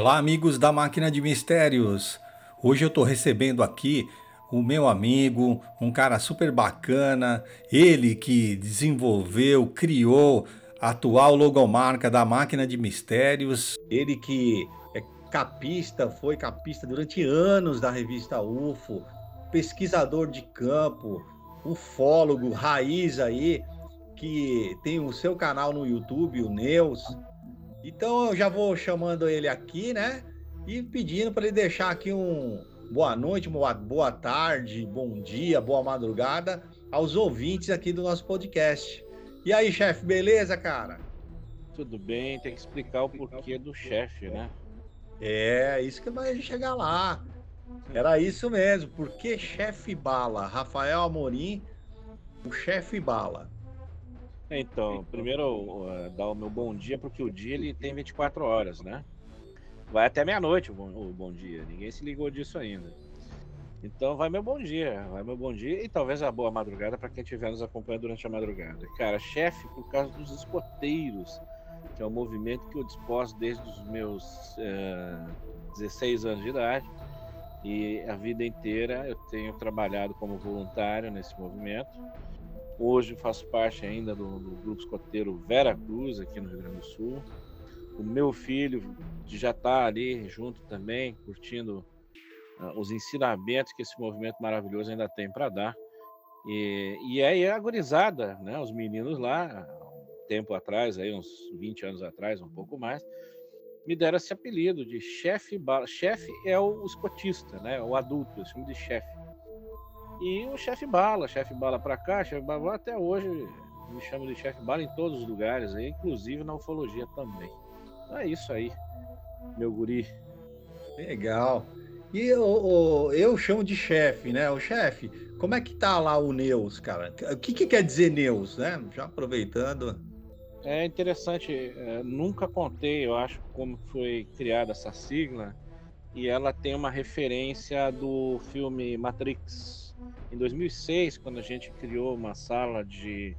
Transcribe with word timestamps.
Olá, 0.00 0.16
amigos 0.16 0.58
da 0.58 0.72
Máquina 0.72 1.10
de 1.10 1.20
Mistérios. 1.20 2.18
Hoje 2.62 2.82
eu 2.82 2.88
estou 2.88 3.04
recebendo 3.04 3.62
aqui 3.62 4.08
o 4.50 4.62
meu 4.62 4.88
amigo, 4.88 5.60
um 5.78 5.92
cara 5.92 6.18
super 6.18 6.50
bacana, 6.50 7.44
ele 7.70 8.14
que 8.14 8.56
desenvolveu, 8.56 9.66
criou 9.66 10.46
a 10.80 10.88
atual 10.88 11.36
logomarca 11.36 12.10
da 12.10 12.24
Máquina 12.24 12.66
de 12.66 12.78
Mistérios, 12.78 13.74
ele 13.90 14.16
que 14.16 14.66
é 14.94 15.02
capista, 15.30 16.08
foi 16.08 16.34
capista 16.34 16.86
durante 16.86 17.22
anos 17.22 17.78
da 17.78 17.90
revista 17.90 18.40
UFO, 18.40 19.04
pesquisador 19.52 20.28
de 20.28 20.40
campo, 20.40 21.22
ufólogo 21.62 22.48
raiz 22.52 23.20
aí, 23.20 23.62
que 24.16 24.78
tem 24.82 24.98
o 24.98 25.12
seu 25.12 25.36
canal 25.36 25.74
no 25.74 25.86
YouTube, 25.86 26.42
o 26.42 26.48
Neus. 26.48 27.04
Então 27.82 28.26
eu 28.26 28.36
já 28.36 28.48
vou 28.48 28.76
chamando 28.76 29.28
ele 29.28 29.48
aqui, 29.48 29.92
né? 29.92 30.22
E 30.66 30.82
pedindo 30.82 31.32
para 31.32 31.44
ele 31.44 31.52
deixar 31.52 31.90
aqui 31.90 32.12
um 32.12 32.62
boa 32.90 33.14
noite, 33.14 33.48
boa, 33.48 33.72
boa 33.72 34.10
tarde, 34.10 34.84
bom 34.84 35.20
dia, 35.22 35.60
boa 35.60 35.82
madrugada 35.82 36.62
aos 36.90 37.14
ouvintes 37.14 37.70
aqui 37.70 37.92
do 37.92 38.02
nosso 38.02 38.24
podcast. 38.24 39.04
E 39.44 39.52
aí, 39.52 39.72
chefe, 39.72 40.04
beleza, 40.04 40.56
cara? 40.56 41.00
Tudo 41.74 41.98
bem, 41.98 42.38
tem 42.40 42.52
que 42.52 42.60
explicar 42.60 43.04
o 43.04 43.08
porquê 43.08 43.58
do 43.58 43.72
chefe, 43.72 44.28
né? 44.28 44.50
É, 45.20 45.80
isso 45.80 46.02
que 46.02 46.10
vai 46.10 46.40
chegar 46.42 46.74
lá. 46.74 47.24
Era 47.94 48.18
isso 48.18 48.50
mesmo, 48.50 48.90
porque 48.90 49.38
chefe 49.38 49.94
bala, 49.94 50.46
Rafael 50.46 51.02
Amorim, 51.02 51.62
o 52.44 52.52
chefe 52.52 53.00
bala. 53.00 53.49
Então, 54.50 55.04
primeiro 55.10 55.84
uh, 55.84 56.10
dar 56.10 56.28
o 56.28 56.34
meu 56.34 56.50
bom 56.50 56.74
dia, 56.74 56.98
porque 56.98 57.22
o 57.22 57.30
dia 57.30 57.54
ele 57.54 57.72
tem 57.72 57.94
24 57.94 58.44
horas, 58.44 58.80
né? 58.80 59.04
Vai 59.92 60.06
até 60.06 60.24
meia-noite 60.24 60.70
o, 60.70 60.74
bom, 60.74 60.88
o 60.88 61.12
bom 61.12 61.32
dia, 61.32 61.64
ninguém 61.64 61.90
se 61.90 62.04
ligou 62.04 62.30
disso 62.30 62.58
ainda. 62.58 62.92
Então 63.82 64.14
vai 64.14 64.28
meu 64.28 64.42
bom 64.42 64.58
dia, 64.58 65.06
vai 65.10 65.22
meu 65.22 65.36
bom 65.36 65.52
dia 65.52 65.82
e 65.82 65.88
talvez 65.88 66.22
a 66.22 66.30
boa 66.30 66.50
madrugada 66.50 66.98
para 66.98 67.08
quem 67.08 67.22
estiver 67.22 67.50
nos 67.50 67.62
acompanhando 67.62 68.02
durante 68.02 68.26
a 68.26 68.30
madrugada. 68.30 68.86
Cara, 68.98 69.18
chefe 69.18 69.66
por 69.68 69.88
causa 69.88 70.12
dos 70.18 70.30
escoteiros, 70.30 71.40
que 71.96 72.02
é 72.02 72.06
um 72.06 72.10
movimento 72.10 72.68
que 72.68 72.78
eu 72.78 72.84
disposto 72.84 73.38
desde 73.38 73.62
os 73.62 73.82
meus 73.84 74.56
uh, 74.58 74.60
eh, 74.60 75.78
16 75.78 76.26
anos 76.26 76.42
de 76.42 76.50
idade. 76.50 76.86
E 77.64 78.02
a 78.08 78.16
vida 78.16 78.44
inteira 78.44 79.06
eu 79.08 79.16
tenho 79.30 79.52
trabalhado 79.54 80.14
como 80.14 80.36
voluntário 80.38 81.10
nesse 81.10 81.38
movimento. 81.38 81.90
Hoje 82.82 83.14
faço 83.14 83.46
parte 83.48 83.84
ainda 83.84 84.14
do, 84.14 84.38
do 84.38 84.56
grupo 84.62 84.80
escoteiro 84.80 85.36
Vera 85.46 85.76
Cruz, 85.76 86.18
aqui 86.18 86.40
no 86.40 86.48
Rio 86.48 86.62
Grande 86.62 86.78
do 86.78 86.84
Sul. 86.84 87.22
O 87.98 88.02
meu 88.02 88.32
filho 88.32 88.96
já 89.26 89.50
está 89.50 89.84
ali 89.84 90.26
junto 90.30 90.62
também, 90.62 91.14
curtindo 91.26 91.84
uh, 92.58 92.80
os 92.80 92.90
ensinamentos 92.90 93.74
que 93.74 93.82
esse 93.82 94.00
movimento 94.00 94.36
maravilhoso 94.40 94.90
ainda 94.90 95.06
tem 95.10 95.30
para 95.30 95.50
dar. 95.50 95.74
E, 96.46 96.96
e 97.10 97.22
aí 97.22 97.46
a 97.46 97.58
gurizada, 97.58 98.38
né, 98.38 98.58
os 98.58 98.72
meninos 98.72 99.18
lá, 99.18 99.66
um 99.82 100.26
tempo 100.26 100.54
atrás, 100.54 100.98
aí, 100.98 101.12
uns 101.12 101.28
20 101.58 101.84
anos 101.84 102.02
atrás, 102.02 102.40
um 102.40 102.48
pouco 102.48 102.78
mais, 102.78 103.04
me 103.86 103.94
deram 103.94 104.16
esse 104.16 104.32
apelido 104.32 104.86
de 104.86 105.02
chefe 105.02 105.58
bala. 105.58 105.86
Chefe 105.86 106.32
é 106.46 106.58
o 106.58 106.82
escotista, 106.86 107.60
né, 107.60 107.78
o 107.82 107.94
adulto, 107.94 108.40
eu 108.40 108.46
chamo 108.46 108.64
de 108.64 108.74
chefe. 108.74 109.19
E 110.20 110.46
o 110.46 110.56
chefe 110.56 110.86
bala, 110.86 111.26
chefe 111.26 111.54
bala 111.54 111.78
para 111.78 111.96
cá, 111.96 112.22
chefe 112.22 112.44
bala 112.44 112.74
até 112.74 112.96
hoje 112.96 113.28
me 113.90 114.00
chamo 114.02 114.26
de 114.26 114.34
chefe 114.36 114.62
bala 114.62 114.82
em 114.82 114.88
todos 114.94 115.22
os 115.22 115.28
lugares, 115.28 115.74
inclusive 115.74 116.44
na 116.44 116.54
ufologia 116.54 117.06
também. 117.14 117.50
Então 118.04 118.18
é 118.18 118.26
isso 118.26 118.52
aí, 118.52 118.72
meu 119.56 119.72
guri. 119.72 120.06
Legal. 120.96 121.66
E 122.12 122.20
eu, 122.26 123.10
eu 123.12 123.36
chamo 123.36 123.62
de 123.62 123.76
chefe, 123.76 124.32
né? 124.32 124.50
O 124.50 124.58
chefe, 124.58 125.08
como 125.38 125.54
é 125.54 125.60
que 125.60 125.74
tá 125.74 125.98
lá 125.98 126.18
o 126.18 126.32
Neus, 126.32 126.80
cara? 126.80 127.14
O 127.32 127.36
que, 127.36 127.52
que 127.52 127.66
quer 127.66 127.82
dizer 127.82 128.10
Neus, 128.10 128.58
né? 128.58 128.82
Já 128.92 129.04
aproveitando. 129.04 130.00
É 130.62 130.84
interessante, 130.84 131.52
é, 131.52 132.02
nunca 132.02 132.46
contei, 132.46 133.06
eu 133.06 133.16
acho, 133.16 133.40
como 133.54 133.78
foi 133.90 134.28
criada 134.36 134.72
essa 134.72 134.92
sigla, 134.92 135.56
e 136.14 136.28
ela 136.28 136.52
tem 136.52 136.74
uma 136.74 136.90
referência 136.90 137.90
do 137.90 138.38
filme 138.52 138.96
Matrix, 138.98 139.89
em 140.32 140.36
2006, 140.36 141.18
quando 141.18 141.38
a 141.38 141.42
gente 141.42 141.70
criou 141.72 142.14
uma 142.14 142.34
sala 142.34 142.84
de, 142.84 143.36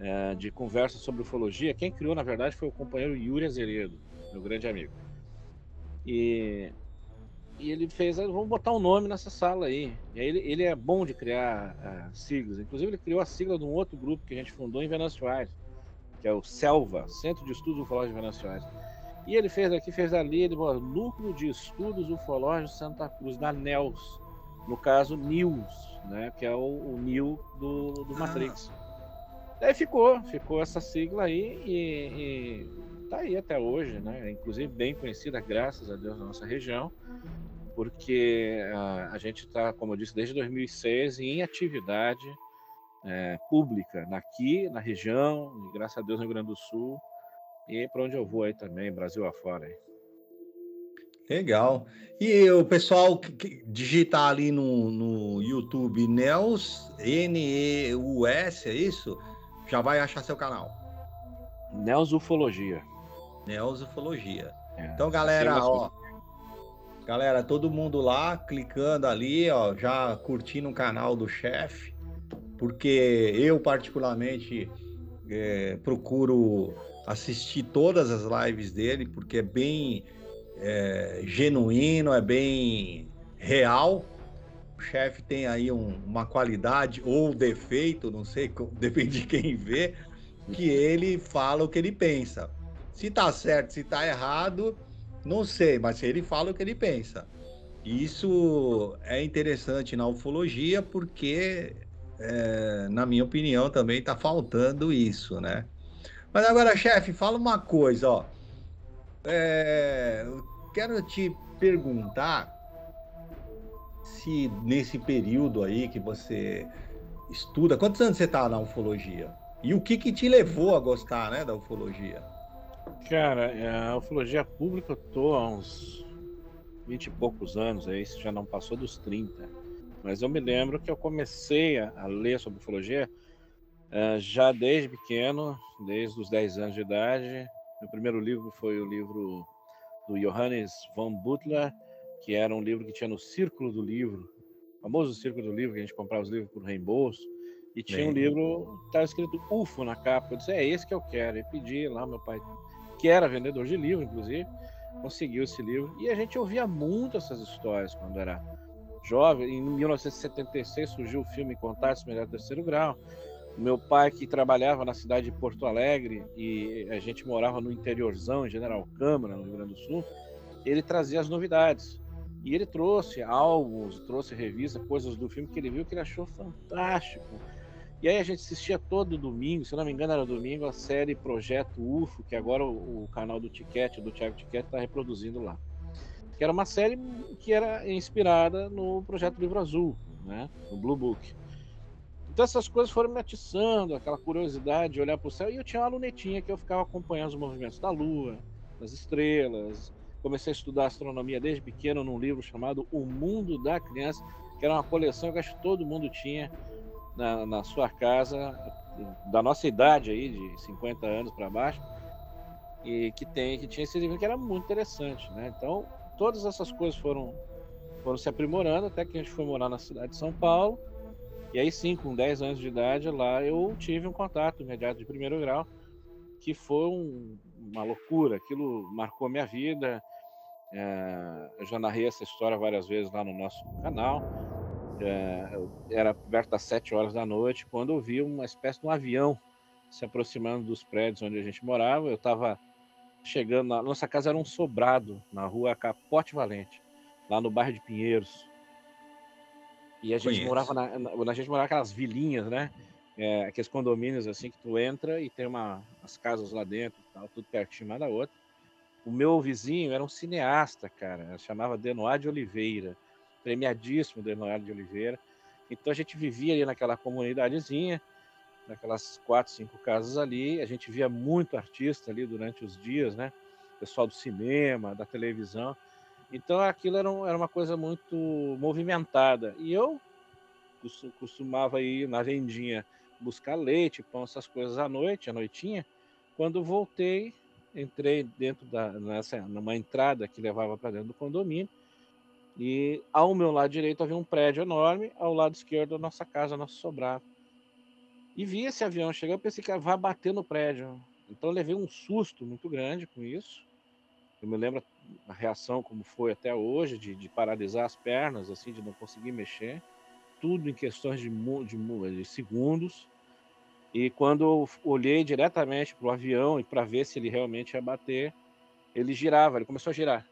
é, 0.00 0.34
de 0.34 0.50
conversa 0.50 0.96
sobre 0.98 1.22
ufologia, 1.22 1.74
quem 1.74 1.92
criou, 1.92 2.14
na 2.14 2.22
verdade, 2.22 2.56
foi 2.56 2.68
o 2.68 2.72
companheiro 2.72 3.16
Yuri 3.16 3.44
Azeredo, 3.44 3.98
meu 4.32 4.40
grande 4.40 4.66
amigo. 4.66 4.92
E, 6.06 6.72
e 7.58 7.70
ele 7.70 7.88
fez, 7.88 8.18
ah, 8.18 8.26
vamos 8.26 8.48
botar 8.48 8.72
um 8.72 8.78
nome 8.78 9.06
nessa 9.06 9.28
sala 9.28 9.66
aí. 9.66 9.92
E 10.14 10.20
aí 10.20 10.26
ele, 10.26 10.38
ele 10.40 10.62
é 10.62 10.74
bom 10.74 11.04
de 11.04 11.12
criar 11.12 11.76
uh, 11.76 12.16
siglas. 12.16 12.58
Inclusive, 12.58 12.90
ele 12.90 12.98
criou 12.98 13.20
a 13.20 13.26
sigla 13.26 13.58
de 13.58 13.64
um 13.64 13.72
outro 13.72 13.96
grupo 13.96 14.24
que 14.26 14.34
a 14.34 14.36
gente 14.36 14.52
fundou 14.52 14.82
em 14.82 14.88
Aires, 14.90 15.54
que 16.20 16.28
é 16.28 16.32
o 16.32 16.42
CELVA, 16.42 17.06
Centro 17.08 17.44
de 17.44 17.52
Estudos 17.52 17.82
Ufológicos 17.82 18.38
de 18.38 18.46
Aires. 18.46 18.64
E 19.26 19.36
ele 19.36 19.48
fez 19.48 19.72
aqui, 19.72 19.92
fez 19.92 20.12
ali, 20.12 20.42
ele 20.42 20.56
falou, 20.56 20.80
Núcleo 20.80 21.32
de 21.34 21.48
Estudos 21.48 22.10
Ufológicos 22.10 22.78
Santa 22.78 23.08
Cruz, 23.08 23.36
da 23.36 23.52
NELS 23.52 24.23
no 24.68 24.76
caso 24.76 25.16
News, 25.16 26.00
né, 26.06 26.32
que 26.38 26.44
é 26.44 26.54
o, 26.54 26.94
o 26.94 26.98
Neo 27.00 27.38
do, 27.58 27.92
do 27.92 28.14
ah. 28.14 28.18
Matrix. 28.18 28.70
Daí 29.60 29.72
ficou, 29.72 30.20
ficou 30.24 30.60
essa 30.60 30.80
sigla 30.80 31.24
aí 31.24 31.62
e, 31.64 32.66
e 32.66 33.08
tá 33.08 33.18
aí 33.18 33.36
até 33.36 33.58
hoje, 33.58 34.00
né? 34.00 34.30
Inclusive 34.32 34.68
bem 34.68 34.94
conhecida, 34.94 35.40
graças 35.40 35.90
a 35.90 35.96
Deus, 35.96 36.18
na 36.18 36.26
nossa 36.26 36.44
região, 36.44 36.92
porque 37.74 38.60
a, 38.74 39.10
a 39.12 39.18
gente 39.18 39.46
está, 39.46 39.72
como 39.72 39.92
eu 39.92 39.96
disse, 39.96 40.14
desde 40.14 40.34
2006 40.34 41.18
em 41.20 41.42
atividade 41.42 42.26
é, 43.06 43.38
pública 43.48 44.06
aqui 44.12 44.68
na 44.70 44.80
região, 44.80 45.52
e 45.68 45.78
graças 45.78 45.98
a 45.98 46.06
Deus 46.06 46.18
no 46.18 46.24
Rio 46.24 46.34
Grande 46.34 46.48
do 46.48 46.56
Sul 46.56 46.98
e 47.68 47.88
para 47.88 48.02
onde 48.02 48.16
eu 48.16 48.26
vou 48.26 48.42
aí 48.42 48.54
também, 48.54 48.92
Brasil 48.92 49.26
afora. 49.26 49.64
Aí. 49.64 49.74
Legal. 51.28 51.86
E 52.20 52.48
o 52.50 52.64
pessoal 52.64 53.20
digitar 53.66 54.30
ali 54.30 54.52
no, 54.52 54.90
no 54.90 55.42
YouTube 55.42 56.06
Neus, 56.06 56.92
N-E-U-S, 56.98 58.68
é 58.68 58.72
isso? 58.72 59.18
Já 59.68 59.80
vai 59.80 60.00
achar 60.00 60.22
seu 60.22 60.36
canal. 60.36 60.70
Neus 61.72 62.12
Ufologia. 62.12 62.82
Neus 63.46 63.82
Ufologia. 63.82 64.52
É, 64.76 64.86
então, 64.86 65.10
galera, 65.10 65.58
ó. 65.64 65.90
Galera, 67.04 67.42
todo 67.42 67.70
mundo 67.70 68.00
lá, 68.00 68.36
clicando 68.36 69.06
ali, 69.06 69.50
ó, 69.50 69.74
já 69.74 70.16
curtindo 70.16 70.70
o 70.70 70.74
canal 70.74 71.14
do 71.14 71.28
chefe, 71.28 71.94
porque 72.56 73.32
eu, 73.34 73.60
particularmente, 73.60 74.70
é, 75.28 75.76
procuro 75.82 76.72
assistir 77.06 77.62
todas 77.64 78.10
as 78.10 78.22
lives 78.22 78.72
dele, 78.72 79.06
porque 79.06 79.38
é 79.38 79.42
bem 79.42 80.04
é, 80.58 81.20
genuíno, 81.24 82.12
é 82.12 82.20
bem 82.20 83.08
real. 83.36 84.04
O 84.78 84.80
chefe 84.82 85.22
tem 85.22 85.46
aí 85.46 85.70
um, 85.70 85.94
uma 86.06 86.26
qualidade 86.26 87.02
ou 87.04 87.34
defeito, 87.34 88.10
não 88.10 88.24
sei, 88.24 88.52
depende 88.72 89.20
de 89.20 89.26
quem 89.26 89.56
vê, 89.56 89.94
que 90.52 90.68
ele 90.68 91.18
fala 91.18 91.64
o 91.64 91.68
que 91.68 91.78
ele 91.78 91.92
pensa. 91.92 92.50
Se 92.92 93.10
tá 93.10 93.32
certo, 93.32 93.72
se 93.72 93.82
tá 93.82 94.06
errado, 94.06 94.76
não 95.24 95.44
sei, 95.44 95.78
mas 95.78 96.02
ele 96.02 96.22
fala 96.22 96.50
o 96.50 96.54
que 96.54 96.62
ele 96.62 96.74
pensa. 96.74 97.26
Isso 97.84 98.96
é 99.02 99.22
interessante 99.22 99.94
na 99.94 100.06
ufologia 100.06 100.80
porque, 100.80 101.76
é, 102.18 102.88
na 102.88 103.04
minha 103.04 103.24
opinião, 103.24 103.68
também 103.68 103.98
está 103.98 104.16
faltando 104.16 104.92
isso, 104.92 105.40
né? 105.40 105.66
Mas 106.32 106.46
agora, 106.46 106.76
chefe, 106.76 107.12
fala 107.12 107.36
uma 107.36 107.58
coisa, 107.58 108.08
ó. 108.08 108.24
É, 109.24 110.26
quero 110.74 111.00
te 111.02 111.34
perguntar 111.58 112.52
se 114.04 114.48
nesse 114.62 114.98
período 114.98 115.62
aí 115.62 115.88
que 115.88 115.98
você 115.98 116.66
estuda, 117.30 117.76
quantos 117.76 118.00
anos 118.00 118.16
você 118.16 118.24
está 118.24 118.48
na 118.48 118.58
ufologia? 118.58 119.30
E 119.62 119.72
o 119.72 119.80
que 119.80 119.96
que 119.96 120.12
te 120.12 120.28
levou 120.28 120.76
a 120.76 120.80
gostar, 120.80 121.30
né, 121.30 121.44
da 121.44 121.54
ufologia? 121.54 122.22
Cara, 123.08 123.50
é, 123.50 123.88
a 123.88 123.96
ufologia 123.96 124.44
pública 124.44 124.92
eu 124.92 124.96
tô 124.96 125.34
há 125.34 125.48
uns 125.48 126.04
20 126.86 127.06
e 127.06 127.10
poucos 127.10 127.56
anos, 127.56 127.88
aí 127.88 128.04
já 128.04 128.30
não 128.30 128.44
passou 128.44 128.76
dos 128.76 128.98
30. 128.98 129.48
Mas 130.02 130.20
eu 130.20 130.28
me 130.28 130.38
lembro 130.38 130.78
que 130.78 130.90
eu 130.90 130.96
comecei 130.96 131.78
a, 131.78 132.06
ler 132.06 132.38
sobre 132.38 132.58
ufologia 132.58 133.08
uh, 133.90 134.20
já 134.20 134.52
desde 134.52 134.90
pequeno, 134.90 135.58
desde 135.86 136.20
os 136.20 136.28
10 136.28 136.58
anos 136.58 136.74
de 136.74 136.82
idade. 136.82 137.48
Meu 137.84 137.90
primeiro 137.90 138.18
livro 138.18 138.50
foi 138.52 138.80
o 138.80 138.86
livro 138.86 139.46
do 140.08 140.18
Johannes 140.18 140.72
von 140.96 141.12
Butler, 141.16 141.70
que 142.24 142.34
era 142.34 142.54
um 142.54 142.62
livro 142.62 142.82
que 142.82 142.92
tinha 142.92 143.06
no 143.06 143.18
Círculo 143.18 143.70
do 143.70 143.82
Livro, 143.82 144.26
famoso 144.80 145.12
Círculo 145.12 145.48
do 145.48 145.52
Livro, 145.52 145.74
que 145.74 145.80
a 145.80 145.82
gente 145.82 145.94
comprava 145.94 146.22
os 146.22 146.30
livros 146.30 146.50
por 146.50 146.62
reembolso, 146.62 147.20
e 147.76 147.82
tinha 147.82 147.98
Bem. 147.98 148.08
um 148.08 148.12
livro, 148.12 148.80
estava 148.86 149.04
escrito 149.04 149.38
UFO 149.50 149.84
na 149.84 149.94
capa. 149.94 150.28
Eu 150.30 150.38
disse, 150.38 150.50
é 150.50 150.66
esse 150.66 150.86
que 150.86 150.94
eu 150.94 151.00
quero. 151.02 151.36
E 151.36 151.44
pedi 151.50 151.86
lá, 151.86 152.06
meu 152.06 152.18
pai, 152.20 152.40
que 152.98 153.06
era 153.06 153.28
vendedor 153.28 153.66
de 153.66 153.76
livro, 153.76 154.02
inclusive, 154.02 154.46
conseguiu 155.02 155.44
esse 155.44 155.60
livro. 155.60 155.94
E 156.00 156.08
a 156.08 156.14
gente 156.14 156.38
ouvia 156.38 156.66
muito 156.66 157.18
essas 157.18 157.38
histórias 157.38 157.94
quando 157.94 158.18
era 158.18 158.42
jovem. 159.04 159.58
Em 159.58 159.60
1976 159.60 160.88
surgiu 160.88 161.20
o 161.20 161.24
filme 161.34 161.54
Contatos 161.54 162.02
Melhor 162.06 162.26
Terceiro 162.28 162.64
Grau. 162.64 162.96
Meu 163.56 163.78
pai, 163.78 164.10
que 164.10 164.26
trabalhava 164.26 164.84
na 164.84 164.94
cidade 164.94 165.30
de 165.30 165.38
Porto 165.38 165.64
Alegre 165.64 166.24
e 166.36 166.88
a 166.90 166.98
gente 166.98 167.26
morava 167.26 167.60
no 167.60 167.70
interiorzão, 167.70 168.46
em 168.46 168.50
General 168.50 168.86
Câmara, 168.98 169.36
no 169.36 169.44
Rio 169.44 169.52
Grande 169.52 169.74
do 169.74 169.80
Sul, 169.80 170.04
ele 170.66 170.82
trazia 170.82 171.20
as 171.20 171.28
novidades. 171.28 172.00
E 172.42 172.54
ele 172.54 172.66
trouxe 172.66 173.22
álbuns, 173.22 174.00
trouxe 174.00 174.34
revista, 174.34 174.78
coisas 174.78 175.16
do 175.16 175.28
filme 175.28 175.48
que 175.48 175.58
ele 175.58 175.70
viu 175.70 175.84
que 175.84 175.94
ele 175.94 176.00
achou 176.00 176.26
fantástico. 176.26 177.24
E 178.02 178.08
aí 178.08 178.18
a 178.18 178.22
gente 178.22 178.40
assistia 178.40 178.78
todo 178.78 179.16
domingo, 179.16 179.64
se 179.64 179.74
não 179.74 179.84
me 179.84 179.90
engano 179.90 180.12
era 180.12 180.26
domingo, 180.26 180.66
a 180.66 180.72
série 180.72 181.14
Projeto 181.14 181.80
UFO, 181.80 182.22
que 182.24 182.36
agora 182.36 182.62
o, 182.62 183.04
o 183.04 183.08
canal 183.08 183.40
do 183.40 183.48
Ticket, 183.48 183.98
do 183.98 184.10
Thiago 184.10 184.36
Ticket, 184.36 184.66
está 184.66 184.78
reproduzindo 184.78 185.40
lá. 185.40 185.56
Que 186.36 186.44
era 186.44 186.52
uma 186.52 186.66
série 186.66 186.98
que 187.38 187.52
era 187.52 187.90
inspirada 187.90 188.68
no 188.68 189.02
Projeto 189.04 189.38
Livro 189.38 189.58
Azul, 189.58 189.96
né? 190.26 190.50
no 190.70 190.76
Blue 190.76 190.96
Book. 190.96 191.34
Então 192.34 192.44
essas 192.44 192.68
coisas 192.68 192.92
foram 192.92 193.10
me 193.10 193.20
atiçando, 193.20 193.94
aquela 193.94 194.18
curiosidade 194.18 194.92
de 194.92 195.00
olhar 195.00 195.16
para 195.16 195.28
o 195.28 195.30
céu. 195.30 195.50
E 195.50 195.56
eu 195.56 195.64
tinha 195.64 195.82
uma 195.82 195.88
lunetinha 195.88 196.42
que 196.42 196.52
eu 196.52 196.58
ficava 196.58 196.82
acompanhando 196.82 197.28
os 197.28 197.36
movimentos 197.36 197.78
da 197.78 197.90
Lua, 197.90 198.38
das 198.78 198.92
estrelas, 198.92 199.92
Comecei 200.24 200.52
a 200.52 200.56
estudar 200.56 200.86
astronomia 200.86 201.38
desde 201.38 201.60
pequeno 201.60 202.02
num 202.02 202.18
livro 202.18 202.42
chamado 202.42 202.88
O 202.90 203.04
Mundo 203.04 203.62
da 203.62 203.78
Criança, 203.78 204.24
que 204.58 204.64
era 204.64 204.72
uma 204.72 204.82
coleção 204.82 205.30
que 205.30 205.38
acho 205.38 205.54
que 205.54 205.62
todo 205.62 205.84
mundo 205.84 206.08
tinha 206.08 206.50
na, 207.14 207.44
na 207.44 207.62
sua 207.62 207.90
casa, 207.90 208.58
da 209.30 209.42
nossa 209.42 209.68
idade 209.68 210.10
aí, 210.10 210.30
de 210.30 210.62
50 210.62 211.06
anos 211.06 211.30
para 211.34 211.50
baixo, 211.50 211.78
e 212.86 213.12
que 213.16 213.26
tem 213.26 213.58
que 213.58 213.68
tinha 213.68 213.84
esse 213.84 213.98
livro 213.98 214.18
que 214.18 214.24
era 214.24 214.34
muito 214.34 214.64
interessante, 214.64 215.30
né? 215.34 215.52
Então, 215.58 215.84
todas 216.16 216.46
essas 216.46 216.72
coisas 216.72 216.98
foram 216.98 217.34
foram 218.02 218.16
se 218.16 218.30
aprimorando 218.30 218.86
até 218.86 219.04
que 219.04 219.18
a 219.18 219.22
gente 219.22 219.30
foi 219.30 219.44
morar 219.44 219.68
na 219.68 219.78
cidade 219.78 220.12
de 220.12 220.16
São 220.16 220.32
Paulo. 220.32 220.78
E 221.54 221.60
aí 221.60 221.70
sim, 221.70 221.94
com 221.94 222.16
10 222.16 222.42
anos 222.42 222.58
de 222.58 222.66
idade, 222.66 223.08
lá 223.08 223.40
eu 223.40 223.76
tive 223.78 224.08
um 224.08 224.12
contato 224.12 224.60
imediato 224.60 224.98
de 224.98 225.04
primeiro 225.04 225.38
grau, 225.38 225.64
que 226.40 226.52
foi 226.52 226.88
um, 226.88 227.38
uma 227.56 227.84
loucura. 227.84 228.38
Aquilo 228.38 228.82
marcou 228.92 229.28
minha 229.28 229.46
vida. 229.46 230.02
É, 230.72 231.50
eu 231.60 231.66
já 231.66 231.78
narrei 231.78 232.08
essa 232.08 232.24
história 232.24 232.58
várias 232.58 232.88
vezes 232.88 233.12
lá 233.12 233.22
no 233.22 233.32
nosso 233.32 233.62
canal. 233.80 234.20
É, 234.98 235.48
era 235.90 236.12
perto 236.12 236.50
das 236.50 236.62
sete 236.64 236.92
horas 236.92 237.12
da 237.12 237.24
noite 237.24 237.64
quando 237.66 237.92
eu 237.92 238.00
vi 238.00 238.20
uma 238.20 238.44
espécie 238.44 238.80
de 238.80 238.86
um 238.88 238.90
avião 238.90 239.38
se 239.88 240.04
aproximando 240.04 240.66
dos 240.66 240.82
prédios 240.82 241.22
onde 241.22 241.38
a 241.38 241.42
gente 241.44 241.64
morava. 241.64 242.08
Eu 242.08 242.16
estava 242.16 242.58
chegando, 243.22 243.68
na 243.68 243.80
nossa 243.80 244.08
casa 244.08 244.30
era 244.30 244.36
um 244.36 244.44
sobrado 244.44 245.22
na 245.32 245.46
rua 245.46 245.76
Capote 245.76 246.34
Valente, 246.34 246.82
lá 247.30 247.40
no 247.40 247.48
bairro 247.48 247.74
de 247.74 247.80
Pinheiros. 247.80 248.44
E 250.04 250.12
a 250.12 250.18
gente 250.18 250.34
Conheço. 250.34 250.46
morava 250.46 250.74
na, 250.74 250.98
na, 250.98 251.30
a 251.30 251.34
gente 251.34 251.48
morava 251.48 251.64
aquelas 251.64 251.90
vilinhas, 251.90 252.46
né? 252.46 252.70
É, 253.16 253.46
aqueles 253.46 253.68
condomínios 253.68 254.26
assim 254.26 254.50
que 254.50 254.58
tu 254.58 254.78
entra 254.78 255.18
e 255.18 255.30
tem 255.30 255.46
uma, 255.46 255.82
as 256.02 256.18
casas 256.18 256.52
lá 256.52 256.62
dentro, 256.62 257.00
tal, 257.14 257.26
tudo 257.34 257.46
pertinho 257.50 257.88
uma 257.88 257.98
da 257.98 258.06
outra. 258.06 258.36
O 259.06 259.10
meu 259.10 259.40
vizinho 259.40 259.92
era 259.92 260.04
um 260.04 260.08
cineasta, 260.08 260.90
cara, 260.90 261.38
chamava 261.38 261.78
Denoir 261.78 262.18
de 262.18 262.28
Oliveira, 262.28 262.94
premiadíssimo 263.42 264.22
Denoir 264.22 264.60
de 264.60 264.70
Oliveira. 264.70 265.18
Então 265.70 265.90
a 265.90 265.94
gente 265.94 266.18
vivia 266.18 266.52
ali 266.52 266.66
naquela 266.66 266.98
comunidadezinha, 266.98 267.98
naquelas 268.68 269.18
quatro, 269.24 269.54
cinco 269.54 269.78
casas 269.78 270.18
ali. 270.18 270.60
A 270.60 270.66
gente 270.66 270.90
via 270.90 271.08
muito 271.08 271.56
artista 271.56 272.10
ali 272.10 272.26
durante 272.26 272.62
os 272.62 272.76
dias, 272.76 273.16
né? 273.16 273.32
Pessoal 273.80 274.06
do 274.06 274.12
cinema, 274.12 274.94
da 274.94 275.06
televisão. 275.06 275.74
Então 276.34 276.58
aquilo 276.58 276.96
era, 276.96 277.08
um, 277.08 277.24
era 277.24 277.36
uma 277.36 277.46
coisa 277.46 277.76
muito 277.76 278.16
movimentada. 278.58 279.54
E 279.56 279.72
eu 279.72 280.00
costumava 281.20 281.80
ir 281.80 282.08
na 282.08 282.24
vendinha 282.24 282.84
buscar 283.20 283.54
leite, 283.54 284.02
pão, 284.02 284.24
essas 284.24 284.44
coisas 284.48 284.76
à 284.76 284.88
noite, 284.88 285.30
à 285.30 285.32
noitinha. 285.32 285.86
Quando 286.36 286.64
voltei, 286.64 287.32
entrei 287.72 288.24
dentro 288.36 288.66
da 288.66 288.92
nessa 288.92 289.42
numa 289.42 289.76
entrada 289.76 290.26
que 290.26 290.40
levava 290.40 290.76
para 290.76 290.90
dentro 290.90 291.08
do 291.08 291.14
condomínio 291.14 291.68
e 292.58 293.00
ao 293.12 293.32
meu 293.32 293.52
lado 293.52 293.70
direito 293.70 294.02
havia 294.02 294.16
um 294.16 294.24
prédio 294.24 294.62
enorme, 294.62 295.12
ao 295.16 295.32
lado 295.32 295.54
esquerdo 295.54 295.94
a 295.94 295.98
nossa 295.98 296.24
casa, 296.24 296.56
nosso 296.56 296.74
sobrado. 296.74 297.22
E 298.36 298.44
vi 298.44 298.64
esse 298.64 298.82
avião 298.82 299.12
chegar, 299.12 299.34
eu 299.34 299.38
pensei 299.38 299.62
que 299.62 299.78
vai 299.78 299.96
bater 299.96 300.34
no 300.34 300.42
prédio. 300.42 301.00
Então 301.30 301.50
levei 301.50 301.76
um 301.76 301.86
susto 301.86 302.44
muito 302.44 302.68
grande 302.68 303.06
com 303.06 303.22
isso. 303.22 303.64
Eu 304.42 304.48
me 304.48 304.56
lembro 304.56 304.82
a 305.28 305.32
reação 305.32 305.82
como 305.82 306.04
foi 306.04 306.32
até 306.32 306.54
hoje, 306.54 306.98
de, 306.98 307.14
de 307.14 307.28
paralisar 307.28 307.84
as 307.84 307.96
pernas, 307.96 308.50
assim, 308.50 308.72
de 308.72 308.82
não 308.82 308.92
conseguir 308.92 309.32
mexer. 309.32 309.82
Tudo 310.40 310.68
em 310.68 310.74
questões 310.74 311.20
de, 311.20 311.30
de, 311.30 312.16
de 312.16 312.24
segundos. 312.24 313.08
E 313.92 314.10
quando 314.10 314.44
eu 314.44 314.68
olhei 314.82 315.24
diretamente 315.24 315.94
para 315.94 316.06
o 316.06 316.10
avião 316.10 316.58
e 316.58 316.64
para 316.64 316.84
ver 316.84 317.06
se 317.06 317.18
ele 317.18 317.28
realmente 317.28 317.74
ia 317.74 317.80
bater, 317.80 318.34
ele 318.94 319.12
girava, 319.12 319.58
ele 319.58 319.64
começou 319.64 319.90
a 319.90 319.94
girar. 319.94 320.26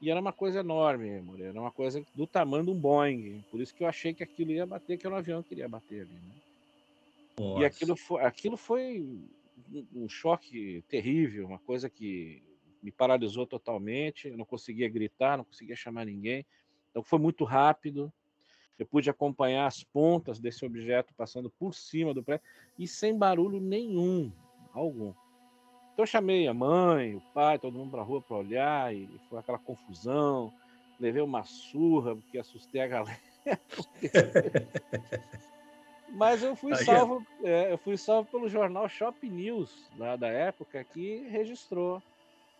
E 0.00 0.10
era 0.10 0.20
uma 0.20 0.32
coisa 0.32 0.60
enorme, 0.60 1.20
Moreira, 1.20 1.50
era 1.50 1.60
uma 1.60 1.70
coisa 1.70 2.04
do 2.14 2.26
tamanho 2.26 2.64
de 2.64 2.70
um 2.70 2.78
Boeing. 2.78 3.44
Por 3.50 3.60
isso 3.60 3.74
que 3.74 3.84
eu 3.84 3.88
achei 3.88 4.12
que 4.12 4.22
aquilo 4.22 4.50
ia 4.50 4.66
bater, 4.66 4.98
que 4.98 5.06
era 5.06 5.14
um 5.14 5.18
avião 5.18 5.42
que 5.42 5.54
iria 5.54 5.68
bater 5.68 6.02
ali. 6.02 6.10
Né? 6.10 7.60
E 7.60 7.64
aquilo 7.64 7.96
foi, 7.96 8.22
aquilo 8.22 8.56
foi 8.56 9.06
um 9.94 10.08
choque 10.08 10.82
terrível, 10.88 11.46
uma 11.46 11.58
coisa 11.58 11.88
que 11.88 12.42
me 12.82 12.90
paralisou 12.90 13.46
totalmente. 13.46 14.28
Eu 14.28 14.36
não 14.36 14.44
conseguia 14.44 14.88
gritar, 14.88 15.38
não 15.38 15.44
conseguia 15.44 15.76
chamar 15.76 16.04
ninguém. 16.04 16.44
Então 16.90 17.02
foi 17.02 17.18
muito 17.18 17.44
rápido. 17.44 18.12
Eu 18.78 18.86
pude 18.86 19.08
acompanhar 19.08 19.66
as 19.66 19.84
pontas 19.84 20.40
desse 20.40 20.64
objeto 20.64 21.14
passando 21.14 21.50
por 21.50 21.74
cima 21.74 22.12
do 22.12 22.22
prédio 22.22 22.44
e 22.78 22.88
sem 22.88 23.16
barulho 23.16 23.60
nenhum, 23.60 24.32
algum. 24.72 25.10
Então 25.92 26.02
eu 26.02 26.06
chamei 26.06 26.48
a 26.48 26.54
mãe, 26.54 27.14
o 27.14 27.20
pai, 27.32 27.58
todo 27.58 27.78
mundo 27.78 27.90
para 27.90 28.00
a 28.00 28.04
rua 28.04 28.20
para 28.20 28.36
olhar 28.36 28.94
e 28.94 29.08
foi 29.28 29.38
aquela 29.38 29.58
confusão. 29.58 30.52
Levei 30.98 31.22
uma 31.22 31.44
surra 31.44 32.16
porque 32.16 32.38
assustei 32.38 32.80
a 32.80 32.86
galera. 32.88 33.20
Mas 36.08 36.42
eu 36.42 36.54
fui 36.54 36.74
salvo, 36.76 37.26
é, 37.42 37.72
eu 37.72 37.78
fui 37.78 37.96
salvo 37.96 38.30
pelo 38.30 38.48
jornal 38.48 38.88
Shop 38.88 39.28
News 39.28 39.90
lá 39.96 40.14
da 40.14 40.28
época 40.28 40.84
que 40.84 41.26
registrou 41.28 42.02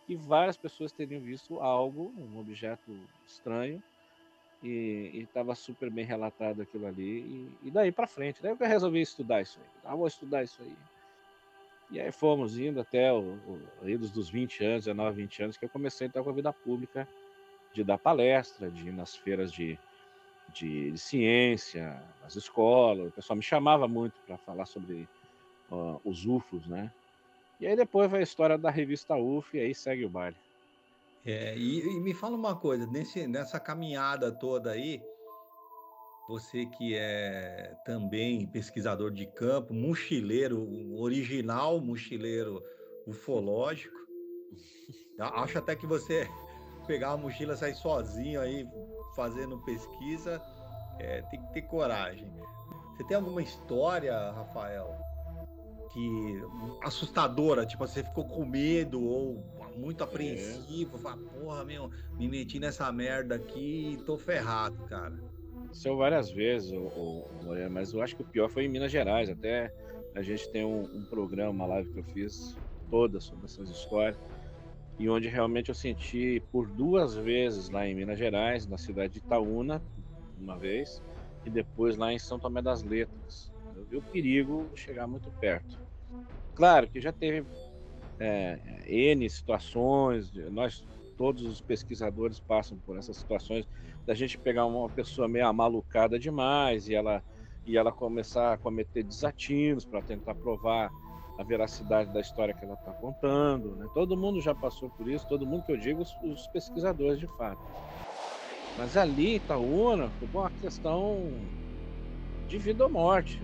que 0.05 0.15
várias 0.15 0.57
pessoas 0.57 0.91
teriam 0.91 1.21
visto 1.21 1.59
algo, 1.59 2.13
um 2.17 2.39
objeto 2.39 2.97
estranho, 3.25 3.81
e 4.61 5.11
estava 5.15 5.53
super 5.55 5.89
bem 5.89 6.05
relatado 6.05 6.61
aquilo 6.61 6.87
ali. 6.87 7.19
E, 7.19 7.67
e 7.67 7.71
daí 7.71 7.91
para 7.91 8.07
frente, 8.07 8.41
daí 8.41 8.55
eu 8.57 8.67
resolvi 8.67 9.01
estudar 9.01 9.41
isso 9.41 9.59
aí. 9.59 9.69
Ah, 9.83 9.95
vou 9.95 10.07
estudar 10.07 10.43
isso 10.43 10.61
aí. 10.61 10.75
E 11.91 11.99
aí 11.99 12.11
fomos 12.11 12.57
indo 12.57 12.79
até 12.79 13.11
o, 13.11 13.37
o, 13.47 13.97
dos 14.09 14.29
20 14.29 14.63
anos, 14.63 14.85
19, 14.85 15.21
20 15.21 15.43
anos, 15.43 15.57
que 15.57 15.65
eu 15.65 15.69
comecei 15.69 16.07
então 16.07 16.23
com 16.23 16.29
a 16.29 16.33
vida 16.33 16.51
pública, 16.53 17.07
de 17.73 17.83
dar 17.83 17.97
palestra, 17.97 18.71
de 18.71 18.87
ir 18.87 18.93
nas 18.93 19.15
feiras 19.15 19.51
de, 19.51 19.77
de, 20.53 20.91
de 20.91 20.97
ciência, 20.97 22.01
nas 22.21 22.35
escolas. 22.35 23.09
O 23.09 23.11
pessoal 23.11 23.35
me 23.35 23.43
chamava 23.43 23.87
muito 23.87 24.19
para 24.25 24.37
falar 24.37 24.65
sobre 24.65 25.07
uh, 25.69 25.99
os 26.05 26.25
UFOs, 26.25 26.65
né? 26.67 26.91
E 27.63 27.67
aí 27.67 27.77
depois 27.77 28.11
vai 28.11 28.19
a 28.19 28.23
história 28.23 28.57
da 28.57 28.69
revista 28.69 29.15
UF 29.15 29.55
e 29.55 29.61
aí 29.61 29.73
segue 29.73 30.03
o 30.03 30.09
baile. 30.09 30.35
É, 31.25 31.55
e, 31.57 31.79
e, 31.79 32.01
me 32.01 32.13
fala 32.13 32.35
uma 32.35 32.57
coisa, 32.57 32.85
nesse, 32.85 33.25
nessa 33.25 33.57
caminhada 33.57 34.33
toda 34.33 34.71
aí, 34.71 35.01
você 36.27 36.65
que 36.65 36.93
é 36.93 37.73
também 37.85 38.45
pesquisador 38.47 39.11
de 39.11 39.25
campo, 39.27 39.73
mochileiro, 39.73 40.67
original 40.99 41.79
mochileiro 41.79 42.61
ufológico, 43.07 43.95
acho 45.17 45.57
até 45.57 45.73
que 45.73 45.87
você 45.87 46.27
pegar 46.85 47.11
uma 47.11 47.17
mochila, 47.23 47.55
sair 47.55 47.75
sozinho 47.75 48.41
aí 48.41 48.67
fazendo 49.15 49.57
pesquisa, 49.59 50.41
é, 50.99 51.21
tem 51.21 51.41
que 51.41 51.53
ter 51.53 51.61
coragem. 51.61 52.29
Você 52.97 53.05
tem 53.05 53.15
alguma 53.15 53.41
história, 53.41 54.31
Rafael, 54.31 55.12
que 55.93 56.41
assustadora, 56.81 57.65
tipo, 57.65 57.85
você 57.85 58.03
ficou 58.03 58.25
com 58.25 58.45
medo 58.45 59.01
ou 59.03 59.43
muito 59.77 60.03
apreensivo, 60.03 60.97
é. 60.97 60.99
fala, 60.99 61.17
porra, 61.17 61.63
meu, 61.63 61.89
me 62.17 62.27
meti 62.27 62.59
nessa 62.59 62.91
merda 62.91 63.35
aqui 63.35 63.93
e 63.93 63.97
tô 63.97 64.17
ferrado, 64.17 64.77
cara. 64.85 65.13
Aconteceu 65.55 65.95
várias 65.95 66.31
vezes, 66.31 66.71
o, 66.71 66.81
o, 66.81 67.25
mas 67.71 67.93
eu 67.93 68.01
acho 68.01 68.15
que 68.15 68.23
o 68.23 68.25
pior 68.25 68.49
foi 68.49 68.65
em 68.65 68.69
Minas 68.69 68.91
Gerais. 68.91 69.29
Até 69.29 69.73
a 70.15 70.21
gente 70.21 70.49
tem 70.49 70.65
um, 70.65 70.81
um 70.81 71.05
programa, 71.05 71.51
uma 71.51 71.65
live 71.67 71.91
que 71.91 71.99
eu 71.99 72.03
fiz 72.03 72.57
toda 72.89 73.19
sobre 73.19 73.45
essas 73.45 73.69
histórias, 73.69 74.19
e 74.99 75.09
onde 75.09 75.27
realmente 75.27 75.69
eu 75.69 75.75
senti 75.75 76.41
por 76.51 76.67
duas 76.67 77.15
vezes 77.15 77.69
lá 77.69 77.87
em 77.87 77.95
Minas 77.95 78.17
Gerais, 78.17 78.67
na 78.67 78.77
cidade 78.77 79.13
de 79.13 79.19
Itaúna, 79.19 79.81
uma 80.39 80.57
vez, 80.57 81.01
e 81.45 81.49
depois 81.49 81.97
lá 81.97 82.13
em 82.13 82.19
São 82.19 82.39
Tomé 82.39 82.61
das 82.61 82.83
Letras. 82.83 83.51
Eu 83.75 83.85
vi 83.85 83.97
o 83.97 84.01
perigo 84.01 84.69
chegar 84.75 85.07
muito 85.07 85.31
perto. 85.39 85.82
Claro 86.55 86.87
que 86.87 87.01
já 87.01 87.11
teve 87.11 87.45
é, 88.19 88.59
N 88.85 89.29
situações, 89.29 90.31
nós 90.51 90.83
todos 91.17 91.43
os 91.43 91.61
pesquisadores 91.61 92.39
passam 92.39 92.77
por 92.85 92.97
essas 92.97 93.17
situações 93.17 93.67
da 94.05 94.13
gente 94.13 94.37
pegar 94.37 94.65
uma 94.65 94.89
pessoa 94.89 95.27
meio 95.27 95.47
amalucada 95.47 96.19
demais 96.19 96.87
e 96.87 96.95
ela 96.95 97.23
e 97.65 97.77
ela 97.77 97.91
começar 97.91 98.53
a 98.53 98.57
cometer 98.57 99.03
desatinos 99.03 99.85
para 99.85 100.01
tentar 100.01 100.35
provar 100.35 100.91
a 101.37 101.43
veracidade 101.43 102.13
da 102.13 102.19
história 102.19 102.53
que 102.53 102.63
ela 102.63 102.73
está 102.73 102.91
contando. 102.91 103.75
Né? 103.77 103.87
Todo 103.93 104.17
mundo 104.17 104.41
já 104.41 104.53
passou 104.53 104.89
por 104.89 105.07
isso, 105.07 105.25
todo 105.27 105.45
mundo 105.45 105.63
que 105.63 105.71
eu 105.71 105.77
digo, 105.77 106.01
os, 106.01 106.13
os 106.23 106.45
pesquisadores 106.47 107.19
de 107.19 107.27
fato. 107.37 107.61
Mas 108.77 108.97
ali, 108.97 109.35
Itaúna, 109.35 110.09
foi 110.19 110.27
uma 110.33 110.49
questão 110.49 111.31
de 112.47 112.57
vida 112.57 112.83
ou 112.83 112.89
morte. 112.89 113.39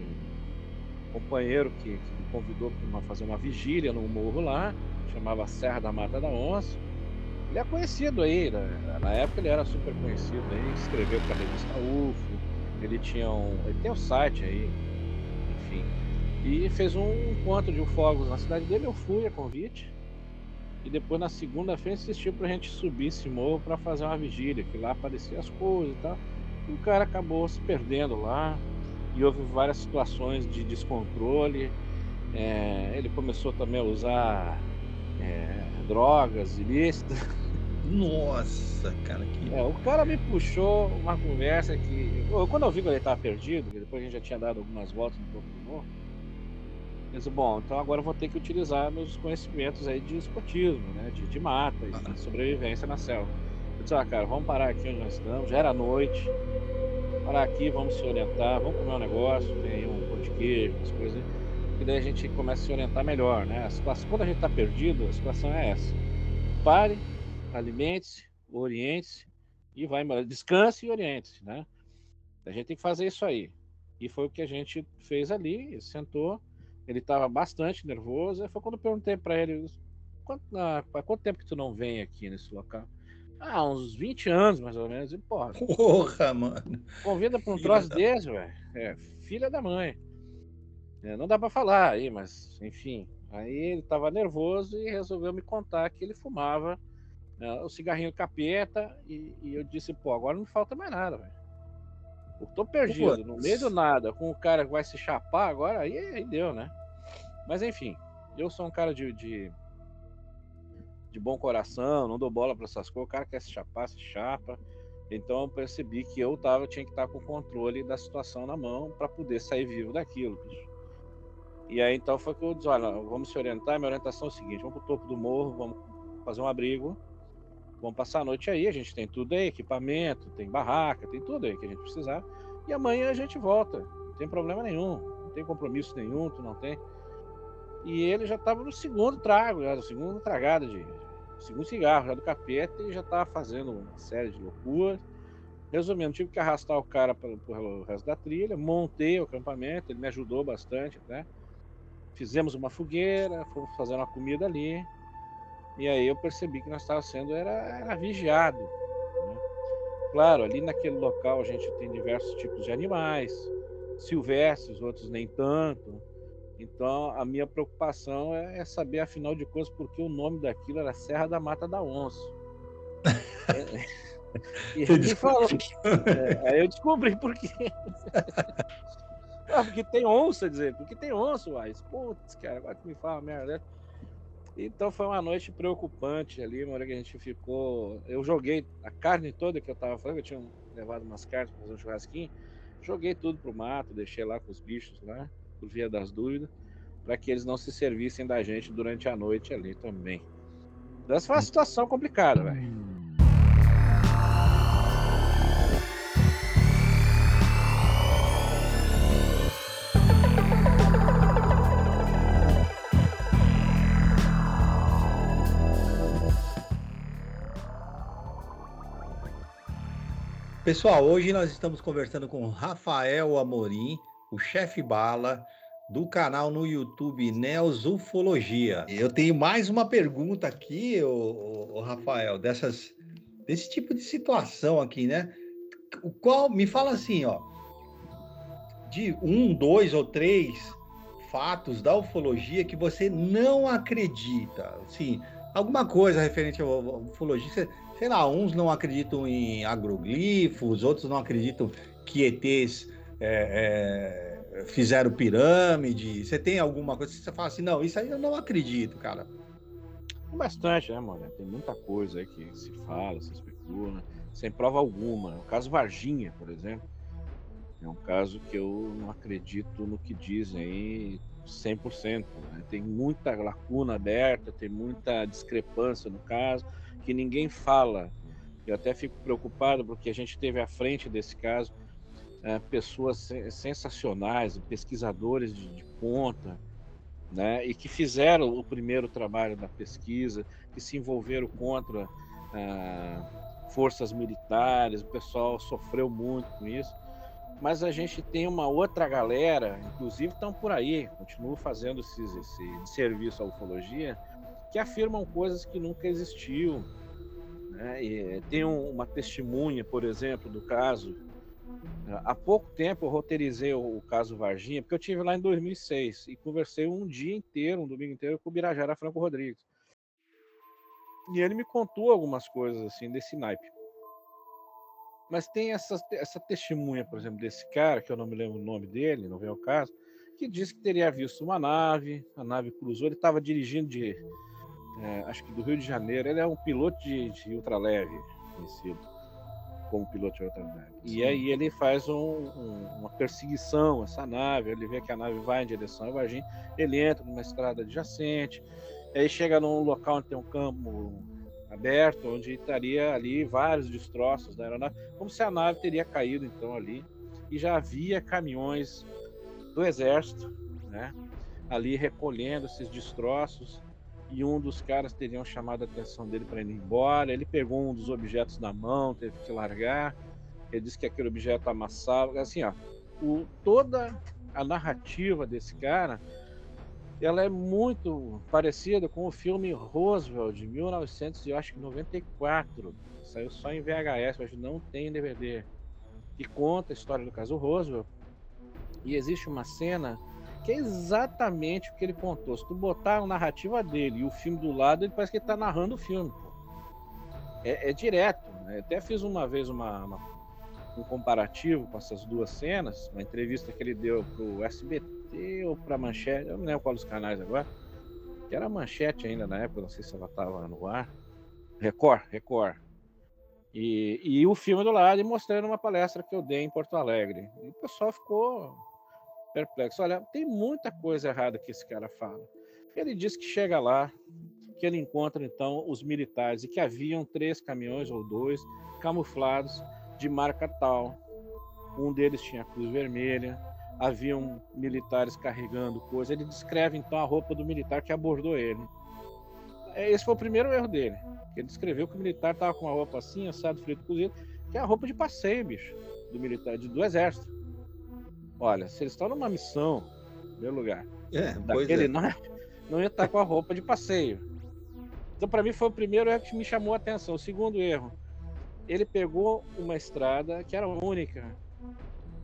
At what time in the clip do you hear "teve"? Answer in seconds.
280.38-280.60, 369.16-369.38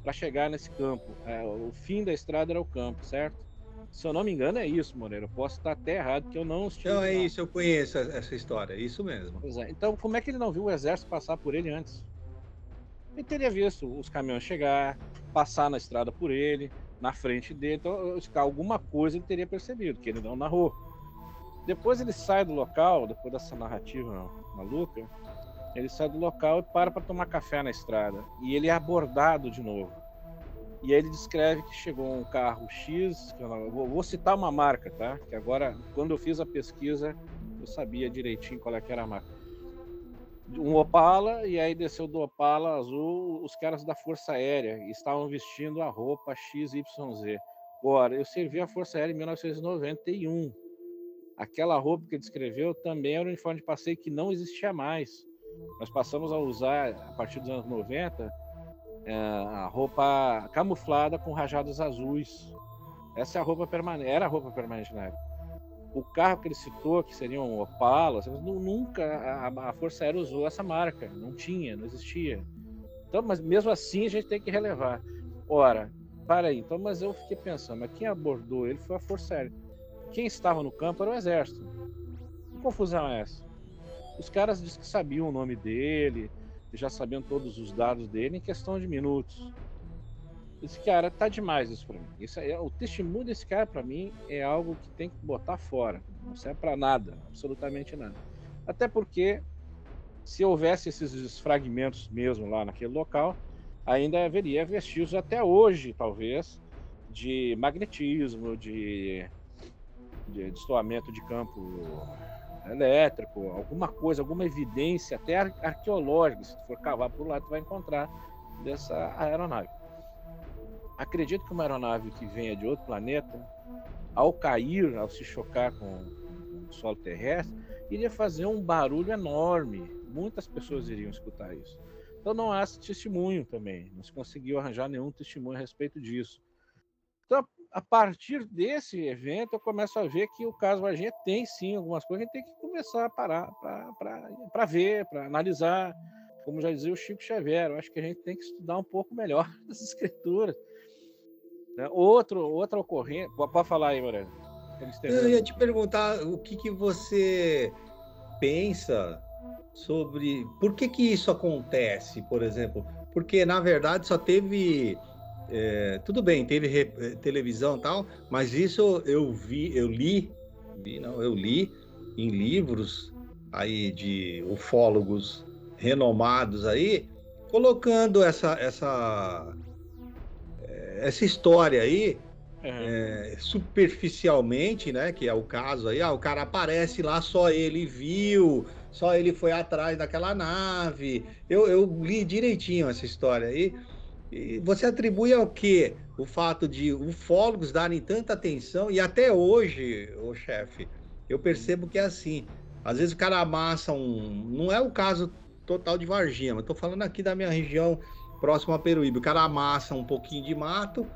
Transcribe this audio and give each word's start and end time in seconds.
para 0.02 0.14
chegar 0.14 0.50
nesse 0.50 0.72
campo. 0.72 1.04
É, 1.26 1.44
o 1.44 1.72
fim 1.74 2.06
da 2.06 2.14
estrada 2.14 2.54
era 2.54 2.62
o 2.62 2.66
campo, 2.66 3.04
certo? 3.04 3.36
Se 3.92 4.08
eu 4.08 4.14
não 4.14 4.24
me 4.24 4.32
engano, 4.32 4.60
é 4.60 4.68
isso, 4.68 4.98
Moreira. 4.98 5.26
Eu 5.26 5.30
posso 5.30 5.58
estar 5.58 5.72
até 5.72 5.96
errado, 5.96 6.30
que 6.30 6.38
eu 6.38 6.46
não 6.46 6.68
estive. 6.68 6.94
Não, 6.94 7.04
é 7.04 7.14
lá. 7.14 7.24
isso, 7.24 7.42
eu 7.42 7.48
conheço 7.48 7.98
essa 7.98 8.36
história, 8.36 8.74
é 8.74 8.80
isso 8.80 9.04
mesmo. 9.04 9.42
É. 9.62 9.70
Então, 9.70 9.98
como 9.98 10.16
é 10.16 10.22
que 10.22 10.30
ele 10.30 10.38
não 10.38 10.52
viu 10.52 10.66
o 10.66 10.72
exército 10.72 11.10
passar 11.10 11.38
por 11.38 11.56
ele 11.56 11.70
antes? 11.70 12.04
Ele 13.16 13.24
teria 13.24 13.50
visto 13.50 13.98
os 13.98 14.10
caminhões 14.10 14.44
chegar, 14.44 15.00
passar 15.34 15.70
na 15.70 15.78
estrada 15.78 16.12
por 16.12 16.32
ele, 16.32 16.70
na 17.00 17.14
frente 17.14 17.54
dele. 17.54 17.76
Então, 17.76 18.18
alguma 18.36 18.78
coisa 18.78 19.16
ele 19.16 19.26
teria 19.26 19.48
percebido, 19.48 20.00
que 20.02 20.10
ele 20.10 20.20
não 20.20 20.36
narrou. 20.36 20.74
Depois 21.66 22.02
ele 22.02 22.12
sai 22.12 22.44
do 22.44 22.54
local, 22.54 23.08
depois 23.08 23.32
dessa 23.32 23.56
narrativa 23.56 24.30
maluca, 24.56 25.02
ele 25.76 25.88
sai 25.88 26.10
do 26.10 26.18
local 26.18 26.60
e 26.60 26.64
para 26.74 26.92
para 26.92 27.02
tomar 27.02 27.26
café 27.26 27.64
na 27.64 27.70
estrada. 27.70 28.24
E 28.44 28.54
ele 28.54 28.68
é 28.68 28.72
abordado 28.72 29.50
de 29.50 29.62
novo. 29.62 29.92
E 30.84 30.94
aí 30.94 31.00
ele 31.00 31.10
descreve 31.10 31.64
que 31.64 31.74
chegou 31.74 32.20
um 32.20 32.24
carro 32.26 32.70
X, 32.70 33.32
que 33.32 33.44
eu 33.44 33.72
vou, 33.72 33.88
vou 33.88 34.04
citar 34.04 34.36
uma 34.36 34.52
marca, 34.52 34.92
tá? 34.92 35.18
Que 35.30 35.36
agora, 35.36 35.76
quando 35.94 36.12
eu 36.12 36.18
fiz 36.18 36.40
a 36.40 36.46
pesquisa, 36.46 37.16
eu 37.60 37.66
sabia 37.66 38.10
direitinho 38.10 38.60
qual 38.60 38.76
é 38.76 38.82
que 38.82 38.92
era 38.92 39.04
a 39.04 39.08
marca 39.08 39.35
um 40.50 40.76
Opala, 40.76 41.48
e 41.48 41.60
aí 41.60 41.74
desceu 41.74 42.08
do 42.08 42.20
Opala 42.20 42.76
azul 42.78 43.44
os 43.44 43.56
caras 43.56 43.84
da 43.84 43.96
Força 43.96 44.34
Aérea, 44.34 44.78
estavam 44.90 45.28
vestindo 45.28 45.82
a 45.82 45.90
roupa 45.90 46.34
XYZ. 46.36 46.84
Ora, 47.84 48.16
eu 48.16 48.26
servi 48.26 48.60
a 48.60 48.68
Força 48.68 48.98
Aérea 48.98 49.14
em 49.14 49.18
1991. 49.18 50.52
Aquela 51.38 51.78
roupa 51.78 52.06
que 52.10 52.18
descreveu 52.18 52.74
também 52.76 53.16
era 53.16 53.26
um 53.26 53.28
uniforme 53.28 53.60
de 53.60 53.66
passeio 53.66 53.98
que 53.98 54.10
não 54.10 54.32
existia 54.32 54.72
mais. 54.72 55.26
Nós 55.80 55.90
passamos 55.90 56.32
a 56.32 56.38
usar, 56.38 56.94
a 56.94 57.14
partir 57.14 57.40
dos 57.40 57.50
anos 57.50 57.66
90, 57.66 58.30
é, 59.06 59.14
a 59.14 59.68
roupa 59.68 60.50
camuflada 60.54 61.20
com 61.20 61.34
rajados 61.34 61.82
azuis. 61.82 62.54
Essa 63.18 63.38
é 63.38 63.42
a 63.42 63.44
roupa 63.44 63.68
permanente, 63.68 64.10
era 64.10 64.26
a 64.26 64.30
roupa 64.30 64.52
permanente 64.52 64.94
na 64.94 65.06
época 65.06 65.35
o 65.96 66.04
carro 66.04 66.42
que 66.42 66.50
ele 66.50 66.56
citou, 66.56 67.02
que 67.02 67.16
seria 67.16 67.42
um 67.42 67.62
Opala, 67.62 68.22
nunca 68.28 69.04
a, 69.04 69.70
a, 69.70 69.74
Força 69.74 70.04
Aérea 70.04 70.20
usou 70.20 70.46
essa 70.46 70.62
marca, 70.62 71.10
não 71.16 71.34
tinha, 71.34 71.78
não 71.78 71.86
existia. 71.86 72.44
Então, 73.08 73.22
mas 73.22 73.40
mesmo 73.40 73.72
assim 73.72 74.06
a 74.06 74.10
gente 74.10 74.28
tem 74.28 74.42
que 74.42 74.52
relevar. 74.52 75.02
Ora, 75.48 75.90
para 76.28 76.50
aí, 76.50 76.60
então, 76.60 76.78
mas 76.78 77.02
eu 77.02 77.14
fiquei 77.14 77.38
pensando, 77.38 77.80
mas 77.80 77.92
quem 77.94 78.08
abordou 78.08 78.68
ele 78.68 78.78
foi 78.80 78.98
a 78.98 79.00
Força 79.00 79.36
Aérea. 79.36 79.54
Quem 80.12 80.26
estava 80.26 80.62
no 80.62 80.72
campo 80.72 81.02
era 81.02 81.14
o 81.14 81.16
Exército. 81.16 81.66
Que 82.52 82.58
confusão 82.58 83.08
é 83.08 83.22
essa? 83.22 83.42
Os 84.20 84.30
caras 84.30 84.62
disseram 84.62 84.82
que 84.82 84.88
sabiam 84.88 85.30
o 85.30 85.32
nome 85.32 85.56
dele, 85.56 86.30
já 86.74 86.90
sabiam 86.90 87.22
todos 87.22 87.58
os 87.58 87.72
dados 87.72 88.10
dele 88.10 88.38
em 88.38 88.42
questão 88.42 88.78
de 88.78 88.86
minutos. 88.86 89.50
Esse 90.62 90.80
cara 90.84 91.12
tá 91.12 91.30
demais 91.30 91.70
isso 91.70 91.86
para 91.86 92.00
mim. 92.00 92.10
Isso 92.18 92.40
é, 92.40 92.60
o 92.60 92.72
testemunho 92.72 93.26
desse 93.26 93.46
cara 93.46 93.68
para 93.68 93.84
mim 93.84 94.14
é 94.28 94.42
algo 94.42 94.78
que 94.78 94.90
tem 94.92 95.10
que 95.10 95.18
botar 95.22 95.58
fora. 95.58 96.04
Não 96.22 96.36
serve 96.36 96.60
para 96.60 96.76
nada, 96.78 97.22
absolutamente 97.26 97.96
nada. 97.96 98.18
Até 98.66 98.88
porque 98.88 99.44
se 100.24 100.44
houvesse 100.46 100.90
esses 100.90 101.40
fragmentos 101.40 102.10
mesmo 102.10 102.48
lá 102.48 102.66
naquele 102.66 102.94
local, 102.94 103.40
ainda 103.86 104.26
haveria 104.26 104.66
vestígios 104.66 105.14
até 105.14 105.44
hoje, 105.44 105.94
talvez, 105.94 106.60
de 107.10 107.56
magnetismo, 107.58 108.58
de, 108.58 109.30
de 110.28 110.52
destoamento 110.52 111.12
de 111.12 111.22
campo 111.22 112.08
elétrico, 112.66 113.52
alguma 113.52 113.88
coisa, 113.90 114.22
alguma 114.22 114.46
evidência, 114.46 115.18
até 115.18 115.38
arqueológica, 115.62 116.44
se 116.44 116.58
for 116.66 116.80
cavar 116.80 117.12
por 117.12 117.28
lá, 117.28 117.40
tu 117.42 117.50
vai 117.50 117.60
encontrar 117.62 118.10
dessa 118.58 119.14
aeronave. 119.18 119.70
Acredito 120.98 121.46
que 121.46 121.54
uma 121.54 121.64
aeronave 121.64 122.12
que 122.12 122.26
venha 122.26 122.56
de 122.56 122.66
outro 122.66 122.86
planeta, 122.86 123.46
ao 124.14 124.32
cair, 124.32 124.96
ao 124.98 125.10
se 125.10 125.24
chocar 125.24 125.78
com 125.78 125.98
o 126.70 126.74
solo 126.74 126.96
terrestre, 126.96 127.56
iria 127.90 128.10
fazer 128.10 128.46
um 128.46 128.62
barulho 128.62 129.12
enorme. 129.12 129.82
Muitas 130.08 130.48
pessoas 130.48 130.90
iriam 130.90 131.12
escutar 131.12 131.54
isso. 131.54 131.78
Então 132.22 132.34
não 132.34 132.52
há 132.52 132.66
testemunho 132.66 133.46
também. 133.46 133.92
Não 133.94 134.04
se 134.04 134.12
conseguiu 134.12 134.58
arranjar 134.58 134.90
nenhum 134.90 135.12
testemunho 135.12 135.58
a 135.58 135.60
respeito 135.60 136.02
disso. 136.02 136.42
Então, 137.26 137.46
a 137.72 137.82
partir 137.82 138.46
desse 138.46 139.00
evento, 139.06 139.54
eu 139.54 139.60
começo 139.60 140.00
a 140.00 140.08
ver 140.08 140.28
que 140.36 140.46
o 140.46 140.54
caso 140.54 140.82
Varginha 140.82 141.12
tem 141.26 141.46
sim 141.46 141.76
algumas 141.76 142.06
coisas 142.06 142.22
a 142.22 142.26
gente 142.26 142.32
tem 142.32 142.44
que 142.44 142.62
começar 142.62 143.06
a 143.06 143.10
parar 143.10 143.52
para 144.52 144.66
ver, 144.66 145.06
para 145.08 145.26
analisar. 145.26 145.94
Como 146.46 146.62
já 146.62 146.72
dizia 146.72 146.94
o 146.94 146.96
Chico 146.96 147.22
Xavier, 147.22 147.72
eu 147.72 147.78
acho 147.78 147.92
que 147.92 148.00
a 148.00 148.04
gente 148.04 148.22
tem 148.22 148.38
que 148.38 148.44
estudar 148.44 148.78
um 148.78 148.84
pouco 148.84 149.14
melhor 149.14 149.50
as 149.70 149.82
escrituras. 149.82 150.56
Né? 151.78 151.88
Outro, 151.92 152.40
outra 152.40 152.80
ocorrência. 152.80 153.30
Pode 153.36 153.68
falar 153.68 153.90
aí, 153.90 154.02
Moreno. 154.02 154.30
Eu 155.04 155.30
ia 155.30 155.42
te 155.42 155.54
perguntar 155.54 156.22
o 156.24 156.38
que, 156.38 156.56
que 156.58 156.70
você 156.70 157.72
pensa 158.40 159.22
sobre 159.74 160.46
por 160.60 160.74
que, 160.74 160.88
que 160.88 161.04
isso 161.04 161.32
acontece, 161.32 162.22
por 162.24 162.44
exemplo. 162.44 162.86
Porque, 163.14 163.46
na 163.46 163.60
verdade, 163.60 164.08
só 164.08 164.18
teve. 164.18 164.98
É, 165.48 166.00
tudo 166.04 166.24
bem, 166.24 166.44
teve 166.44 166.68
re, 166.68 166.92
eh, 166.98 167.16
televisão 167.22 167.78
e 167.78 167.80
tal, 167.80 168.08
mas 168.32 168.52
isso 168.52 169.04
eu 169.06 169.32
vi, 169.32 169.78
eu 169.78 169.88
li, 169.88 170.32
vi, 170.78 171.00
não, 171.00 171.22
eu 171.22 171.36
li 171.36 171.72
em 172.18 172.30
livros 172.30 173.14
aí 173.52 173.92
de 173.92 174.44
ufólogos 174.50 175.46
renomados 175.78 176.66
aí, 176.66 177.08
colocando 177.52 178.24
essa, 178.24 178.54
essa 178.60 179.56
essa 181.00 181.26
história 181.26 181.82
aí, 181.82 182.18
é, 182.64 183.36
superficialmente, 183.40 184.92
né? 184.92 185.12
Que 185.12 185.28
é 185.28 185.34
o 185.34 185.44
caso 185.44 185.88
aí, 185.88 186.02
ah, 186.02 186.12
o 186.12 186.20
cara 186.20 186.42
aparece 186.42 187.02
lá, 187.02 187.22
só 187.22 187.50
ele 187.50 187.86
viu, 187.86 188.66
só 188.92 189.16
ele 189.16 189.34
foi 189.34 189.52
atrás 189.52 189.98
daquela 189.98 190.34
nave. 190.34 191.26
Eu, 191.50 191.68
eu 191.68 191.86
li 192.02 192.24
direitinho 192.24 192.90
essa 192.90 193.06
história 193.06 193.48
aí. 193.48 193.76
E 194.32 194.60
você 194.60 194.88
atribui 194.88 195.32
ao 195.32 195.48
que 195.48 195.94
o 196.18 196.26
fato 196.26 196.68
de 196.68 196.92
ufólogos 196.94 197.72
darem 197.72 198.00
tanta 198.02 198.34
atenção 198.34 198.90
e 198.90 199.00
até 199.00 199.32
hoje, 199.32 200.10
o 200.22 200.34
chefe, 200.34 200.88
eu 201.30 201.38
percebo 201.38 201.88
que 201.88 201.98
é 201.98 202.06
assim. 202.06 202.48
Às 202.84 202.98
vezes 202.98 203.14
o 203.14 203.18
cara 203.18 203.40
amassa 203.40 203.94
um. 203.94 204.44
Não 204.46 204.72
é 204.72 204.80
o 204.80 204.92
caso 204.92 205.32
total 205.66 205.98
de 205.98 206.06
Varginha, 206.06 206.54
mas 206.54 206.64
estou 206.64 206.76
falando 206.76 207.02
aqui 207.02 207.24
da 207.24 207.36
minha 207.36 207.50
região 207.50 208.00
próximo 208.46 208.76
a 208.76 208.80
Peruíbe. 208.80 209.18
O 209.18 209.22
cara 209.22 209.42
amassa 209.42 209.96
um 209.96 210.04
pouquinho 210.04 210.44
de 210.44 210.54
mato, 210.54 211.08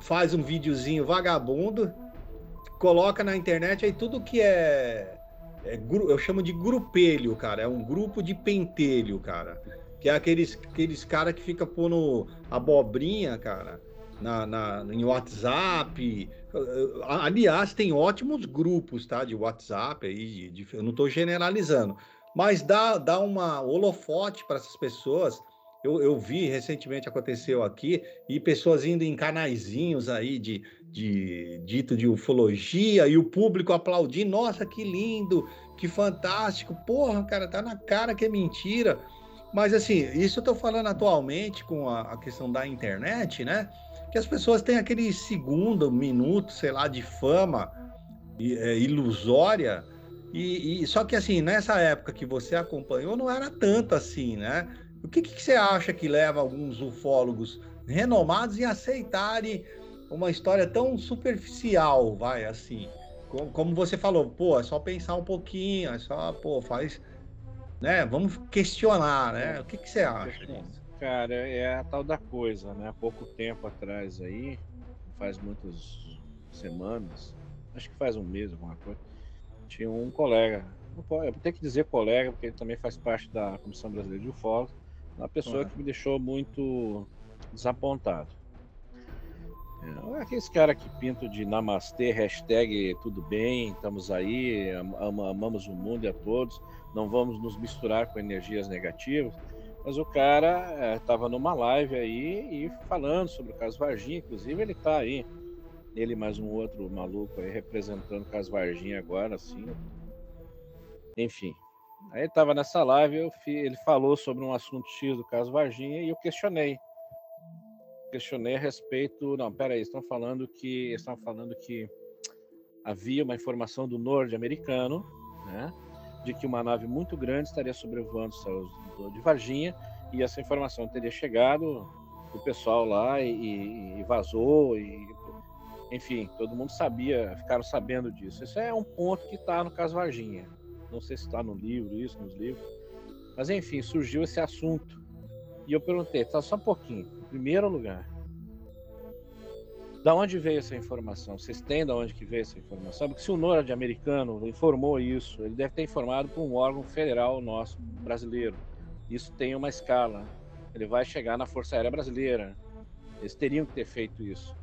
faz 0.00 0.32
um 0.32 0.44
videozinho 0.44 1.04
vagabundo, 1.04 1.92
coloca 2.78 3.24
na 3.24 3.36
internet 3.36 3.84
aí 3.84 3.92
tudo 3.92 4.20
que 4.20 4.40
é, 4.40 5.18
é 5.64 5.80
eu 5.90 6.16
chamo 6.16 6.40
de 6.40 6.52
grupelho, 6.52 7.34
cara. 7.34 7.62
É 7.62 7.66
um 7.66 7.82
grupo 7.82 8.22
de 8.22 8.32
pentelho, 8.32 9.18
cara. 9.18 9.60
Que 10.00 10.08
é 10.08 10.14
aqueles, 10.14 10.56
aqueles 10.70 11.04
cara 11.04 11.32
que 11.32 11.42
fica 11.42 11.66
pondo 11.66 12.28
abobrinha, 12.48 13.36
cara, 13.36 13.80
na, 14.20 14.46
na, 14.46 14.86
em 14.92 15.04
WhatsApp. 15.04 16.30
Aliás, 17.08 17.74
tem 17.74 17.92
ótimos 17.92 18.44
grupos, 18.44 19.04
tá? 19.04 19.24
De 19.24 19.34
WhatsApp 19.34 20.06
aí, 20.06 20.48
de, 20.50 20.64
eu 20.72 20.82
não 20.82 20.90
estou 20.90 21.10
generalizando. 21.10 21.96
Mas 22.36 22.62
dá, 22.62 22.98
dá 22.98 23.18
uma 23.18 23.60
holofote 23.60 24.46
para 24.46 24.56
essas 24.56 24.76
pessoas 24.76 25.42
eu, 25.84 26.00
eu 26.00 26.18
vi 26.18 26.48
recentemente 26.48 27.06
aconteceu 27.06 27.62
aqui 27.62 28.02
e 28.26 28.40
pessoas 28.40 28.86
indo 28.86 29.04
em 29.04 29.14
canaizinhos 29.14 30.08
aí 30.08 30.38
de, 30.38 30.62
de 30.90 31.60
dito 31.66 31.94
de 31.94 32.08
ufologia 32.08 33.06
e 33.06 33.18
o 33.18 33.24
público 33.24 33.74
aplaudindo, 33.74 34.30
nossa, 34.30 34.64
que 34.64 34.82
lindo, 34.82 35.46
que 35.76 35.86
fantástico, 35.86 36.74
porra, 36.86 37.22
cara, 37.24 37.46
tá 37.46 37.60
na 37.60 37.76
cara 37.76 38.14
que 38.14 38.24
é 38.24 38.28
mentira. 38.30 38.98
Mas 39.52 39.74
assim, 39.74 40.10
isso 40.18 40.40
eu 40.40 40.44
tô 40.44 40.54
falando 40.54 40.86
atualmente 40.86 41.62
com 41.64 41.88
a, 41.88 42.00
a 42.00 42.16
questão 42.16 42.50
da 42.50 42.66
internet, 42.66 43.44
né? 43.44 43.68
Que 44.10 44.16
as 44.16 44.26
pessoas 44.26 44.62
têm 44.62 44.78
aquele 44.78 45.12
segundo, 45.12 45.92
minuto, 45.92 46.50
sei 46.50 46.72
lá, 46.72 46.88
de 46.88 47.02
fama 47.02 47.70
é, 48.40 48.78
ilusória. 48.78 49.84
E, 50.32 50.82
e, 50.82 50.86
só 50.86 51.04
que 51.04 51.14
assim, 51.14 51.42
nessa 51.42 51.78
época 51.78 52.12
que 52.12 52.26
você 52.26 52.56
acompanhou, 52.56 53.16
não 53.16 53.30
era 53.30 53.50
tanto 53.50 53.94
assim, 53.94 54.36
né? 54.36 54.66
O 55.04 55.08
que, 55.08 55.20
que 55.20 55.40
você 55.40 55.52
acha 55.52 55.92
que 55.92 56.08
leva 56.08 56.40
alguns 56.40 56.80
ufólogos 56.80 57.60
renomados 57.86 58.58
a 58.62 58.70
aceitarem 58.70 59.62
uma 60.10 60.30
história 60.30 60.66
tão 60.66 60.96
superficial, 60.96 62.16
vai, 62.16 62.46
assim? 62.46 62.88
Como, 63.28 63.52
como 63.52 63.74
você 63.74 63.98
falou, 63.98 64.30
pô, 64.30 64.58
é 64.58 64.62
só 64.62 64.78
pensar 64.78 65.14
um 65.16 65.24
pouquinho, 65.24 65.92
é 65.92 65.98
só, 65.98 66.32
pô, 66.32 66.62
faz. 66.62 67.02
Né? 67.80 68.06
Vamos 68.06 68.38
questionar, 68.50 69.34
né? 69.34 69.60
O 69.60 69.64
que, 69.66 69.76
que 69.76 69.90
você 69.90 70.00
acha 70.00 70.46
disso? 70.46 70.82
Cara, 70.98 71.34
é 71.34 71.74
a 71.74 71.84
tal 71.84 72.02
da 72.02 72.16
coisa, 72.16 72.72
né? 72.72 72.88
Há 72.88 72.92
pouco 72.94 73.26
tempo 73.26 73.66
atrás 73.66 74.22
aí, 74.22 74.58
faz 75.18 75.38
muitas 75.38 75.98
semanas, 76.50 77.34
acho 77.74 77.90
que 77.90 77.96
faz 77.96 78.16
um 78.16 78.24
mês, 78.24 78.52
alguma 78.52 78.76
coisa, 78.76 79.00
tinha 79.68 79.90
um 79.90 80.10
colega, 80.10 80.64
eu 81.10 81.32
tenho 81.42 81.54
que 81.54 81.60
dizer 81.60 81.84
colega, 81.84 82.32
porque 82.32 82.46
ele 82.46 82.56
também 82.56 82.76
faz 82.78 82.96
parte 82.96 83.30
da 83.32 83.58
Comissão 83.58 83.90
Brasileira 83.90 84.22
de 84.22 84.30
Ufólogos, 84.30 84.83
uma 85.16 85.28
pessoa 85.28 85.62
uhum. 85.62 85.68
que 85.68 85.78
me 85.78 85.84
deixou 85.84 86.18
muito 86.18 87.06
desapontado. 87.52 88.28
É, 89.82 90.22
aqueles 90.22 90.48
caras 90.48 90.76
que 90.76 90.88
pintam 90.98 91.28
de 91.28 91.44
namastê, 91.44 92.10
hashtag 92.10 92.96
tudo 93.02 93.22
bem, 93.22 93.70
estamos 93.70 94.10
aí, 94.10 94.70
am 94.70 95.20
amamos 95.28 95.66
o 95.66 95.72
mundo 95.72 96.04
e 96.04 96.08
a 96.08 96.12
todos, 96.12 96.60
não 96.94 97.08
vamos 97.08 97.40
nos 97.42 97.56
misturar 97.58 98.12
com 98.12 98.18
energias 98.18 98.66
negativas. 98.68 99.34
Mas 99.84 99.98
o 99.98 100.04
cara 100.04 100.96
estava 100.96 101.26
é, 101.26 101.28
numa 101.28 101.52
live 101.52 101.94
aí 101.94 102.64
e 102.64 102.72
falando 102.88 103.28
sobre 103.28 103.52
o 103.52 103.56
caso 103.56 103.78
Varginha, 103.78 104.18
inclusive 104.18 104.62
ele 104.62 104.72
está 104.72 104.96
aí, 104.96 105.26
ele 105.94 106.16
mais 106.16 106.38
um 106.38 106.48
outro 106.48 106.88
maluco 106.88 107.40
aí 107.40 107.50
representando 107.50 108.22
o 108.22 108.30
caso 108.30 108.50
Varginha 108.50 108.98
agora, 108.98 109.34
assim. 109.34 109.66
Enfim, 111.16 111.54
Aí 112.12 112.26
estava 112.26 112.54
nessa 112.54 112.82
live, 112.84 113.16
eu 113.16 113.32
ele 113.46 113.76
falou 113.84 114.16
sobre 114.16 114.44
um 114.44 114.52
assunto 114.52 114.88
X 114.88 115.16
do 115.16 115.24
caso 115.24 115.50
Varginha 115.50 116.02
e 116.02 116.08
eu 116.08 116.16
questionei. 116.16 116.78
Questionei 118.10 118.54
a 118.56 118.58
respeito. 118.58 119.36
Não, 119.36 119.52
peraí, 119.52 119.80
estão 119.80 120.02
falando 120.02 120.46
que. 120.46 120.92
Estão 120.92 121.16
falando 121.16 121.54
que 121.56 121.88
havia 122.84 123.24
uma 123.24 123.34
informação 123.34 123.88
do 123.88 123.98
norte-americano, 123.98 125.04
né? 125.46 125.72
De 126.24 126.34
que 126.34 126.46
uma 126.46 126.62
nave 126.62 126.86
muito 126.86 127.16
grande 127.16 127.48
estaria 127.48 127.74
sobrevoando 127.74 128.28
os 128.28 128.42
céus 128.42 128.68
de 129.12 129.20
Varginha 129.20 129.74
e 130.12 130.22
essa 130.22 130.40
informação 130.40 130.86
teria 130.86 131.10
chegado 131.10 131.86
o 132.32 132.38
pessoal 132.40 132.84
lá 132.84 133.20
e, 133.20 133.98
e 133.98 134.02
vazou 134.04 134.78
e 134.78 135.06
enfim, 135.90 136.28
todo 136.38 136.56
mundo 136.56 136.70
sabia, 136.70 137.36
ficaram 137.36 137.62
sabendo 137.62 138.10
disso. 138.10 138.42
Isso 138.42 138.58
é 138.58 138.74
um 138.74 138.82
ponto 138.82 139.28
que 139.28 139.36
está 139.36 139.62
no 139.62 139.70
caso 139.70 139.94
Varginha. 139.94 140.48
Não 140.94 141.00
sei 141.00 141.16
se 141.16 141.24
está 141.26 141.42
no 141.42 141.54
livro, 141.54 141.98
isso, 141.98 142.18
nos 142.20 142.32
livros. 142.36 142.64
Mas 143.36 143.50
enfim, 143.50 143.82
surgiu 143.82 144.22
esse 144.22 144.40
assunto. 144.40 145.02
E 145.66 145.72
eu 145.72 145.80
perguntei, 145.80 146.24
tá 146.24 146.40
só 146.40 146.56
um 146.56 146.60
pouquinho. 146.60 147.04
Primeiro 147.28 147.68
lugar, 147.68 148.08
da 150.04 150.14
onde 150.14 150.38
veio 150.38 150.58
essa 150.58 150.76
informação? 150.76 151.38
Vocês 151.38 151.60
têm 151.62 151.84
da 151.84 151.96
onde 151.96 152.12
que 152.12 152.24
veio 152.24 152.42
essa 152.42 152.58
informação? 152.58 153.08
Porque 153.08 153.22
se 153.22 153.32
o 153.32 153.36
norte-americano 153.36 154.46
informou 154.46 155.00
isso, 155.00 155.42
ele 155.42 155.54
deve 155.54 155.72
ter 155.72 155.82
informado 155.82 156.28
para 156.28 156.42
um 156.42 156.54
órgão 156.54 156.82
federal 156.82 157.40
nosso, 157.40 157.76
brasileiro. 157.80 158.54
Isso 159.10 159.32
tem 159.32 159.54
uma 159.54 159.68
escala. 159.68 160.28
Ele 160.74 160.86
vai 160.86 161.04
chegar 161.04 161.38
na 161.38 161.46
Força 161.46 161.74
Aérea 161.74 161.90
Brasileira. 161.90 162.54
Eles 163.18 163.34
teriam 163.34 163.64
que 163.64 163.72
ter 163.72 163.86
feito 163.86 164.22
isso. 164.22 164.54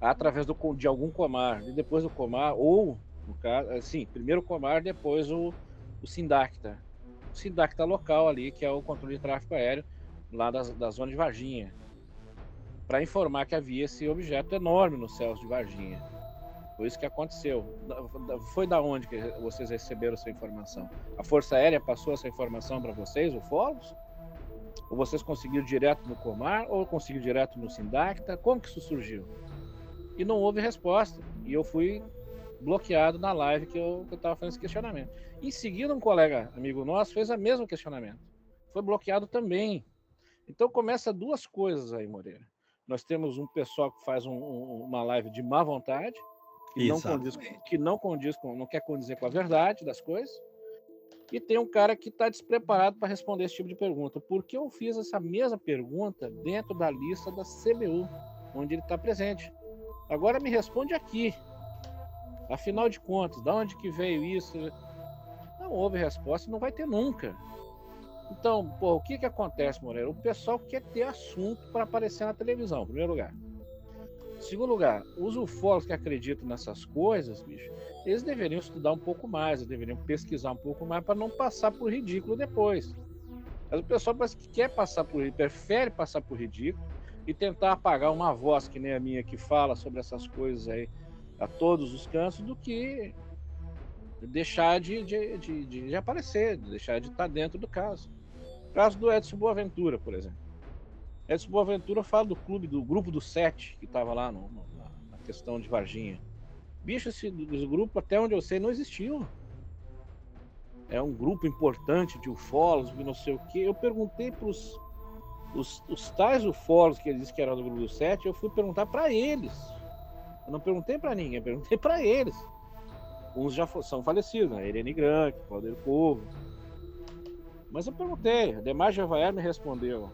Através 0.00 0.44
do, 0.44 0.54
de 0.76 0.86
algum 0.86 1.10
comar. 1.10 1.66
E 1.66 1.72
depois 1.72 2.04
do 2.04 2.10
comar, 2.10 2.54
ou, 2.54 2.98
no 3.26 3.34
caso, 3.34 3.70
assim, 3.70 4.04
primeiro 4.04 4.42
o 4.42 4.44
comar, 4.44 4.82
depois 4.82 5.30
o, 5.30 5.52
o 6.02 6.06
Sindacta. 6.06 6.78
O 7.32 7.36
Sindacta 7.36 7.84
local 7.84 8.28
ali, 8.28 8.50
que 8.50 8.64
é 8.64 8.70
o 8.70 8.82
controle 8.82 9.16
de 9.16 9.22
tráfego 9.22 9.54
aéreo 9.54 9.84
lá 10.32 10.50
da, 10.50 10.62
da 10.62 10.90
zona 10.90 11.10
de 11.10 11.16
Varginha, 11.16 11.72
para 12.86 13.02
informar 13.02 13.46
que 13.46 13.54
havia 13.54 13.84
esse 13.84 14.08
objeto 14.08 14.54
enorme 14.54 14.96
nos 14.96 15.16
céus 15.16 15.38
de 15.38 15.46
Varginha. 15.46 16.02
Foi 16.76 16.86
isso 16.86 16.98
que 16.98 17.06
aconteceu. 17.06 17.64
Foi 18.54 18.66
da 18.66 18.80
onde 18.80 19.06
que 19.06 19.18
vocês 19.42 19.68
receberam 19.68 20.14
essa 20.14 20.30
informação? 20.30 20.88
A 21.18 21.22
Força 21.22 21.56
Aérea 21.56 21.78
passou 21.78 22.14
essa 22.14 22.26
informação 22.26 22.80
para 22.80 22.92
vocês, 22.92 23.34
o 23.34 23.40
Folos? 23.42 23.94
Ou 24.90 24.96
vocês 24.96 25.22
conseguiram 25.22 25.64
direto 25.64 26.08
no 26.08 26.16
Comar? 26.16 26.66
Ou 26.70 26.86
conseguiram 26.86 27.22
direto 27.22 27.58
no 27.58 27.68
Sindacta? 27.68 28.36
Como 28.36 28.60
que 28.60 28.68
isso 28.68 28.80
surgiu? 28.80 29.26
E 30.16 30.24
não 30.24 30.36
houve 30.36 30.60
resposta. 30.60 31.20
E 31.44 31.52
eu 31.52 31.62
fui 31.62 32.02
bloqueado 32.60 33.18
na 33.18 33.32
live 33.32 33.66
que 33.66 33.78
eu, 33.78 34.06
estava 34.10 34.34
fazendo 34.34 34.52
esse 34.52 34.60
questionamento. 34.60 35.10
Em 35.42 35.50
seguida, 35.50 35.94
um 35.94 36.00
colega 36.00 36.52
amigo 36.54 36.84
nosso 36.84 37.14
fez 37.14 37.30
o 37.30 37.38
mesmo 37.38 37.66
questionamento. 37.66 38.18
Foi 38.72 38.82
bloqueado 38.82 39.26
também. 39.26 39.84
Então 40.48 40.68
começa 40.68 41.12
duas 41.12 41.46
coisas 41.46 41.92
aí, 41.94 42.06
Moreira. 42.06 42.46
Nós 42.86 43.04
temos 43.04 43.38
um 43.38 43.46
pessoal 43.46 43.90
que 43.90 44.04
faz 44.04 44.26
um, 44.26 44.32
um, 44.32 44.82
uma 44.82 45.02
live 45.02 45.30
de 45.30 45.42
má 45.42 45.62
vontade, 45.62 46.16
que 46.74 46.88
não, 46.88 47.00
condiz, 47.00 47.36
que 47.66 47.78
não 47.78 47.98
condiz 47.98 48.36
com, 48.36 48.54
não 48.54 48.66
quer 48.66 48.80
condizer 48.80 49.16
com 49.16 49.26
a 49.26 49.30
verdade 49.30 49.84
das 49.84 50.00
coisas. 50.00 50.30
E 51.32 51.40
tem 51.40 51.56
um 51.56 51.70
cara 51.70 51.96
que 51.96 52.08
está 52.08 52.28
despreparado 52.28 52.98
para 52.98 53.08
responder 53.08 53.44
esse 53.44 53.54
tipo 53.54 53.68
de 53.68 53.76
pergunta. 53.76 54.20
Por 54.20 54.44
que 54.44 54.56
eu 54.56 54.68
fiz 54.68 54.96
essa 54.98 55.20
mesma 55.20 55.56
pergunta 55.56 56.28
dentro 56.42 56.76
da 56.76 56.90
lista 56.90 57.30
da 57.30 57.44
CBU, 57.44 58.08
onde 58.54 58.74
ele 58.74 58.82
está 58.82 58.98
presente? 58.98 59.52
Agora 60.08 60.40
me 60.40 60.50
responde 60.50 60.92
aqui. 60.92 61.32
Afinal 62.50 62.88
de 62.88 62.98
contas, 62.98 63.40
da 63.44 63.54
onde 63.54 63.76
que 63.76 63.90
veio 63.92 64.24
isso? 64.24 64.58
Não 65.70 65.76
houve 65.76 65.98
resposta, 65.98 66.50
não 66.50 66.58
vai 66.58 66.72
ter 66.72 66.84
nunca. 66.84 67.32
Então, 68.32 68.68
pô, 68.80 68.94
o 68.94 69.00
que 69.00 69.16
que 69.16 69.24
acontece, 69.24 69.80
Moreira? 69.80 70.10
O 70.10 70.14
pessoal 70.14 70.58
quer 70.58 70.82
ter 70.82 71.02
assunto 71.02 71.60
para 71.72 71.84
aparecer 71.84 72.24
na 72.24 72.34
televisão, 72.34 72.82
em 72.82 72.86
primeiro 72.86 73.12
lugar. 73.12 73.32
Segundo 74.40 74.70
lugar, 74.70 75.04
os 75.16 75.36
ufólogos 75.36 75.86
que 75.86 75.92
acreditam 75.92 76.48
nessas 76.48 76.84
coisas, 76.86 77.40
bicho, 77.42 77.70
eles 78.04 78.24
deveriam 78.24 78.58
estudar 78.58 78.90
um 78.90 78.98
pouco 78.98 79.28
mais, 79.28 79.60
eles 79.60 79.68
deveriam 79.68 79.96
pesquisar 79.96 80.50
um 80.50 80.56
pouco 80.56 80.84
mais 80.84 81.04
para 81.04 81.14
não 81.14 81.30
passar 81.30 81.70
por 81.70 81.92
ridículo 81.92 82.36
depois. 82.36 82.92
Mas 83.70 83.80
o 83.80 83.84
pessoal 83.84 84.16
parece 84.16 84.36
que 84.36 84.48
quer 84.48 84.70
passar 84.70 85.04
por 85.04 85.30
prefere 85.32 85.90
passar 85.90 86.20
por 86.20 86.36
ridículo 86.36 86.84
e 87.28 87.32
tentar 87.32 87.72
apagar 87.72 88.12
uma 88.12 88.34
voz 88.34 88.66
que 88.66 88.80
nem 88.80 88.92
a 88.92 88.98
minha 88.98 89.22
que 89.22 89.36
fala 89.36 89.76
sobre 89.76 90.00
essas 90.00 90.26
coisas 90.26 90.66
aí 90.66 90.88
a 91.38 91.46
todos 91.46 91.94
os 91.94 92.08
cantos 92.08 92.40
do 92.40 92.56
que 92.56 93.14
deixar 94.26 94.80
de, 94.80 95.02
de, 95.02 95.38
de, 95.38 95.64
de 95.64 95.96
aparecer, 95.96 96.56
deixar 96.56 97.00
de 97.00 97.08
estar 97.08 97.28
dentro 97.28 97.58
do 97.58 97.66
caso. 97.66 98.10
O 98.70 98.72
caso 98.72 98.98
do 98.98 99.12
Edson 99.12 99.36
Boaventura, 99.36 99.98
por 99.98 100.14
exemplo. 100.14 100.38
Edson 101.28 101.50
Boaventura 101.50 102.02
fala 102.02 102.26
do 102.26 102.36
clube, 102.36 102.66
do 102.66 102.82
grupo 102.82 103.10
do 103.10 103.20
Sete, 103.20 103.76
que 103.78 103.84
estava 103.84 104.12
lá 104.12 104.30
no, 104.30 104.48
no, 104.48 104.64
na 105.10 105.18
questão 105.18 105.60
de 105.60 105.68
Varginha. 105.68 106.20
Bicho, 106.84 107.08
esse, 107.08 107.30
grupo, 107.30 107.98
até 107.98 108.20
onde 108.20 108.34
eu 108.34 108.40
sei, 108.40 108.58
não 108.58 108.70
existiu. 108.70 109.26
É 110.88 111.00
um 111.00 111.12
grupo 111.12 111.46
importante 111.46 112.18
de 112.20 112.28
ufólogos, 112.28 112.92
não 112.94 113.14
sei 113.14 113.34
o 113.34 113.38
quê. 113.50 113.60
Eu 113.60 113.74
perguntei 113.74 114.30
para 114.32 114.46
os, 114.46 114.76
os 115.54 116.10
tais 116.10 116.44
ufólogos 116.44 116.98
que 116.98 117.08
eles 117.08 117.30
que 117.30 117.40
eram 117.40 117.56
do 117.56 117.62
grupo 117.62 117.80
do 117.80 117.88
Sete, 117.88 118.26
eu 118.26 118.34
fui 118.34 118.50
perguntar 118.50 118.86
para 118.86 119.12
eles 119.12 119.52
eu 120.50 120.52
não 120.52 120.60
perguntei 120.60 120.98
para 120.98 121.14
ninguém, 121.14 121.40
perguntei 121.40 121.78
para 121.78 122.02
eles. 122.02 122.34
Uns 123.36 123.54
já 123.54 123.66
são 123.82 124.02
falecidos, 124.02 124.56
né? 124.56 124.68
Irene 124.68 124.92
Granque, 124.92 125.38
Claudio 125.46 125.76
Povo. 125.84 126.22
Mas 127.70 127.86
eu 127.86 127.92
perguntei, 127.92 128.54
Demar 128.60 128.92
Javaer 128.92 129.32
me 129.32 129.40
respondeu. 129.40 130.10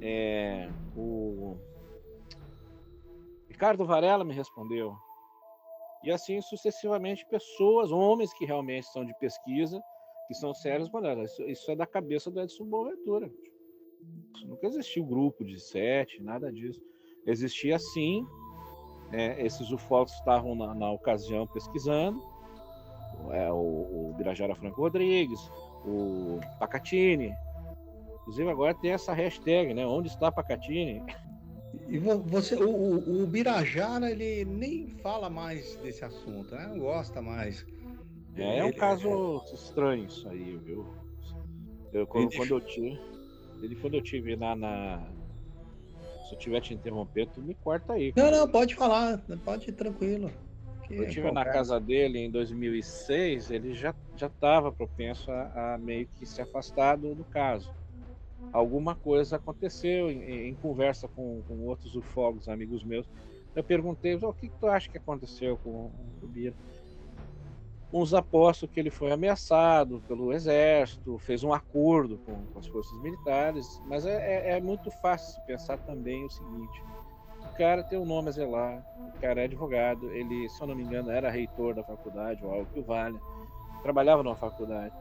É, 0.00 0.68
o 0.96 1.56
Ricardo 3.48 3.84
Varela 3.84 4.24
me 4.24 4.34
respondeu. 4.34 4.96
E 6.02 6.10
assim 6.10 6.40
sucessivamente, 6.40 7.26
pessoas, 7.26 7.92
homens 7.92 8.32
que 8.32 8.44
realmente 8.44 8.86
são 8.86 9.04
de 9.04 9.14
pesquisa, 9.18 9.80
que 10.26 10.34
são 10.34 10.52
sérios, 10.52 10.90
mandaram. 10.90 11.22
Isso, 11.22 11.42
isso 11.44 11.70
é 11.70 11.76
da 11.76 11.86
cabeça 11.86 12.30
do 12.30 12.40
Edson 12.40 12.64
Boaventura. 12.64 13.30
Nunca 14.44 14.66
existiu 14.66 15.04
grupo 15.04 15.44
de 15.44 15.60
sete, 15.60 16.22
nada 16.22 16.50
disso. 16.50 16.80
Existia 17.26 17.78
sim 17.78 18.26
né? 19.10 19.44
Esses 19.44 19.70
ufólogos 19.70 20.14
estavam 20.14 20.54
na, 20.54 20.74
na 20.74 20.90
ocasião 20.90 21.46
pesquisando, 21.46 22.22
é, 23.30 23.50
o, 23.50 24.10
o 24.10 24.14
Birajara 24.16 24.54
Franco 24.54 24.80
Rodrigues, 24.80 25.40
o 25.84 26.40
Pacatini. 26.58 27.32
Inclusive 28.20 28.50
agora 28.50 28.74
tem 28.74 28.92
essa 28.92 29.12
hashtag, 29.12 29.74
né? 29.74 29.86
Onde 29.86 30.08
está 30.08 30.30
Pacatini? 30.30 31.02
E 31.88 31.98
você, 31.98 32.54
o, 32.54 32.70
o, 32.70 33.22
o 33.22 33.26
Birajara, 33.26 34.10
ele 34.10 34.44
nem 34.44 34.88
fala 35.02 35.28
mais 35.28 35.76
desse 35.76 36.04
assunto, 36.04 36.54
né? 36.54 36.66
Não 36.68 36.78
gosta 36.78 37.20
mais. 37.20 37.66
É, 38.36 38.58
é 38.58 38.64
um 38.64 38.72
caso 38.72 39.42
é... 39.50 39.54
estranho 39.54 40.06
isso 40.06 40.28
aí, 40.28 40.56
viu? 40.64 40.86
Eu, 41.92 42.06
quando, 42.06 42.34
quando 42.36 42.50
eu 42.50 42.60
tive, 42.60 43.00
ele 43.62 43.74
quando 43.74 43.94
eu 43.94 44.02
tive 44.02 44.36
lá 44.36 44.54
na, 44.54 45.04
se 46.30 46.36
eu 46.36 46.38
tiver 46.38 46.60
te 46.60 46.72
interrompendo, 46.72 47.32
tu 47.34 47.42
me 47.42 47.54
corta 47.54 47.94
aí. 47.94 48.12
Cara. 48.12 48.30
Não, 48.30 48.38
não, 48.38 48.48
pode 48.48 48.76
falar, 48.76 49.20
pode 49.44 49.68
ir 49.68 49.72
tranquilo. 49.72 50.30
Eu 50.90 51.04
estive 51.04 51.28
é 51.28 51.32
na 51.32 51.44
casa 51.44 51.78
dele 51.78 52.18
em 52.18 52.30
2006, 52.30 53.50
ele 53.50 53.74
já 53.74 53.94
já 54.16 54.26
estava 54.26 54.70
propenso 54.70 55.30
a, 55.30 55.74
a, 55.74 55.78
meio 55.78 56.06
que 56.16 56.26
se 56.26 56.42
afastar 56.42 56.96
do, 56.96 57.14
do 57.14 57.24
caso. 57.24 57.72
Alguma 58.52 58.94
coisa 58.94 59.36
aconteceu 59.36 60.10
em, 60.10 60.48
em 60.48 60.54
conversa 60.54 61.08
com, 61.08 61.42
com 61.46 61.66
outros 61.66 61.94
ufólogos, 61.94 62.48
amigos 62.48 62.82
meus. 62.84 63.08
Eu 63.54 63.64
perguntei, 63.64 64.14
o 64.14 64.32
que, 64.32 64.48
que 64.48 64.58
tu 64.58 64.66
acha 64.66 64.90
que 64.90 64.98
aconteceu 64.98 65.56
com 65.58 65.90
o 66.22 66.26
Bira? 66.26 66.54
uns 67.92 68.14
apostam 68.14 68.68
que 68.68 68.78
ele 68.78 68.90
foi 68.90 69.10
ameaçado 69.10 70.02
pelo 70.06 70.32
exército, 70.32 71.18
fez 71.18 71.42
um 71.42 71.52
acordo 71.52 72.18
com, 72.18 72.34
com 72.46 72.58
as 72.58 72.66
forças 72.66 72.96
militares, 73.02 73.80
mas 73.86 74.06
é, 74.06 74.14
é, 74.14 74.50
é, 74.56 74.60
muito 74.60 74.90
fácil 74.90 75.40
pensar 75.44 75.78
também 75.78 76.24
o 76.24 76.30
seguinte: 76.30 76.82
o 77.50 77.56
cara 77.56 77.82
tem 77.82 77.98
um 77.98 78.04
nome 78.06 78.28
a 78.28 78.32
zelar, 78.32 78.78
o 79.04 79.20
cara 79.20 79.42
é 79.42 79.44
advogado, 79.44 80.10
ele, 80.12 80.48
se 80.48 80.62
eu 80.62 80.66
não 80.68 80.74
me 80.74 80.82
engano, 80.84 81.10
era 81.10 81.30
reitor 81.30 81.74
da 81.74 81.82
faculdade, 81.82 82.44
ou 82.44 82.52
algo 82.52 82.70
que 82.72 82.78
o 82.78 82.84
valha, 82.84 83.20
trabalhava 83.82 84.22
numa 84.22 84.36
faculdade. 84.36 84.94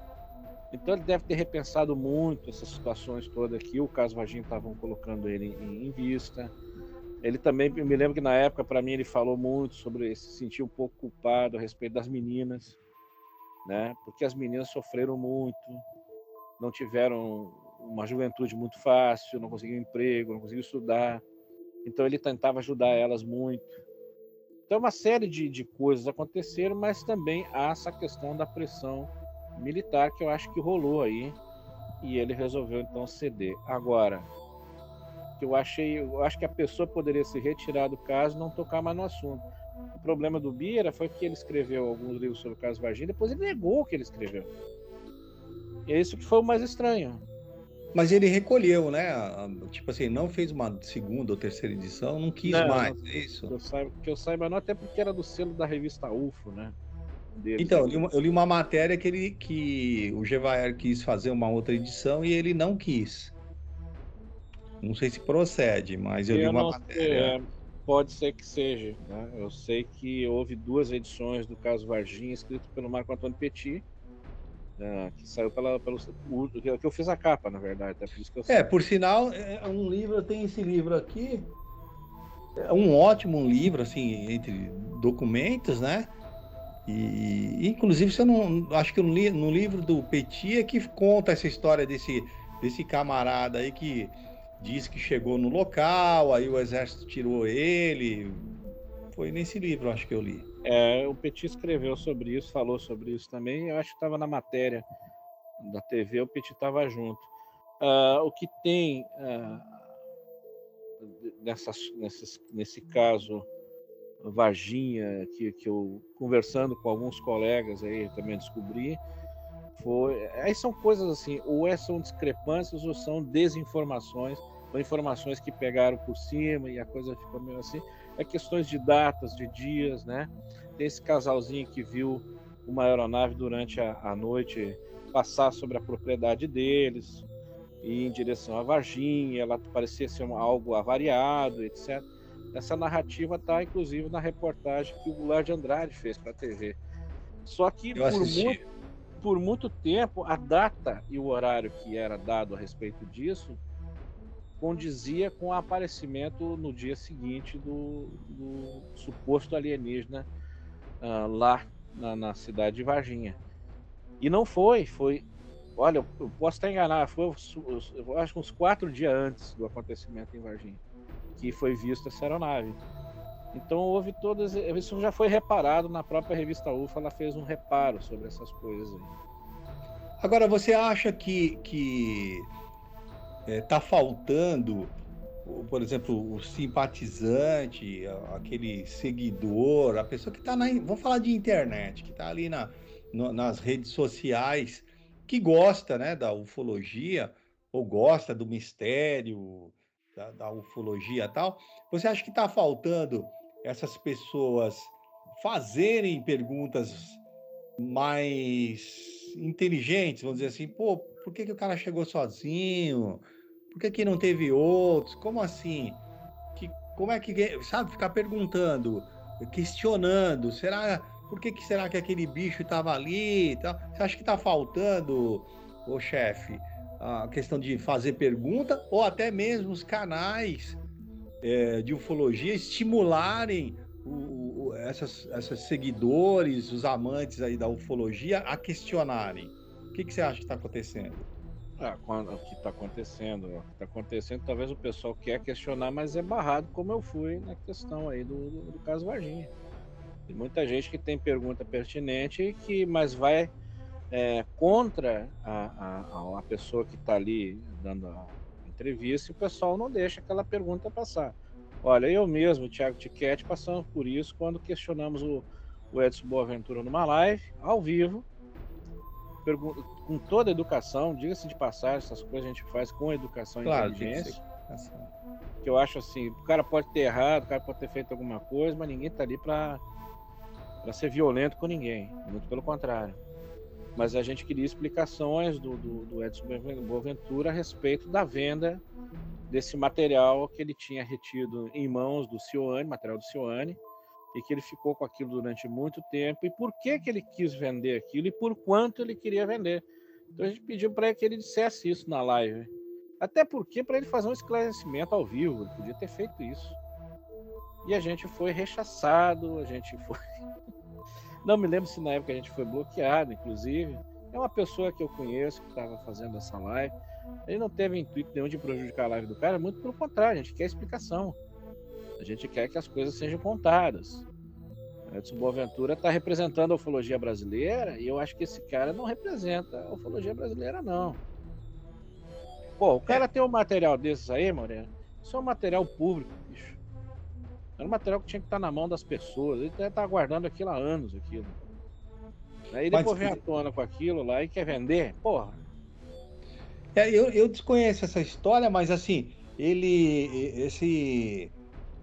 Então 0.74 0.96
ele 0.96 1.04
deve 1.04 1.24
ter 1.24 1.36
repensado 1.36 1.96
muito 1.96 2.50
essas 2.50 2.70
situações 2.70 3.28
todas 3.28 3.60
aqui. 3.60 3.80
O 3.80 3.88
caso 3.88 4.16
Varginho 4.16 4.44
estavam 4.44 4.76
colocando 4.76 5.28
ele 5.30 5.46
em, 5.46 5.88
em 5.88 5.92
vista. 5.92 6.52
Ele 7.22 7.38
também, 7.38 7.70
me 7.70 7.96
lembro 7.96 8.14
que 8.14 8.22
na 8.22 8.34
época, 8.34 8.64
para 8.64 8.82
mim, 8.82 8.94
ele 8.94 9.04
falou 9.04 9.36
muito 9.36 9.76
sobre 9.76 10.16
se 10.16 10.38
sentir 10.38 10.64
um 10.64 10.68
pouco 10.68 10.96
culpado 10.98 11.58
a 11.58 11.60
respeito 11.60 11.94
das 11.94 12.08
meninas, 12.08 12.78
né? 13.68 13.94
Porque 14.06 14.24
as 14.26 14.34
meninas 14.34 14.70
sofreram 14.70 15.18
muito, 15.18 15.58
não 16.62 16.72
tiveram 16.72 17.52
uma 17.80 18.06
juventude 18.06 18.56
muito 18.56 18.80
fácil, 18.80 19.40
não 19.40 19.50
conseguiam 19.50 19.82
emprego, 19.82 20.34
não 20.34 20.42
conseguiam 20.42 20.62
estudar. 20.62 21.22
Então 21.90 22.06
ele 22.06 22.20
tentava 22.20 22.60
ajudar 22.60 22.90
elas 22.90 23.24
muito. 23.24 23.64
Então 24.66 24.78
uma 24.78 24.92
série 24.92 25.28
de, 25.28 25.50
de 25.50 25.64
coisas 25.64 26.08
aconteceram, 26.08 26.76
mas 26.76 27.04
também 27.04 27.46
há 27.52 27.72
essa 27.72 27.92
questão 27.92 28.38
da 28.38 28.46
pressão 28.46 29.10
militar 29.58 30.12
que 30.16 30.24
eu 30.24 30.30
acho 30.30 30.54
que 30.54 30.62
rolou 30.62 31.02
aí 31.02 31.34
e 32.04 32.20
ele 32.20 32.34
resolveu 32.34 32.82
então 32.82 33.08
ceder. 33.08 33.56
Agora, 33.66 34.24
que 35.40 35.46
eu 35.46 35.56
achei, 35.56 36.00
eu 36.00 36.24
acho 36.24 36.38
que 36.38 36.46
a 36.46 36.50
pessoa 36.50 36.88
poderia 36.88 37.24
se 37.24 37.40
retirar 37.40 37.88
do 37.88 37.98
caso 37.98 38.38
não 38.38 38.52
tocar 38.52 38.82
mais 38.82 38.96
no 38.96 39.04
assunto. 39.04 39.44
O 39.96 40.00
problema 40.00 40.40
do 40.40 40.52
Bira 40.52 40.92
foi 40.92 41.10
que 41.10 41.26
ele 41.26 41.34
escreveu 41.34 41.88
alguns 41.88 42.18
livros 42.18 42.40
sobre 42.40 42.58
o 42.58 42.62
caso 42.62 42.80
Varginha, 42.80 43.08
depois 43.08 43.32
ele 43.32 43.42
negou 43.42 43.84
que 43.84 43.96
ele 43.96 44.04
escreveu. 44.04 44.46
E 45.88 45.94
é 45.94 46.00
isso 46.00 46.16
que 46.16 46.24
foi 46.24 46.40
o 46.40 46.44
mais 46.44 46.62
estranho. 46.62 47.20
Mas 47.94 48.12
ele 48.12 48.28
recolheu, 48.28 48.92
né? 48.92 49.08
Tipo 49.72 49.92
assim, 49.92 50.10
não 50.10 50.30
fez 50.30 50.52
uma 50.52 50.78
segunda 50.82 51.34
ou 51.34 51.38
terceira 51.38 51.74
edição, 51.74 52.20
não 52.20 52.32
quis 52.32 52.52
não, 52.52 52.68
mais, 52.68 52.96
não, 52.96 53.08
é 53.10 53.18
isso? 53.18 53.48
Que 53.48 53.54
eu, 53.54 53.60
saiba, 53.60 53.92
que 54.04 54.10
eu 54.10 54.16
saiba, 54.16 54.50
não, 54.50 54.58
até 54.58 54.76
porque 54.76 55.02
era 55.02 55.12
do 55.12 55.24
selo 55.24 55.54
da 55.54 55.66
revista 55.66 56.12
UFO, 56.12 56.52
né? 56.52 56.72
Deles, 57.36 57.66
então, 57.66 57.80
eu 57.80 57.88
li, 57.88 57.98
uma, 57.98 58.10
eu 58.12 58.20
li, 58.20 58.30
uma, 58.30 58.46
matéria 58.46 58.98
que, 58.98 59.08
ele, 59.08 59.32
que 59.32 60.12
o 60.14 60.26
Gevaer 60.26 60.76
quis 60.76 61.04
fazer 61.04 61.32
uma 61.32 61.50
outra 61.50 61.74
edição 61.74 62.24
e 62.24 62.34
ele 62.34 62.54
não 62.54 62.76
quis. 62.76 63.34
Não 64.82 64.94
sei 64.94 65.10
se 65.10 65.20
procede, 65.20 65.98
mas 65.98 66.30
eu, 66.30 66.36
eu 66.36 66.42
li 66.42 66.48
uma 66.48 66.72
matéria. 66.72 67.02
Sei, 67.02 67.14
é, 67.14 67.42
pode 67.86 68.14
ser 68.14 68.34
que 68.34 68.46
seja. 68.46 68.96
Né? 69.08 69.32
Eu 69.36 69.50
sei 69.50 69.84
que 69.84 70.28
houve 70.28 70.56
duas 70.56 70.92
edições 70.92 71.48
do 71.48 71.56
caso 71.56 71.88
Varginha, 71.88 72.34
escrito 72.34 72.70
pelo 72.76 72.90
Marco 72.90 73.14
Antônio 73.14 73.38
Petit, 73.38 73.84
né? 74.80 75.12
que 75.18 75.28
saiu 75.28 75.52
pela, 75.52 75.80
pelo. 75.80 76.00
que 76.00 76.86
eu 76.86 76.92
fiz 76.92 77.10
a 77.10 77.18
capa, 77.18 77.50
na 77.50 77.60
verdade. 77.60 77.98
É 78.02 78.08
por, 78.08 78.20
isso 78.20 78.32
que 78.32 78.40
eu 78.40 78.44
é, 78.48 78.64
por 78.64 78.82
sinal, 78.82 79.32
é 79.34 79.68
um 79.68 79.90
livro, 79.90 80.24
tenho 80.24 80.46
esse 80.46 80.64
livro 80.64 80.96
aqui. 80.96 81.44
É 82.56 82.74
um 82.74 82.96
ótimo 82.96 83.46
livro, 83.46 83.82
assim, 83.82 84.32
entre 84.32 84.72
documentos, 85.02 85.80
né? 85.80 86.08
E, 86.88 87.68
inclusive, 87.68 88.12
você 88.12 88.26
não. 88.26 88.68
Acho 88.72 88.94
que 88.94 89.02
no, 89.02 89.14
no 89.14 89.52
livro 89.52 89.82
do 89.82 90.02
Petit 90.04 90.60
é 90.60 90.64
que 90.64 90.80
conta 90.88 91.32
essa 91.32 91.48
história 91.48 91.86
desse, 91.86 92.24
desse 92.62 92.84
camarada 92.84 93.60
aí 93.60 93.72
que 93.72 94.10
diz 94.62 94.88
que 94.88 95.00
chegou 95.00 95.38
no 95.38 95.50
local, 95.50 96.34
aí 96.34 96.50
o 96.50 96.58
exército 96.58 97.06
tirou 97.06 97.46
ele. 97.46 98.32
Foi 99.12 99.32
nesse 99.32 99.60
livro, 99.60 99.92
acho 99.92 100.08
que 100.08 100.14
eu 100.14 100.22
li. 100.22 100.49
É, 100.64 101.08
o 101.08 101.16
Petit 101.16 101.46
escreveu 101.46 101.96
sobre 101.96 102.36
isso, 102.36 102.52
falou 102.52 102.80
sobre 102.80 103.12
isso 103.12 103.30
também. 103.30 103.70
Eu 103.70 103.78
acho 103.78 103.90
que 103.90 103.96
estava 103.96 104.18
na 104.18 104.28
matéria 104.28 104.84
da 105.72 105.82
TV, 105.82 106.22
o 106.22 106.28
Petit 106.28 106.54
estava 106.54 106.88
junto. 106.90 107.20
Uh, 107.82 108.20
o 108.26 108.32
que 108.32 108.46
tem 108.62 109.04
uh, 109.04 109.60
nessas, 111.42 111.78
nesses, 111.96 112.40
nesse 112.54 112.82
caso 112.82 113.42
Varginha, 114.24 115.26
que, 115.38 115.52
que 115.54 115.70
eu 115.70 116.02
conversando 116.18 116.76
com 116.82 116.90
alguns 116.90 117.20
colegas 117.22 117.84
aí 117.84 118.10
também 118.16 118.38
descobri, 118.38 118.98
foi. 119.82 120.28
Aí 120.42 120.54
são 120.54 120.74
coisas 120.74 121.10
assim, 121.10 121.40
ou 121.46 121.68
é, 121.68 121.78
são 121.78 122.02
discrepâncias 122.02 122.84
ou 122.84 122.94
são 122.94 123.24
desinformações, 123.24 124.38
ou 124.74 124.80
informações 124.80 125.40
que 125.40 125.52
pegaram 125.52 125.98
por 126.00 126.18
cima 126.18 126.70
e 126.70 126.80
a 126.80 126.86
coisa 126.86 127.16
ficou 127.16 127.40
meio 127.40 127.60
assim. 127.60 127.82
É 128.20 128.24
questões 128.26 128.68
de 128.68 128.78
datas, 128.78 129.34
de 129.34 129.48
dias, 129.48 130.04
né? 130.04 130.30
Tem 130.78 130.86
esse 130.86 131.02
casalzinho 131.02 131.66
que 131.66 131.82
viu 131.82 132.22
uma 132.68 132.84
aeronave 132.84 133.34
durante 133.34 133.80
a, 133.80 133.98
a 134.04 134.14
noite 134.14 134.78
passar 135.14 135.52
sobre 135.52 135.78
a 135.78 135.82
propriedade 135.82 136.46
deles 136.46 137.26
e 137.82 138.06
em 138.06 138.12
direção 138.12 138.58
à 138.58 138.64
Varginha, 138.64 139.42
ela 139.42 139.58
parecia 139.58 140.08
ser 140.10 140.24
algo 140.24 140.76
avariado, 140.76 141.64
etc. 141.64 142.04
Essa 142.54 142.76
narrativa 142.76 143.38
está, 143.38 143.64
inclusive, 143.64 144.10
na 144.10 144.20
reportagem 144.20 144.94
que 145.02 145.10
o 145.10 145.14
Goulart 145.14 145.46
de 145.46 145.54
Andrade 145.54 145.96
fez 145.96 146.18
para 146.18 146.32
a 146.32 146.36
TV. 146.36 146.76
Só 147.46 147.72
que 147.72 147.94
por 147.94 148.12
muito, 148.12 148.68
por 149.22 149.40
muito 149.40 149.70
tempo, 149.70 150.26
a 150.26 150.36
data 150.36 151.04
e 151.10 151.18
o 151.18 151.28
horário 151.28 151.72
que 151.72 151.98
era 151.98 152.18
dado 152.18 152.54
a 152.54 152.58
respeito 152.58 153.06
disso 153.06 153.58
condizia 154.60 155.32
com 155.32 155.48
o 155.48 155.54
aparecimento 155.54 156.58
no 156.58 156.74
dia 156.74 156.96
seguinte 156.96 157.58
do, 157.58 158.10
do 158.28 158.82
suposto 158.96 159.56
alienígena 159.56 160.28
uh, 161.02 161.28
lá 161.28 161.66
na, 161.96 162.16
na, 162.16 162.34
cidade 162.34 162.76
de 162.76 162.84
Varginha. 162.84 163.36
E 164.22 164.30
não 164.30 164.46
foi, 164.46 164.86
foi. 164.86 165.24
Olha, 165.78 166.06
eu 166.20 166.30
posso 166.38 166.58
estar 166.58 166.70
enganado, 166.70 167.10
foi 167.10 167.34
eu 167.96 168.18
acho 168.18 168.38
uns 168.38 168.52
quatro 168.52 168.92
dias 168.92 169.14
antes 169.14 169.54
do 169.54 169.66
acontecimento 169.66 170.36
em 170.36 170.42
Varginha 170.42 170.76
que 171.40 171.52
foi 171.52 171.76
vista 171.76 172.10
essa 172.10 172.26
aeronave. 172.26 172.74
Então 173.56 173.80
houve 173.80 174.14
todas. 174.22 174.54
Isso 174.54 175.00
já 175.02 175.12
foi 175.12 175.28
reparado 175.28 175.90
na 175.90 176.04
própria 176.04 176.36
revista 176.36 176.72
UFA, 176.72 177.00
ela 177.00 177.12
fez 177.12 177.36
um 177.36 177.44
reparo 177.44 178.02
sobre 178.02 178.28
essas 178.28 178.52
coisas 178.52 178.94
aí. 178.94 179.02
Agora, 180.22 180.48
você 180.48 180.74
acha 180.74 181.12
que, 181.14 181.56
que 181.64 182.42
é, 183.50 183.62
tá 183.62 183.80
faltando, 183.80 184.88
por 185.70 185.82
exemplo, 185.82 186.36
o 186.36 186.40
simpatizante, 186.40 188.04
aquele 188.36 188.86
seguidor, 188.86 189.98
a 189.98 190.04
pessoa 190.04 190.32
que 190.32 190.40
está 190.40 190.56
na. 190.56 190.68
Vamos 190.68 191.02
falar 191.02 191.18
de 191.18 191.32
internet, 191.32 192.04
que 192.04 192.12
está 192.12 192.28
ali 192.28 192.48
na, 192.48 192.70
no, 193.12 193.34
nas 193.34 193.60
redes 193.60 193.92
sociais, 193.92 194.84
que 195.26 195.40
gosta 195.40 195.98
né, 195.98 196.16
da 196.16 196.32
ufologia, 196.32 197.34
ou 197.72 197.84
gosta 197.84 198.36
do 198.36 198.46
mistério, 198.46 199.74
da, 200.16 200.32
da 200.32 200.52
ufologia 200.52 201.26
e 201.26 201.30
tal, 201.30 201.58
você 201.92 202.08
acha 202.08 202.24
que 202.24 202.30
está 202.30 202.48
faltando 202.48 203.26
essas 203.64 203.98
pessoas 203.98 204.78
fazerem 205.42 206.22
perguntas 206.22 206.94
mais 207.78 209.10
inteligentes, 209.38 210.24
vamos 210.24 210.40
dizer 210.40 210.50
assim, 210.50 210.68
pô, 210.68 210.98
por 211.24 211.34
que, 211.34 211.46
que 211.46 211.52
o 211.52 211.56
cara 211.56 211.78
chegou 211.78 212.06
sozinho? 212.06 213.20
Por 213.80 213.84
que, 213.84 213.92
que 213.92 214.06
não 214.06 214.18
teve 214.18 214.52
outros? 214.52 215.16
Como 215.16 215.42
assim? 215.42 215.94
Que, 216.58 216.70
como 216.98 217.14
é 217.14 217.20
que, 217.22 217.64
sabe, 217.64 217.90
ficar 217.90 218.10
perguntando, 218.10 219.02
questionando, 219.54 220.52
será, 220.52 221.00
por 221.30 221.40
que, 221.40 221.50
que 221.50 221.64
será 221.64 221.88
que 221.88 221.96
aquele 221.96 222.28
bicho 222.28 222.62
estava 222.62 222.94
ali? 222.94 223.56
Você 223.56 224.04
acha 224.04 224.16
que 224.18 224.22
está 224.22 224.38
faltando, 224.38 225.46
o 225.88 225.98
chefe, 225.98 226.60
a 227.00 227.30
questão 227.30 227.58
de 227.58 227.78
fazer 227.78 228.14
pergunta, 228.14 228.86
ou 228.92 229.02
até 229.02 229.32
mesmo 229.32 229.72
os 229.72 229.82
canais 229.82 230.78
é, 231.42 231.82
de 231.82 231.94
ufologia 231.94 232.54
estimularem 232.54 233.78
o, 234.04 234.10
o, 234.68 234.76
essas, 234.76 235.26
essas 235.32 235.62
seguidores, 235.62 236.74
os 236.74 236.84
amantes 236.84 237.42
aí 237.42 237.56
da 237.56 237.70
ufologia 237.70 238.40
a 238.40 238.58
questionarem. 238.58 239.50
O 239.88 239.94
que, 239.94 240.04
que 240.04 240.14
você 240.14 240.22
acha 240.22 240.36
que 240.36 240.44
está 240.44 240.56
acontecendo? 240.56 241.16
Ah, 241.82 241.98
o 242.08 242.38
que 242.38 242.56
está 242.56 242.70
acontecendo? 242.70 243.46
O 243.46 243.62
que 243.62 243.72
está 243.72 243.86
acontecendo, 243.86 244.44
talvez 244.46 244.70
o 244.70 244.76
pessoal 244.76 245.16
quer 245.16 245.40
questionar, 245.40 245.92
mas 245.92 246.18
é 246.18 246.22
barrado, 246.22 246.68
como 246.74 246.92
eu 246.92 247.02
fui 247.02 247.40
na 247.40 247.56
questão 247.56 248.10
aí 248.10 248.22
do, 248.22 248.50
do, 248.50 248.72
do 248.74 248.80
caso 248.80 249.06
Varginha. 249.06 249.50
Tem 250.28 250.36
muita 250.36 250.68
gente 250.68 250.90
que 250.90 250.98
tem 250.98 251.18
pergunta 251.18 251.64
pertinente, 251.64 252.54
que 252.66 252.86
mas 252.86 253.14
vai 253.14 253.50
é, 254.12 254.46
contra 254.58 255.30
a, 255.44 256.36
a, 256.36 256.40
a, 256.40 256.42
pessoa 256.42 256.84
que 256.84 256.96
está 256.96 257.16
ali 257.16 257.56
dando 257.82 258.08
a 258.08 258.28
entrevista 258.68 259.32
e 259.32 259.34
o 259.34 259.36
pessoal 259.36 259.78
não 259.78 259.90
deixa 259.90 260.20
aquela 260.20 260.44
pergunta 260.44 260.92
passar. 260.92 261.34
Olha, 261.82 262.08
eu 262.08 262.28
mesmo, 262.28 262.68
Thiago 262.68 262.98
Tiquete, 262.98 263.46
passamos 263.46 263.86
por 263.94 264.06
isso 264.06 264.36
quando 264.36 264.60
questionamos 264.60 265.24
o, 265.24 265.42
o 265.94 266.02
Edson 266.02 266.28
Boaventura 266.28 266.84
numa 266.84 267.06
live, 267.06 267.44
ao 267.62 267.82
vivo, 267.82 268.24
com 270.06 270.18
toda 270.18 270.50
a 270.50 270.54
educação, 270.54 271.16
diga-se 271.16 271.48
de 271.48 271.56
passar, 271.56 271.98
essas 271.98 272.22
coisas 272.22 272.46
a 272.46 272.54
gente 272.54 272.64
faz 272.72 272.92
com 272.92 273.14
educação 273.14 273.64
claro, 273.64 273.92
e 273.92 273.96
inteligência. 273.96 274.34
Que, 274.34 275.64
que 275.64 275.70
eu 275.70 275.78
acho 275.78 276.00
assim, 276.00 276.30
o 276.30 276.44
cara 276.44 276.64
pode 276.64 276.92
ter 276.92 277.02
errado, 277.02 277.44
o 277.44 277.48
cara 277.48 277.62
pode 277.62 277.80
ter 277.80 277.90
feito 277.90 278.12
alguma 278.12 278.40
coisa, 278.40 278.78
mas 278.78 278.88
ninguém 278.88 279.08
está 279.08 279.24
ali 279.24 279.38
para 279.38 279.80
ser 280.92 281.10
violento 281.10 281.58
com 281.58 281.68
ninguém. 281.68 282.12
Muito 282.30 282.48
pelo 282.48 282.62
contrário 282.62 283.16
mas 284.00 284.16
a 284.16 284.24
gente 284.24 284.46
queria 284.46 284.64
explicações 284.64 285.60
do, 285.60 285.76
do, 285.76 286.06
do 286.06 286.24
Edson 286.24 286.46
Boaventura 286.88 287.50
a 287.50 287.54
respeito 287.54 288.08
da 288.08 288.24
venda 288.24 288.82
desse 289.50 289.76
material 289.76 290.48
que 290.48 290.62
ele 290.62 290.74
tinha 290.74 291.04
retido 291.04 291.70
em 291.74 291.86
mãos 291.86 292.26
do 292.28 292.40
Cioane, 292.40 292.88
material 292.88 293.18
do 293.18 293.24
Cioane, 293.26 293.76
e 294.36 294.42
que 294.42 294.54
ele 294.54 294.62
ficou 294.62 294.96
com 294.96 295.06
aquilo 295.06 295.32
durante 295.32 295.68
muito 295.68 296.02
tempo, 296.12 296.40
e 296.44 296.52
por 296.52 296.72
que, 296.82 297.00
que 297.00 297.10
ele 297.10 297.22
quis 297.22 297.54
vender 297.54 297.98
aquilo 297.98 298.28
e 298.28 298.32
por 298.32 298.56
quanto 298.56 299.02
ele 299.02 299.16
queria 299.16 299.46
vender. 299.46 299.84
Então 300.32 300.46
a 300.46 300.50
gente 300.50 300.62
pediu 300.62 300.92
para 300.92 301.14
que 301.14 301.26
ele 301.26 301.38
dissesse 301.38 301.90
isso 301.90 302.10
na 302.10 302.22
live. 302.22 302.68
Até 303.20 303.44
porque 303.44 303.84
para 303.84 303.98
ele 303.98 304.06
fazer 304.06 304.30
um 304.30 304.34
esclarecimento 304.34 305.14
ao 305.14 305.26
vivo, 305.26 305.64
ele 305.64 305.76
podia 305.76 305.94
ter 305.96 306.08
feito 306.08 306.42
isso. 306.44 306.74
E 307.88 307.96
a 307.96 308.00
gente 308.00 308.28
foi 308.28 308.52
rechaçado, 308.52 309.58
a 309.58 309.66
gente 309.66 309.98
foi 310.06 310.18
não 311.46 311.58
me 311.58 311.68
lembro 311.68 311.90
se 311.90 312.00
na 312.00 312.12
época 312.12 312.32
a 312.32 312.36
gente 312.36 312.52
foi 312.52 312.66
bloqueado, 312.66 313.34
inclusive. 313.34 313.98
É 314.32 314.38
uma 314.38 314.50
pessoa 314.50 314.92
que 314.92 315.02
eu 315.02 315.10
conheço 315.10 315.62
que 315.64 315.70
estava 315.70 315.98
fazendo 316.00 316.38
essa 316.38 316.58
live. 316.58 316.94
Ele 317.48 317.58
não 317.58 317.70
teve 317.70 317.98
intuito 317.98 318.32
nenhum 318.34 318.48
de 318.48 318.58
prejudicar 318.58 319.06
a 319.06 319.10
live 319.10 319.28
do 319.28 319.36
cara, 319.36 319.58
muito 319.58 319.82
pelo 319.82 319.94
contrário, 319.94 320.40
a 320.40 320.44
gente 320.44 320.54
quer 320.54 320.66
explicação. 320.66 321.34
A 322.20 322.24
gente 322.24 322.48
quer 322.48 322.68
que 322.68 322.78
as 322.78 322.88
coisas 322.88 323.16
sejam 323.16 323.40
contadas. 323.40 324.26
Edson 325.14 325.38
Boaventura 325.38 325.94
está 325.94 326.10
representando 326.10 326.72
a 326.72 326.76
ufologia 326.76 327.18
brasileira 327.18 327.98
e 328.00 328.08
eu 328.08 328.20
acho 328.20 328.36
que 328.36 328.44
esse 328.44 328.62
cara 328.62 328.94
não 328.94 329.06
representa 329.06 329.82
a 329.82 329.94
ufologia 329.94 330.34
brasileira, 330.34 330.82
não. 330.82 331.16
Pô, 332.78 332.96
o 332.96 333.02
cara 333.02 333.28
tem 333.28 333.42
um 333.42 333.48
material 333.48 333.98
desses 333.98 334.30
aí, 334.30 334.52
Moreno, 334.52 334.88
isso 335.24 335.36
é 335.36 335.40
um 335.40 335.44
material 335.44 335.86
público, 335.86 336.32
bicho. 336.48 336.78
Era 337.78 337.88
um 337.88 337.92
material 337.92 338.22
que 338.22 338.28
tinha 338.28 338.40
que 338.40 338.46
estar 338.46 338.60
na 338.60 338.72
mão 338.72 338.88
das 338.88 339.04
pessoas. 339.04 339.60
Ele 339.60 339.72
estar 339.80 340.06
guardando 340.06 340.46
aquilo 340.46 340.70
há 340.70 340.76
anos, 340.76 341.16
aquilo. 341.16 341.46
Aí 342.74 342.90
depois 342.90 343.18
Mas... 343.18 343.20
vem 343.20 343.28
à 343.30 343.36
tona 343.36 343.72
com 343.72 343.82
aquilo 343.82 344.22
lá 344.22 344.44
e 344.44 344.48
quer 344.48 344.66
vender, 344.66 345.16
porra. 345.24 345.54
É, 346.96 347.10
eu, 347.10 347.30
eu 347.30 347.48
desconheço 347.48 348.06
essa 348.06 348.20
história, 348.20 348.70
mas 348.70 348.92
assim, 348.92 349.32
ele. 349.58 350.26
Esse, 350.56 351.52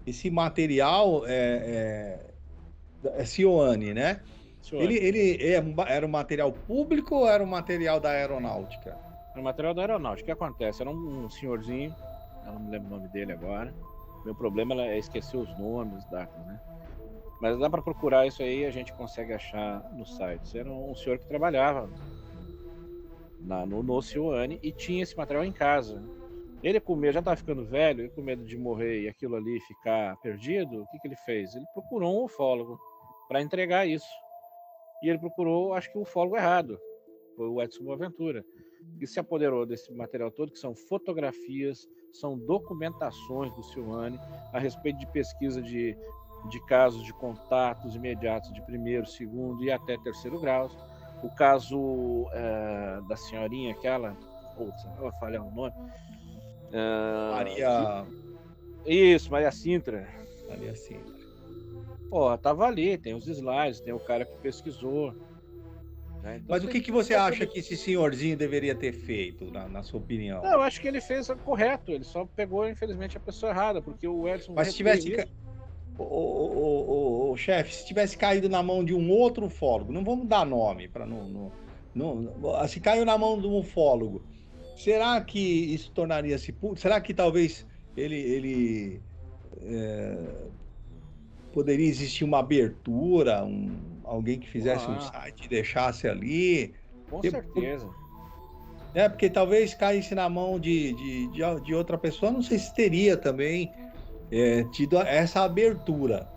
esse 0.07 0.29
material 0.29 1.23
é, 1.27 2.19
é, 3.03 3.21
é 3.21 3.25
Cioane, 3.25 3.93
né? 3.93 4.21
Cioane. 4.61 4.85
Ele, 4.85 5.05
ele 5.05 5.43
é, 5.43 5.63
era 5.87 6.05
um 6.05 6.09
material 6.09 6.51
público 6.51 7.15
ou 7.15 7.27
era 7.27 7.43
um 7.43 7.47
material 7.47 7.99
da 7.99 8.09
aeronáutica? 8.09 8.97
Era 9.31 9.39
um 9.39 9.43
material 9.43 9.73
da 9.73 9.81
aeronáutica. 9.81 10.23
O 10.23 10.25
que 10.25 10.43
acontece? 10.43 10.81
Era 10.81 10.89
um, 10.89 11.25
um 11.25 11.29
senhorzinho, 11.29 11.95
eu 12.45 12.53
não 12.53 12.59
me 12.59 12.71
lembro 12.71 12.87
o 12.87 12.97
nome 12.97 13.07
dele 13.09 13.33
agora 13.33 13.73
meu 14.27 14.35
problema 14.35 14.75
é 14.81 14.97
esquecer 14.97 15.37
os 15.37 15.57
nomes, 15.57 16.03
datas, 16.05 16.45
né? 16.45 16.59
Mas 17.41 17.57
dá 17.57 17.69
para 17.69 17.81
procurar 17.81 18.27
isso 18.27 18.43
aí, 18.43 18.65
a 18.65 18.71
gente 18.71 18.91
consegue 18.91 19.31
achar 19.31 19.81
no 19.93 20.05
site. 20.05 20.57
Era 20.57 20.69
um 20.69 20.93
senhor 20.95 21.17
que 21.17 21.25
trabalhava 21.25 21.89
na, 23.39 23.65
no, 23.65 23.81
no 23.81 24.01
Cioane 24.01 24.59
e 24.61 24.71
tinha 24.71 25.03
esse 25.03 25.15
material 25.15 25.45
em 25.45 25.51
casa. 25.51 26.03
Ele 26.67 26.81
com 26.81 26.97
medo, 26.97 27.13
já 27.13 27.19
estava 27.19 27.37
ficando 27.37 27.63
velho, 27.63 28.01
ele 28.01 28.09
com 28.09 28.21
medo 28.21 28.43
de 28.43 28.57
morrer 28.57 29.03
e 29.03 29.07
aquilo 29.07 29.37
ali 29.37 29.57
ficar 29.61 30.17
perdido, 30.17 30.81
o 30.81 30.87
que, 30.87 30.99
que 30.99 31.07
ele 31.07 31.15
fez? 31.15 31.55
Ele 31.55 31.65
procurou 31.73 32.19
um 32.19 32.25
ufólogo 32.25 32.77
para 33.29 33.41
entregar 33.41 33.87
isso. 33.87 34.09
E 35.01 35.07
ele 35.07 35.17
procurou, 35.17 35.73
acho 35.73 35.89
que 35.89 35.97
o 35.97 36.01
ufólogo 36.01 36.35
errado, 36.35 36.77
foi 37.37 37.47
o 37.47 37.61
Edson 37.61 37.85
Boaventura, 37.85 38.43
que 38.99 39.07
se 39.07 39.17
apoderou 39.17 39.65
desse 39.65 39.93
material 39.93 40.29
todo, 40.29 40.51
que 40.51 40.59
são 40.59 40.75
fotografias, 40.75 41.87
são 42.11 42.37
documentações 42.37 43.55
do 43.55 43.63
Silvani 43.63 44.19
a 44.51 44.59
respeito 44.59 44.99
de 44.99 45.07
pesquisa 45.07 45.61
de, 45.61 45.95
de 46.49 46.65
casos 46.65 47.01
de 47.05 47.13
contatos 47.13 47.95
imediatos 47.95 48.51
de 48.51 48.61
primeiro, 48.63 49.05
segundo 49.05 49.63
e 49.63 49.71
até 49.71 49.97
terceiro 49.99 50.37
graus. 50.37 50.75
O 51.23 51.29
caso 51.29 52.27
é, 52.33 52.99
da 53.07 53.15
senhorinha, 53.15 53.71
aquela, 53.71 54.17
putz, 54.57 54.83
eu 54.99 55.11
falei 55.13 55.39
o 55.39 55.49
nome. 55.49 55.73
É, 56.71 57.31
Maria. 57.31 58.05
Isso, 58.85 59.31
Maria 59.31 59.51
Sintra. 59.51 60.07
Maria 60.47 60.75
Sintra. 60.75 61.17
Pô, 62.09 62.37
tava 62.37 62.65
ali, 62.65 62.97
tem 62.97 63.13
os 63.13 63.27
slides, 63.27 63.81
tem 63.81 63.93
o 63.93 63.99
cara 63.99 64.25
que 64.25 64.35
pesquisou. 64.37 65.13
Né? 66.23 66.37
Então, 66.37 66.45
Mas 66.49 66.63
o 66.63 66.67
que, 66.67 66.79
que 66.79 66.91
você 66.91 67.13
acha 67.13 67.45
que 67.45 67.59
esse 67.59 67.75
senhorzinho 67.75 68.37
deveria 68.37 68.73
ter 68.73 68.93
feito, 68.93 69.51
na, 69.51 69.67
na 69.67 69.83
sua 69.83 69.99
opinião? 69.99 70.41
Não, 70.41 70.53
eu 70.53 70.61
acho 70.61 70.79
que 70.79 70.87
ele 70.87 71.01
fez 71.01 71.29
o 71.29 71.35
correto, 71.35 71.91
ele 71.91 72.03
só 72.03 72.25
pegou, 72.25 72.67
infelizmente, 72.67 73.17
a 73.17 73.19
pessoa 73.19 73.51
errada, 73.51 73.81
porque 73.81 74.07
o 74.07 74.27
Edson. 74.27 74.53
Mas 74.53 74.69
se 74.69 74.75
tivesse. 74.75 75.11
Ca... 75.11 75.27
O, 75.97 76.03
o, 76.03 77.29
o, 77.29 77.31
o, 77.31 77.37
chefe, 77.37 77.73
se 77.73 77.87
tivesse 77.87 78.15
caído 78.15 78.47
na 78.47 78.61
mão 78.61 78.85
de 78.85 78.93
um 78.93 79.09
outro 79.09 79.47
ufólogo, 79.47 79.91
não 79.91 80.03
vamos 80.03 80.27
dar 80.27 80.45
nome 80.45 80.87
para 80.87 81.07
não, 81.07 81.27
não, 81.27 81.51
não, 81.95 82.67
Se 82.67 82.79
caiu 82.79 83.03
na 83.03 83.17
mão 83.17 83.41
de 83.41 83.47
um 83.47 83.57
ufólogo, 83.57 84.21
será 84.77 85.19
que 85.21 85.39
isso 85.39 85.91
tornaria-se 85.91 86.51
público? 86.51 86.79
Será 86.79 87.01
que 87.01 87.13
talvez 87.13 87.65
ele, 87.95 88.15
ele 88.15 89.01
é, 89.63 90.17
poderia 91.51 91.87
existir 91.87 92.23
uma 92.23 92.39
abertura, 92.39 93.43
um, 93.43 93.71
alguém 94.03 94.39
que 94.39 94.47
fizesse 94.47 94.85
ah. 94.87 94.91
um 94.91 95.01
site 95.01 95.45
e 95.45 95.47
deixasse 95.47 96.07
ali. 96.07 96.73
Com 97.09 97.21
certeza. 97.21 97.89
É, 98.93 99.09
porque 99.09 99.29
talvez 99.29 99.73
caísse 99.73 100.15
na 100.15 100.29
mão 100.29 100.59
de, 100.59 100.93
de, 100.93 101.27
de, 101.27 101.61
de 101.63 101.75
outra 101.75 101.97
pessoa, 101.97 102.31
não 102.31 102.41
sei 102.41 102.57
se 102.59 102.73
teria 102.73 103.17
também 103.17 103.71
é, 104.31 104.63
tido 104.65 104.97
essa 104.97 105.41
abertura. 105.41 106.27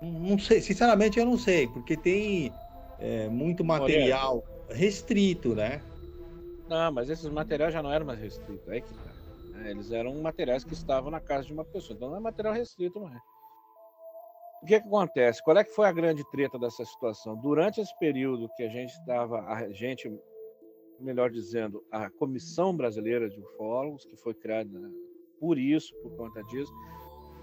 Não 0.00 0.38
sei, 0.38 0.60
sinceramente 0.60 1.18
eu 1.18 1.24
não 1.24 1.36
sei, 1.36 1.66
porque 1.68 1.96
tem 1.96 2.52
é, 3.00 3.28
muito 3.28 3.64
material 3.64 4.44
restrito, 4.70 5.54
né? 5.54 5.80
Não, 6.68 6.92
mas 6.92 7.08
esses 7.08 7.28
materiais 7.30 7.72
já 7.72 7.82
não 7.82 7.92
eram 7.92 8.06
mais 8.06 8.20
restritos, 8.20 8.68
é 8.68 8.80
que 8.80 8.92
tá. 8.92 9.10
É, 9.64 9.70
eles 9.70 9.90
eram 9.90 10.14
materiais 10.20 10.62
que 10.62 10.74
estavam 10.74 11.10
na 11.10 11.20
casa 11.20 11.46
de 11.46 11.52
uma 11.52 11.64
pessoa, 11.64 11.96
então 11.96 12.10
não 12.10 12.16
é 12.16 12.20
material 12.20 12.54
restrito, 12.54 13.00
não 13.00 13.08
é. 13.08 13.20
O 14.62 14.66
que, 14.66 14.74
é 14.74 14.80
que 14.80 14.86
acontece? 14.86 15.42
Qual 15.42 15.56
é 15.56 15.64
que 15.64 15.74
foi 15.74 15.86
a 15.86 15.92
grande 15.92 16.28
treta 16.30 16.58
dessa 16.58 16.84
situação? 16.84 17.36
Durante 17.36 17.80
esse 17.80 17.96
período 17.98 18.48
que 18.56 18.64
a 18.64 18.68
gente 18.68 18.90
estava, 18.90 19.40
a 19.40 19.70
gente, 19.70 20.12
melhor 20.98 21.30
dizendo, 21.30 21.82
a 21.90 22.10
Comissão 22.10 22.76
Brasileira 22.76 23.30
de 23.30 23.40
Ufólogos, 23.40 24.04
que 24.04 24.16
foi 24.16 24.34
criada 24.34 24.70
por 25.40 25.58
isso, 25.58 25.94
por 26.02 26.16
conta 26.16 26.42
disso, 26.44 26.72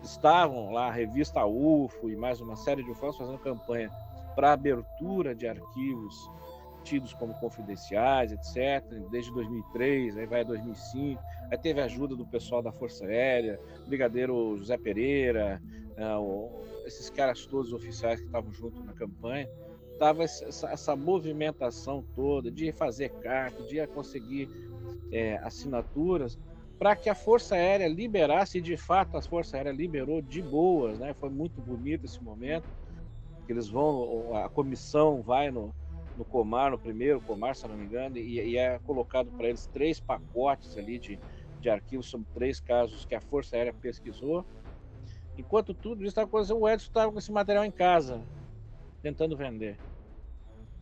estavam 0.03 0.71
lá 0.71 0.88
a 0.88 0.91
revista 0.91 1.45
UFO 1.45 2.09
e 2.09 2.15
mais 2.15 2.41
uma 2.41 2.55
série 2.55 2.84
de 2.84 2.91
ufólogos 2.91 3.17
fazendo 3.17 3.39
campanha 3.39 3.89
para 4.36 4.51
abertura 4.51 5.34
de 5.34 5.47
arquivos 5.47 6.30
tidos 6.86 7.13
como 7.13 7.33
confidenciais, 7.33 8.31
etc., 8.31 8.86
desde 9.09 9.33
2003, 9.33 10.17
aí 10.17 10.25
vai 10.25 10.41
a 10.41 10.43
2005, 10.43 11.21
aí 11.51 11.57
teve 11.57 11.81
ajuda 11.81 12.15
do 12.15 12.25
pessoal 12.25 12.61
da 12.61 12.71
Força 12.71 13.05
Aérea, 13.05 13.59
brigadeiro 13.88 14.55
José 14.57 14.77
Pereira, 14.77 15.61
uh, 15.97 16.63
esses 16.86 17.09
caras 17.09 17.45
todos 17.45 17.73
oficiais 17.73 18.19
que 18.19 18.27
estavam 18.27 18.53
junto 18.53 18.83
na 18.83 18.93
campanha, 18.93 19.49
tava 19.97 20.23
essa, 20.23 20.69
essa, 20.69 20.95
movimentação 20.95 22.05
toda 22.15 22.51
de 22.51 22.71
fazer 22.71 23.09
carta, 23.09 23.63
de 23.63 23.86
conseguir 23.88 24.47
é, 25.11 25.38
assinaturas, 25.38 26.38
para 26.77 26.95
que 26.95 27.09
a 27.09 27.15
Força 27.15 27.55
Aérea 27.55 27.88
liberasse, 27.88 28.59
e 28.59 28.61
de 28.61 28.77
fato 28.77 29.17
a 29.17 29.21
Força 29.21 29.57
Aérea 29.57 29.71
liberou 29.71 30.21
de 30.21 30.41
boas, 30.41 30.99
né? 30.99 31.13
Foi 31.13 31.29
muito 31.29 31.61
bonito 31.61 32.05
esse 32.05 32.21
momento, 32.21 32.67
eles 33.47 33.69
vão, 33.69 34.36
a 34.36 34.49
comissão 34.49 35.21
vai 35.21 35.49
no, 35.49 35.73
no 36.18 36.26
Comar, 36.26 36.72
no 36.72 36.78
primeiro 36.78 37.22
Comar, 37.22 37.55
se 37.55 37.68
não 37.68 37.76
me 37.76 37.86
engano, 37.86 38.18
e, 38.18 38.39
e 38.39 38.57
é 38.57 38.80
colocado 38.80 39.30
para 39.32 39.47
eles 39.47 39.68
três 39.68 39.99
pacotes 39.99 40.78
ali 40.78 40.97
de, 40.97 41.20
de 41.59 41.70
arquivos 41.70 42.07
sobre 42.07 42.28
três 42.34 42.59
casos 42.59 43.05
que 43.05 43.16
a 43.16 43.22
Força 43.22 43.55
Aérea 43.55 43.74
pesquisou. 43.74 44.45
Enquanto 45.38 45.74
tudo 45.74 46.01
isso 46.01 46.09
estava 46.09 46.28
acontecendo, 46.28 46.59
o 46.59 46.70
Edson 46.70 46.88
estava 46.88 47.11
com 47.11 47.20
esse 47.20 47.32
material 47.32 47.66
em 47.66 47.72
casa, 47.72 48.22
tentando 49.01 49.36
vender. 49.36 49.78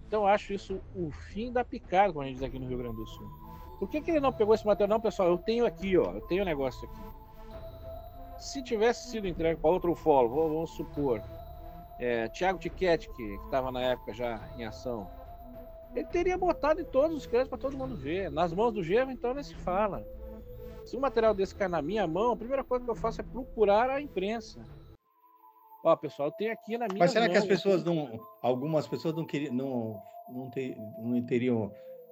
Então 0.08 0.28
acho 0.28 0.54
isso 0.54 0.80
o 0.96 1.10
fim 1.10 1.52
da 1.52 1.66
picada, 1.66 2.14
como 2.14 2.24
a 2.24 2.28
gente 2.28 2.36
diz 2.36 2.44
aqui 2.44 2.60
no 2.60 2.68
Rio 2.68 2.78
Grande 2.78 2.98
do 2.98 3.08
Sul. 3.08 3.28
Por 3.80 3.90
que, 3.90 4.00
que 4.00 4.12
ele 4.12 4.20
não 4.20 4.32
pegou 4.32 4.54
esse 4.54 4.66
material? 4.66 4.98
Não, 4.98 5.02
pessoal, 5.02 5.30
eu 5.30 5.38
tenho 5.38 5.66
aqui, 5.66 5.98
ó, 5.98 6.12
eu 6.12 6.22
tenho 6.22 6.44
um 6.44 6.46
negócio 6.46 6.88
aqui. 6.88 7.02
Se 8.38 8.62
tivesse 8.62 9.10
sido 9.10 9.28
entregue 9.28 9.60
para 9.60 9.72
outro 9.72 9.92
ufólogo, 9.92 10.50
vamos 10.50 10.72
supor, 10.72 11.22
é, 12.00 12.28
Tiago 12.28 12.60
Tiquete, 12.60 13.10
que 13.16 13.24
estava 13.46 13.72
na 13.72 13.82
época 13.82 14.14
já 14.14 14.40
em 14.58 14.66
ação, 14.66 15.10
ele 15.96 16.08
teria 16.08 16.38
botado 16.38 16.82
em 16.82 16.86
todos 16.86 17.16
os 17.16 17.26
créditos 17.26 17.50
para 17.50 17.58
todo 17.60 17.78
mundo 17.78 17.96
ver. 17.96 18.32
Nas 18.32 18.54
mãos 18.54 18.74
do 18.74 18.84
Geva, 18.84 19.12
então, 19.12 19.34
nem 19.34 19.44
se 19.44 19.56
fala. 19.56 20.06
Se 20.86 20.98
um 20.98 21.00
material 21.00 21.34
desse 21.34 21.56
cair 21.56 21.70
na 21.70 21.82
minha 21.82 22.06
mão, 22.08 22.34
a 22.34 22.38
primeira 22.38 22.64
coisa 22.64 22.84
que 22.84 22.92
eu 22.92 22.96
faço 22.96 23.22
é 23.22 23.24
procurar 23.24 23.90
a 23.90 24.02
imprensa. 24.02 24.60
Ó, 25.84 25.96
pessoal, 25.96 26.32
tem 26.32 26.50
aqui 26.50 26.78
na 26.78 26.88
minha 26.88 27.00
Mas 27.00 27.12
será 27.12 27.26
mão, 27.26 27.32
que 27.32 27.38
as 27.38 27.46
pessoas 27.46 27.84
não. 27.84 28.20
Algumas 28.42 28.88
pessoas 28.88 29.16
não 29.16 29.26
queriam. 29.26 29.54
Não, 29.54 30.02
não, 30.30 30.50
ter, 30.50 30.76
não 30.98 31.22
teriam 31.22 31.72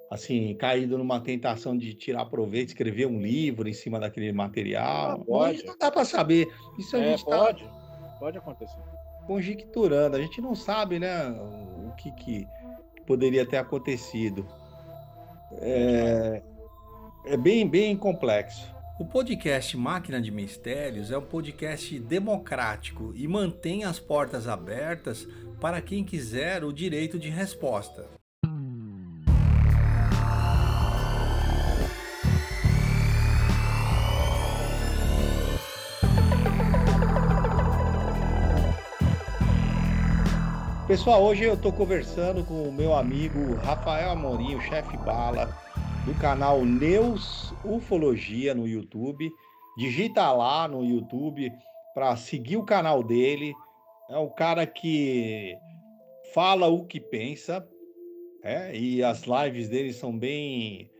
assim, 0.09 0.53
caído 0.55 0.97
numa 0.97 1.21
tentação 1.21 1.77
de 1.77 1.93
tirar 1.93 2.25
proveito, 2.25 2.69
escrever 2.69 3.07
um 3.07 3.21
livro 3.21 3.67
em 3.67 3.73
cima 3.73 3.99
daquele 3.99 4.31
material. 4.31 5.11
Ah, 5.11 5.25
pode. 5.25 5.65
Não 5.65 5.77
dá 5.77 5.89
para 5.89 6.03
saber. 6.05 6.53
Isso 6.77 6.95
a 6.97 6.99
é, 6.99 7.11
gente 7.11 7.25
tá 7.25 7.37
pode. 7.37 7.63
Tá 7.63 8.17
pode 8.19 8.37
acontecer. 8.37 8.79
Conjecturando. 9.25 10.17
A 10.17 10.21
gente 10.21 10.41
não 10.41 10.53
sabe, 10.53 10.99
né, 10.99 11.29
o 11.29 11.95
que, 11.95 12.11
que 12.11 12.47
poderia 13.11 13.45
ter 13.45 13.57
acontecido. 13.57 14.47
É, 15.59 16.41
é 17.25 17.35
bem, 17.35 17.67
bem 17.67 17.97
complexo. 17.97 18.73
O 18.97 19.05
podcast 19.05 19.75
Máquina 19.75 20.21
de 20.21 20.31
Mistérios 20.31 21.11
é 21.11 21.17
um 21.17 21.21
podcast 21.21 21.99
democrático 21.99 23.11
e 23.13 23.27
mantém 23.27 23.83
as 23.83 23.99
portas 23.99 24.47
abertas 24.47 25.27
para 25.59 25.81
quem 25.81 26.05
quiser 26.05 26.63
o 26.63 26.71
direito 26.71 27.19
de 27.19 27.27
resposta. 27.27 28.20
Pessoal, 40.91 41.23
hoje 41.23 41.45
eu 41.45 41.53
estou 41.53 41.71
conversando 41.71 42.43
com 42.43 42.63
o 42.63 42.73
meu 42.73 42.93
amigo 42.93 43.55
Rafael 43.63 44.11
Amorim, 44.11 44.55
o 44.55 44.61
chefe 44.61 44.97
bala, 44.97 45.45
do 46.05 46.13
canal 46.15 46.65
Neus 46.65 47.53
Ufologia 47.63 48.53
no 48.53 48.67
YouTube. 48.67 49.31
Digita 49.77 50.29
lá 50.33 50.67
no 50.67 50.83
YouTube 50.83 51.49
para 51.93 52.17
seguir 52.17 52.57
o 52.57 52.65
canal 52.65 53.01
dele. 53.01 53.53
É 54.09 54.17
um 54.17 54.27
cara 54.27 54.67
que 54.67 55.55
fala 56.33 56.67
o 56.67 56.85
que 56.85 56.99
pensa, 56.99 57.65
é, 58.43 58.75
e 58.75 59.01
as 59.01 59.23
lives 59.23 59.69
dele 59.69 59.93
são 59.93 60.19
bem 60.19 60.91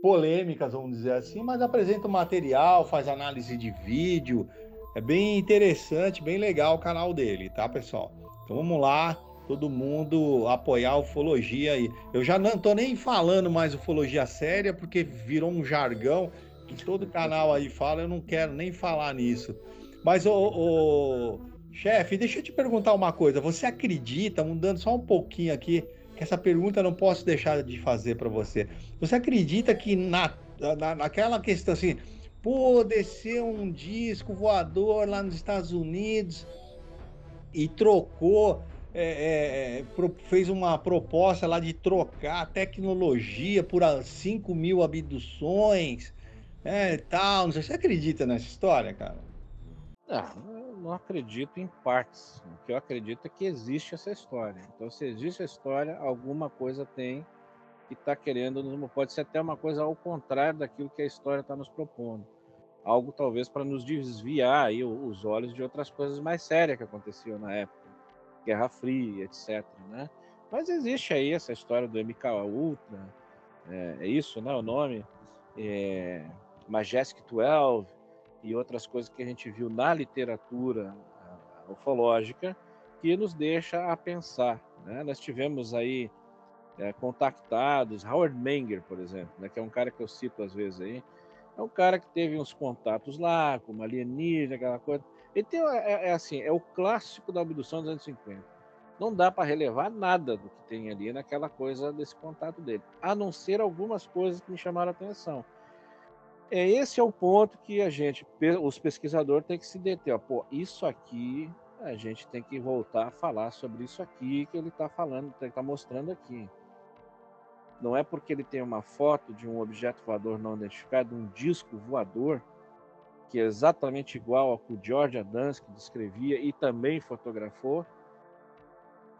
polêmicas, 0.00 0.72
vamos 0.72 0.96
dizer 0.96 1.12
assim, 1.12 1.42
mas 1.42 1.60
apresenta 1.60 2.08
material, 2.08 2.86
faz 2.86 3.08
análise 3.08 3.58
de 3.58 3.70
vídeo. 3.84 4.48
É 4.96 5.02
bem 5.02 5.36
interessante, 5.36 6.24
bem 6.24 6.38
legal 6.38 6.76
o 6.76 6.80
canal 6.80 7.12
dele, 7.12 7.50
tá, 7.50 7.68
pessoal? 7.68 8.10
Então 8.44 8.56
vamos 8.56 8.80
lá, 8.80 9.18
todo 9.46 9.68
mundo 9.68 10.46
apoiar 10.48 10.92
a 10.92 10.98
ufologia 10.98 11.72
aí. 11.72 11.90
Eu 12.12 12.24
já 12.24 12.38
não 12.38 12.58
tô 12.58 12.74
nem 12.74 12.96
falando 12.96 13.50
mais 13.50 13.74
ufologia 13.74 14.26
séria, 14.26 14.72
porque 14.72 15.02
virou 15.02 15.50
um 15.50 15.64
jargão 15.64 16.30
que 16.66 16.84
todo 16.84 17.06
canal 17.06 17.52
aí 17.52 17.68
fala, 17.68 18.02
eu 18.02 18.08
não 18.08 18.20
quero 18.20 18.52
nem 18.52 18.72
falar 18.72 19.14
nisso. 19.14 19.54
Mas, 20.02 20.26
o, 20.26 21.38
chefe, 21.74 22.16
deixa 22.16 22.38
eu 22.38 22.42
te 22.42 22.52
perguntar 22.52 22.94
uma 22.94 23.12
coisa. 23.12 23.40
Você 23.40 23.66
acredita, 23.66 24.44
mudando 24.44 24.78
só 24.78 24.94
um 24.94 25.00
pouquinho 25.00 25.52
aqui, 25.52 25.84
que 26.16 26.22
essa 26.22 26.38
pergunta 26.38 26.80
eu 26.80 26.84
não 26.84 26.94
posso 26.94 27.24
deixar 27.24 27.62
de 27.62 27.78
fazer 27.80 28.14
para 28.16 28.28
você. 28.28 28.68
Você 29.00 29.16
acredita 29.16 29.74
que 29.74 29.96
na, 29.96 30.32
na, 30.78 30.94
naquela 30.94 31.40
questão 31.40 31.74
assim, 31.74 31.96
pô, 32.40 32.84
descer 32.84 33.42
um 33.42 33.70
disco 33.70 34.32
voador 34.32 35.08
lá 35.08 35.22
nos 35.22 35.34
Estados 35.34 35.72
Unidos 35.72 36.46
e 37.52 37.68
trocou 37.68 38.62
é, 38.94 39.80
é, 39.80 39.80
é 39.80 40.08
fez 40.28 40.48
uma 40.48 40.78
proposta 40.78 41.46
lá 41.46 41.58
de 41.58 41.72
trocar 41.72 42.46
tecnologia 42.46 43.62
por 43.62 43.82
5 44.02 44.54
mil 44.54 44.82
abduções, 44.82 46.14
é, 46.64 46.96
tal. 46.96 47.46
Não 47.46 47.52
sei 47.52 47.62
se 47.62 47.68
você 47.68 47.74
acredita 47.74 48.24
nessa 48.24 48.46
história, 48.46 48.94
cara. 48.94 49.18
Não, 50.08 50.76
não 50.76 50.92
acredito 50.92 51.58
em 51.58 51.66
partes. 51.82 52.40
O 52.46 52.66
que 52.66 52.72
eu 52.72 52.76
acredito 52.76 53.26
é 53.26 53.28
que 53.28 53.44
existe 53.44 53.94
essa 53.94 54.12
história. 54.12 54.60
Então, 54.74 54.88
se 54.90 55.04
existe 55.04 55.42
a 55.42 55.44
história, 55.44 55.96
alguma 55.98 56.48
coisa 56.48 56.86
tem 56.86 57.26
que 57.88 57.94
está 57.94 58.16
querendo, 58.16 58.62
pode 58.94 59.12
ser 59.12 59.22
até 59.22 59.40
uma 59.40 59.56
coisa 59.56 59.82
ao 59.82 59.94
contrário 59.94 60.58
daquilo 60.60 60.88
que 60.88 61.02
a 61.02 61.06
história 61.06 61.40
está 61.40 61.54
nos 61.54 61.68
propondo. 61.68 62.26
Algo 62.82 63.12
talvez 63.12 63.48
para 63.48 63.64
nos 63.64 63.84
desviar 63.84 64.66
aí 64.66 64.82
os 64.84 65.24
olhos 65.24 65.52
de 65.52 65.62
outras 65.62 65.90
coisas 65.90 66.18
mais 66.18 66.42
sérias 66.42 66.78
que 66.78 66.84
aconteciam 66.84 67.38
na 67.38 67.54
época 67.54 67.83
Guerra 68.44 68.68
Fria, 68.68 69.24
etc. 69.24 69.64
Né? 69.90 70.08
Mas 70.50 70.68
existe 70.68 71.12
aí 71.14 71.32
essa 71.32 71.52
história 71.52 71.88
do 71.88 71.98
MK 71.98 72.26
Ultra, 72.44 73.14
é, 73.68 73.96
é 74.00 74.06
isso, 74.06 74.40
né? 74.40 74.54
O 74.54 74.62
nome 74.62 75.04
é, 75.56 76.24
Majestic 76.68 77.24
12 77.30 77.86
e 78.42 78.54
outras 78.54 78.86
coisas 78.86 79.08
que 79.08 79.22
a 79.22 79.26
gente 79.26 79.50
viu 79.50 79.70
na 79.70 79.94
literatura 79.94 80.94
ufológica 81.68 82.56
que 83.00 83.16
nos 83.16 83.34
deixa 83.34 83.90
a 83.90 83.96
pensar. 83.96 84.60
Né? 84.84 85.02
Nós 85.02 85.18
tivemos 85.18 85.74
aí 85.74 86.10
é, 86.78 86.92
contactados, 86.92 88.04
Howard 88.04 88.36
Menger, 88.36 88.82
por 88.82 88.98
exemplo, 88.98 89.32
né, 89.38 89.48
que 89.48 89.58
é 89.58 89.62
um 89.62 89.68
cara 89.68 89.90
que 89.90 90.02
eu 90.02 90.08
cito 90.08 90.42
às 90.42 90.54
vezes 90.54 90.80
aí, 90.80 91.02
é 91.56 91.62
um 91.62 91.68
cara 91.68 91.98
que 91.98 92.06
teve 92.08 92.38
uns 92.38 92.52
contatos 92.52 93.18
lá, 93.18 93.60
com 93.60 93.72
uma 93.72 93.84
alienígena, 93.84 94.56
aquela 94.56 94.78
coisa. 94.78 95.04
Ele 95.34 95.44
tem, 95.44 95.60
é, 95.60 96.08
é 96.08 96.12
assim, 96.12 96.40
é 96.40 96.52
o 96.52 96.60
clássico 96.60 97.32
da 97.32 97.40
abdução 97.40 97.80
dos 97.80 97.90
anos 97.90 98.04
50. 98.04 98.42
Não 98.98 99.12
dá 99.12 99.30
para 99.30 99.44
relevar 99.44 99.90
nada 99.90 100.36
do 100.36 100.48
que 100.48 100.62
tem 100.68 100.90
ali 100.90 101.12
naquela 101.12 101.48
coisa 101.48 101.92
desse 101.92 102.14
contato 102.14 102.60
dele, 102.60 102.82
a 103.02 103.14
não 103.14 103.32
ser 103.32 103.60
algumas 103.60 104.06
coisas 104.06 104.40
que 104.40 104.50
me 104.50 104.56
chamaram 104.58 104.90
a 104.90 104.92
atenção. 104.92 105.44
É, 106.50 106.68
esse 106.68 107.00
é 107.00 107.02
o 107.02 107.10
ponto 107.10 107.58
que 107.58 107.82
a 107.82 107.90
gente, 107.90 108.24
os 108.62 108.78
pesquisadores, 108.78 109.46
têm 109.46 109.58
que 109.58 109.66
se 109.66 109.78
deter. 109.78 110.14
Ó, 110.14 110.18
Pô, 110.18 110.44
isso 110.52 110.86
aqui, 110.86 111.50
a 111.80 111.94
gente 111.94 112.28
tem 112.28 112.42
que 112.42 112.60
voltar 112.60 113.08
a 113.08 113.10
falar 113.10 113.50
sobre 113.50 113.82
isso 113.82 114.00
aqui 114.02 114.46
que 114.46 114.56
ele 114.56 114.68
está 114.68 114.88
falando, 114.88 115.34
que 115.38 115.44
está 115.44 115.62
mostrando 115.62 116.12
aqui. 116.12 116.48
Não 117.80 117.96
é 117.96 118.04
porque 118.04 118.32
ele 118.32 118.44
tem 118.44 118.62
uma 118.62 118.82
foto 118.82 119.34
de 119.34 119.48
um 119.48 119.60
objeto 119.60 120.02
voador 120.06 120.38
não 120.38 120.54
identificado, 120.54 121.14
um 121.14 121.26
disco 121.26 121.76
voador, 121.76 122.40
que 123.30 123.40
é 123.40 123.44
exatamente 123.44 124.16
igual 124.16 124.50
ao 124.50 124.58
que 124.58 124.72
o 124.72 124.80
George 124.82 125.18
Adamski 125.18 125.70
descrevia 125.72 126.38
e 126.40 126.52
também 126.52 127.00
fotografou. 127.00 127.84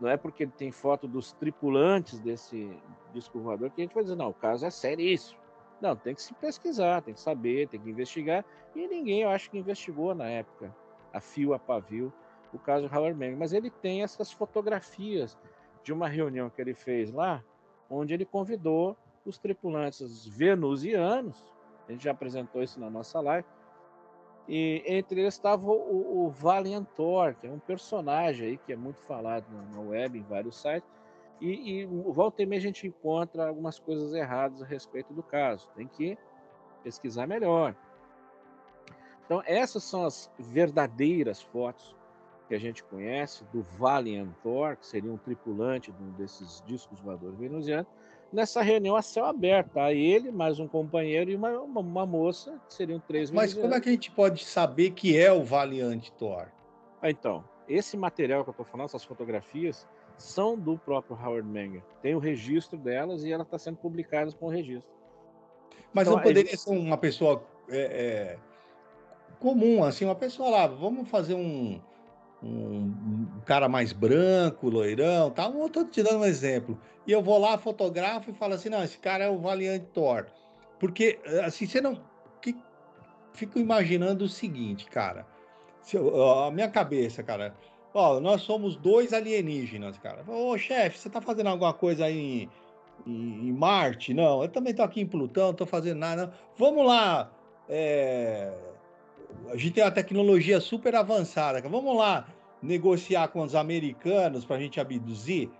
Não 0.01 0.09
é 0.09 0.17
porque 0.17 0.45
ele 0.45 0.53
tem 0.53 0.71
foto 0.71 1.07
dos 1.07 1.33
tripulantes 1.33 2.19
desse 2.21 2.71
disco 3.13 3.39
voador 3.41 3.71
que 3.71 3.81
a 3.81 3.85
gente 3.85 3.95
vai 3.95 4.03
dizer, 4.03 4.17
não, 4.17 4.31
o 4.31 4.35
caso 4.35 4.67
é 4.67 4.71
seríssimo. 4.71 5.39
Não, 5.81 5.95
tem 5.95 6.15
que 6.15 6.23
se 6.23 6.35
pesquisar, 6.35 7.03
tem 7.03 7.15
que 7.15 7.21
saber, 7.21 7.69
tem 7.69 7.81
que 7.81 7.91
investigar. 7.91 8.45
E 8.75 8.87
ninguém, 8.87 9.23
eu 9.23 9.31
acho 9.31 9.51
que 9.51 9.59
investigou 9.59 10.15
na 10.15 10.27
época, 10.29 10.75
a 11.13 11.21
fio 11.21 11.55
a 11.55 11.59
pavio, 11.59 12.13
o 12.53 12.59
caso 12.59 12.89
Howard 12.93 13.19
Meng. 13.19 13.37
Mas 13.37 13.53
ele 13.53 13.71
tem 13.71 14.03
essas 14.03 14.33
fotografias 14.33 15.37
de 15.83 15.93
uma 15.93 16.09
reunião 16.09 16.49
que 16.49 16.61
ele 16.61 16.75
fez 16.75 17.13
lá, 17.13 17.43
onde 17.91 18.15
ele 18.15 18.25
convidou 18.25 18.97
os 19.25 19.39
tripulantes 19.39 20.27
venusianos, 20.27 21.45
a 21.89 21.93
gente 21.93 22.05
já 22.05 22.13
apresentou 22.13 22.63
isso 22.63 22.81
na 22.81 22.91
nossa 22.91 23.21
live, 23.21 23.47
e 24.47 24.83
entre 24.87 25.21
eles 25.21 25.35
estava 25.35 25.67
o, 25.67 26.27
o 26.27 26.31
Valiantor, 26.31 27.35
que 27.35 27.47
é 27.47 27.51
um 27.51 27.59
personagem 27.59 28.49
aí 28.49 28.59
que 28.59 28.73
é 28.73 28.77
muito 28.77 29.01
falado 29.03 29.47
na, 29.73 29.81
web, 29.81 30.19
em 30.19 30.23
vários 30.23 30.61
sites, 30.61 30.89
e, 31.41 31.81
e 31.81 31.87
volta 31.87 32.43
e 32.43 32.47
meia 32.47 32.59
a 32.59 32.63
gente 32.63 32.87
encontra 32.87 33.49
algumas 33.49 33.79
coisas 33.79 34.13
erradas 34.13 34.63
a 34.63 34.67
respeito 34.67 35.13
do 35.13 35.23
caso. 35.23 35.69
Tem 35.75 35.87
que 35.87 36.17
pesquisar 36.83 37.27
melhor. 37.27 37.75
Então, 39.25 39.43
essas 39.47 39.83
são 39.83 40.05
as 40.05 40.31
verdadeiras 40.39 41.41
fotos 41.41 41.97
que 42.47 42.55
a 42.55 42.59
gente 42.59 42.85
conhece 42.85 43.45
do 43.47 43.63
Valiantor, 43.63 44.77
que 44.77 44.87
seria 44.87 45.11
um 45.11 45.17
tripulante 45.17 45.91
de 45.91 46.03
um 46.03 46.11
desses 46.13 46.63
discos 46.67 47.01
voadores 47.01 47.39
venusianos, 47.39 47.91
nessa 48.35 48.61
reunião 48.61 48.97
a 48.97 49.03
céu 49.03 49.25
aberto. 49.25 49.71
Tá? 49.71 49.93
Ele, 49.93 50.31
mais 50.31 50.59
um 50.59 50.67
companheiro 50.67 51.31
e 51.31 51.37
uma, 51.37 51.51
uma, 51.61 51.81
uma 51.81 52.07
moça, 52.07 52.61
que 52.67 52.75
seriam 52.75 53.01
três 53.01 53.31
Mas 53.31 53.55
como 53.55 53.73
é 53.73 53.81
que 53.81 53.89
a 53.89 53.93
gente 53.93 54.11
pode 54.11 54.45
saber 54.45 54.91
que 54.91 55.17
é 55.17 55.33
o 55.33 55.43
Valiant 55.43 56.11
Thor? 56.19 56.49
Ah, 57.01 57.11
então, 57.11 57.45
esse 57.69 57.97
material 57.97 58.43
que 58.43 58.51
eu 58.51 58.53
estou 58.53 58.67
falando, 58.67 58.87
essas 58.87 59.05
fotografias, 59.05 59.87
são 60.19 60.59
do 60.59 60.77
próprio 60.77 61.17
Howard 61.17 61.49
Menger. 61.49 61.83
Tem 62.03 62.15
o 62.15 62.19
registro 62.19 62.77
delas 62.77 63.25
e 63.25 63.33
ela 63.33 63.43
está 63.43 63.59
sendo 63.59 63.77
publicada 63.77 64.31
com 64.33 64.47
o 64.47 64.51
registro. 64.51 64.93
Mas 65.93 66.07
então, 66.07 66.17
não 66.17 66.23
poderia 66.23 66.57
ser 66.57 66.71
uma 66.71 66.97
pessoa 66.97 67.45
é, 67.69 67.79
é, 67.79 68.39
comum, 69.39 69.85
assim, 69.85 70.05
uma 70.05 70.15
pessoa 70.15 70.51
lá, 70.51 70.67
vamos 70.67 71.09
fazer 71.09 71.35
um 71.35 71.81
um, 72.45 72.95
um, 73.37 73.41
cara 73.47 73.69
mais 73.69 73.93
branco, 73.93 74.69
loirão, 74.69 75.31
tal. 75.31 75.55
Eu 75.55 75.69
tô 75.69 75.85
te 75.85 76.03
dando 76.03 76.21
um 76.21 76.25
exemplo. 76.25 76.79
E 77.07 77.13
eu 77.13 77.23
vou 77.23 77.39
lá, 77.39 77.57
fotografo 77.57 78.31
e 78.31 78.35
falo 78.35 78.55
assim: 78.55 78.69
não, 78.69 78.85
esse 78.85 78.99
cara 78.99 79.25
é 79.25 79.29
o 79.29 79.39
Valiant 79.39 79.83
Thor. 79.93 80.27
Porque, 80.79 81.19
assim, 81.45 81.67
você 81.67 81.81
não. 81.81 82.01
Que, 82.43 82.55
fico 83.33 83.59
imaginando 83.59 84.25
o 84.25 84.29
seguinte, 84.29 84.87
cara. 84.87 85.27
Se 85.81 85.97
eu, 85.97 86.45
a 86.45 86.51
minha 86.51 86.69
cabeça, 86.69 87.23
cara. 87.23 87.55
Ó, 87.95 88.19
nós 88.21 88.43
somos 88.43 88.77
dois 88.77 89.13
alienígenas, 89.13 89.97
cara. 89.99 90.25
Ô, 90.27 90.59
chefe, 90.59 90.99
você 90.99 91.09
tá 91.09 91.21
fazendo 91.21 91.47
alguma 91.47 91.73
coisa 91.73 92.07
aí 92.07 92.19
em, 92.19 92.51
em, 93.07 93.49
em, 93.49 93.53
Marte? 93.53 94.13
Não, 94.13 94.43
eu 94.43 94.49
também 94.49 94.75
tô 94.75 94.83
aqui 94.83 95.01
em 95.01 95.07
Plutão, 95.07 95.49
não 95.49 95.55
tô 95.55 95.65
fazendo 95.65 95.99
nada. 95.99 96.27
Não. 96.27 96.33
Vamos 96.57 96.85
lá. 96.85 97.31
É 97.69 98.74
a 99.51 99.57
gente 99.57 99.73
tem 99.73 99.85
uma 99.85 99.91
tecnologia 99.91 100.61
super 100.61 100.95
avançada. 100.95 101.61
Vamos 101.69 101.97
lá 101.97 102.27
negociar 102.63 103.29
com 103.29 103.43
os 103.43 103.55
americanos 103.55 104.45
para 104.45 104.57
a 104.57 104.61
gente 104.61 104.81
abduzir? 104.81 105.51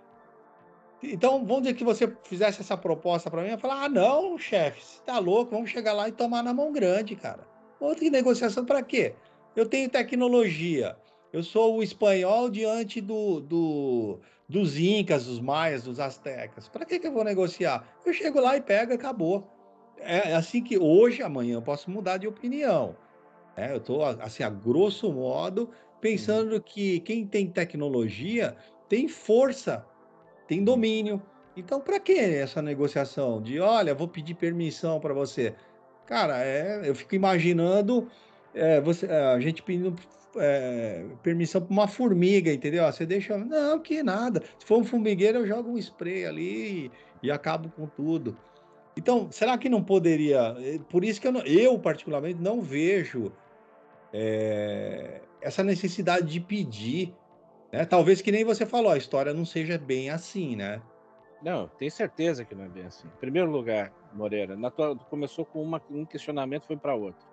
Então, 1.03 1.45
vamos 1.45 1.63
dizer 1.63 1.75
que 1.75 1.83
você 1.83 2.11
fizesse 2.23 2.61
essa 2.61 2.75
proposta 2.75 3.29
para 3.29 3.43
mim, 3.43 3.49
eu 3.49 3.57
falar: 3.57 3.85
ah, 3.85 3.89
não, 3.89 4.37
chefe, 4.37 4.83
você 4.83 5.01
tá 5.05 5.19
louco, 5.19 5.51
vamos 5.51 5.69
chegar 5.69 5.93
lá 5.93 6.07
e 6.09 6.11
tomar 6.11 6.43
na 6.43 6.53
mão 6.53 6.71
grande, 6.71 7.15
cara. 7.15 7.47
Outra 7.79 8.09
negociação 8.09 8.65
para 8.65 8.81
quê? 8.81 9.13
Eu 9.55 9.67
tenho 9.67 9.89
tecnologia, 9.89 10.97
eu 11.31 11.43
sou 11.43 11.77
o 11.77 11.83
espanhol 11.83 12.49
diante 12.49 12.99
do, 12.99 13.39
do, 13.39 14.19
dos 14.49 14.77
incas, 14.77 15.25
dos 15.25 15.39
maias, 15.39 15.83
dos 15.83 15.99
astecas. 15.99 16.67
Para 16.67 16.85
que, 16.85 16.99
que 16.99 17.07
eu 17.07 17.11
vou 17.11 17.23
negociar? 17.23 17.87
Eu 18.05 18.13
chego 18.13 18.39
lá 18.39 18.57
e 18.57 18.61
pego, 18.61 18.93
acabou. 18.93 19.47
É 19.97 20.35
assim 20.35 20.61
que 20.61 20.77
hoje, 20.77 21.21
amanhã, 21.21 21.55
eu 21.55 21.61
posso 21.61 21.89
mudar 21.89 22.17
de 22.17 22.27
opinião. 22.27 22.95
É, 23.57 23.71
eu 23.71 23.77
estou, 23.77 24.03
assim, 24.03 24.43
a 24.43 24.49
grosso 24.49 25.11
modo, 25.11 25.69
pensando 26.01 26.61
que 26.61 26.99
quem 27.01 27.25
tem 27.25 27.47
tecnologia 27.47 28.55
tem 28.89 29.07
força, 29.07 29.85
tem 30.47 30.63
domínio. 30.63 31.21
Então, 31.55 31.79
para 31.79 31.99
que 31.99 32.13
essa 32.13 32.61
negociação 32.61 33.41
de, 33.41 33.59
olha, 33.59 33.95
vou 33.95 34.07
pedir 34.07 34.33
permissão 34.33 34.99
para 34.99 35.13
você? 35.13 35.55
Cara, 36.05 36.43
é, 36.43 36.87
eu 36.87 36.93
fico 36.93 37.15
imaginando 37.15 38.09
é, 38.53 38.79
você, 38.81 39.07
a 39.07 39.39
gente 39.39 39.63
pedindo 39.63 39.95
é, 40.37 41.05
permissão 41.23 41.61
para 41.61 41.71
uma 41.71 41.87
formiga, 41.87 42.51
entendeu? 42.51 42.83
Você 42.85 43.05
deixa, 43.05 43.37
não, 43.37 43.79
que 43.79 44.03
nada. 44.03 44.43
Se 44.59 44.65
for 44.65 44.79
um 44.79 44.83
formigueiro, 44.83 45.39
eu 45.39 45.47
jogo 45.47 45.71
um 45.71 45.77
spray 45.77 46.25
ali 46.25 46.91
e, 47.21 47.27
e 47.27 47.31
acabo 47.31 47.69
com 47.69 47.87
tudo. 47.87 48.37
Então, 48.97 49.29
será 49.31 49.57
que 49.57 49.69
não 49.69 49.83
poderia? 49.83 50.55
É, 50.59 50.77
por 50.89 51.03
isso 51.03 51.19
que 51.19 51.27
eu, 51.27 51.31
não, 51.31 51.41
eu 51.41 51.77
particularmente 51.79 52.41
não 52.41 52.61
vejo 52.61 53.31
é, 54.17 55.21
essa 55.41 55.61
necessidade 55.61 56.27
de 56.31 56.39
pedir, 56.39 57.13
né? 57.69 57.83
Talvez 57.83 58.21
que 58.21 58.31
nem 58.31 58.45
você 58.45 58.65
falou, 58.65 58.93
a 58.93 58.97
história 58.97 59.33
não 59.33 59.43
seja 59.43 59.77
bem 59.77 60.09
assim, 60.09 60.55
né? 60.55 60.81
Não, 61.43 61.67
tenho 61.67 61.91
certeza 61.91 62.45
que 62.45 62.55
não 62.55 62.63
é 62.63 62.69
bem 62.69 62.85
assim. 62.85 63.07
Em 63.07 63.19
primeiro 63.19 63.51
lugar, 63.51 63.91
Moreira, 64.13 64.55
tua, 64.71 64.95
começou 64.95 65.43
com 65.43 65.61
uma, 65.61 65.81
um 65.91 66.05
questionamento 66.05 66.65
foi 66.65 66.77
para 66.77 66.95
outro. 66.95 67.27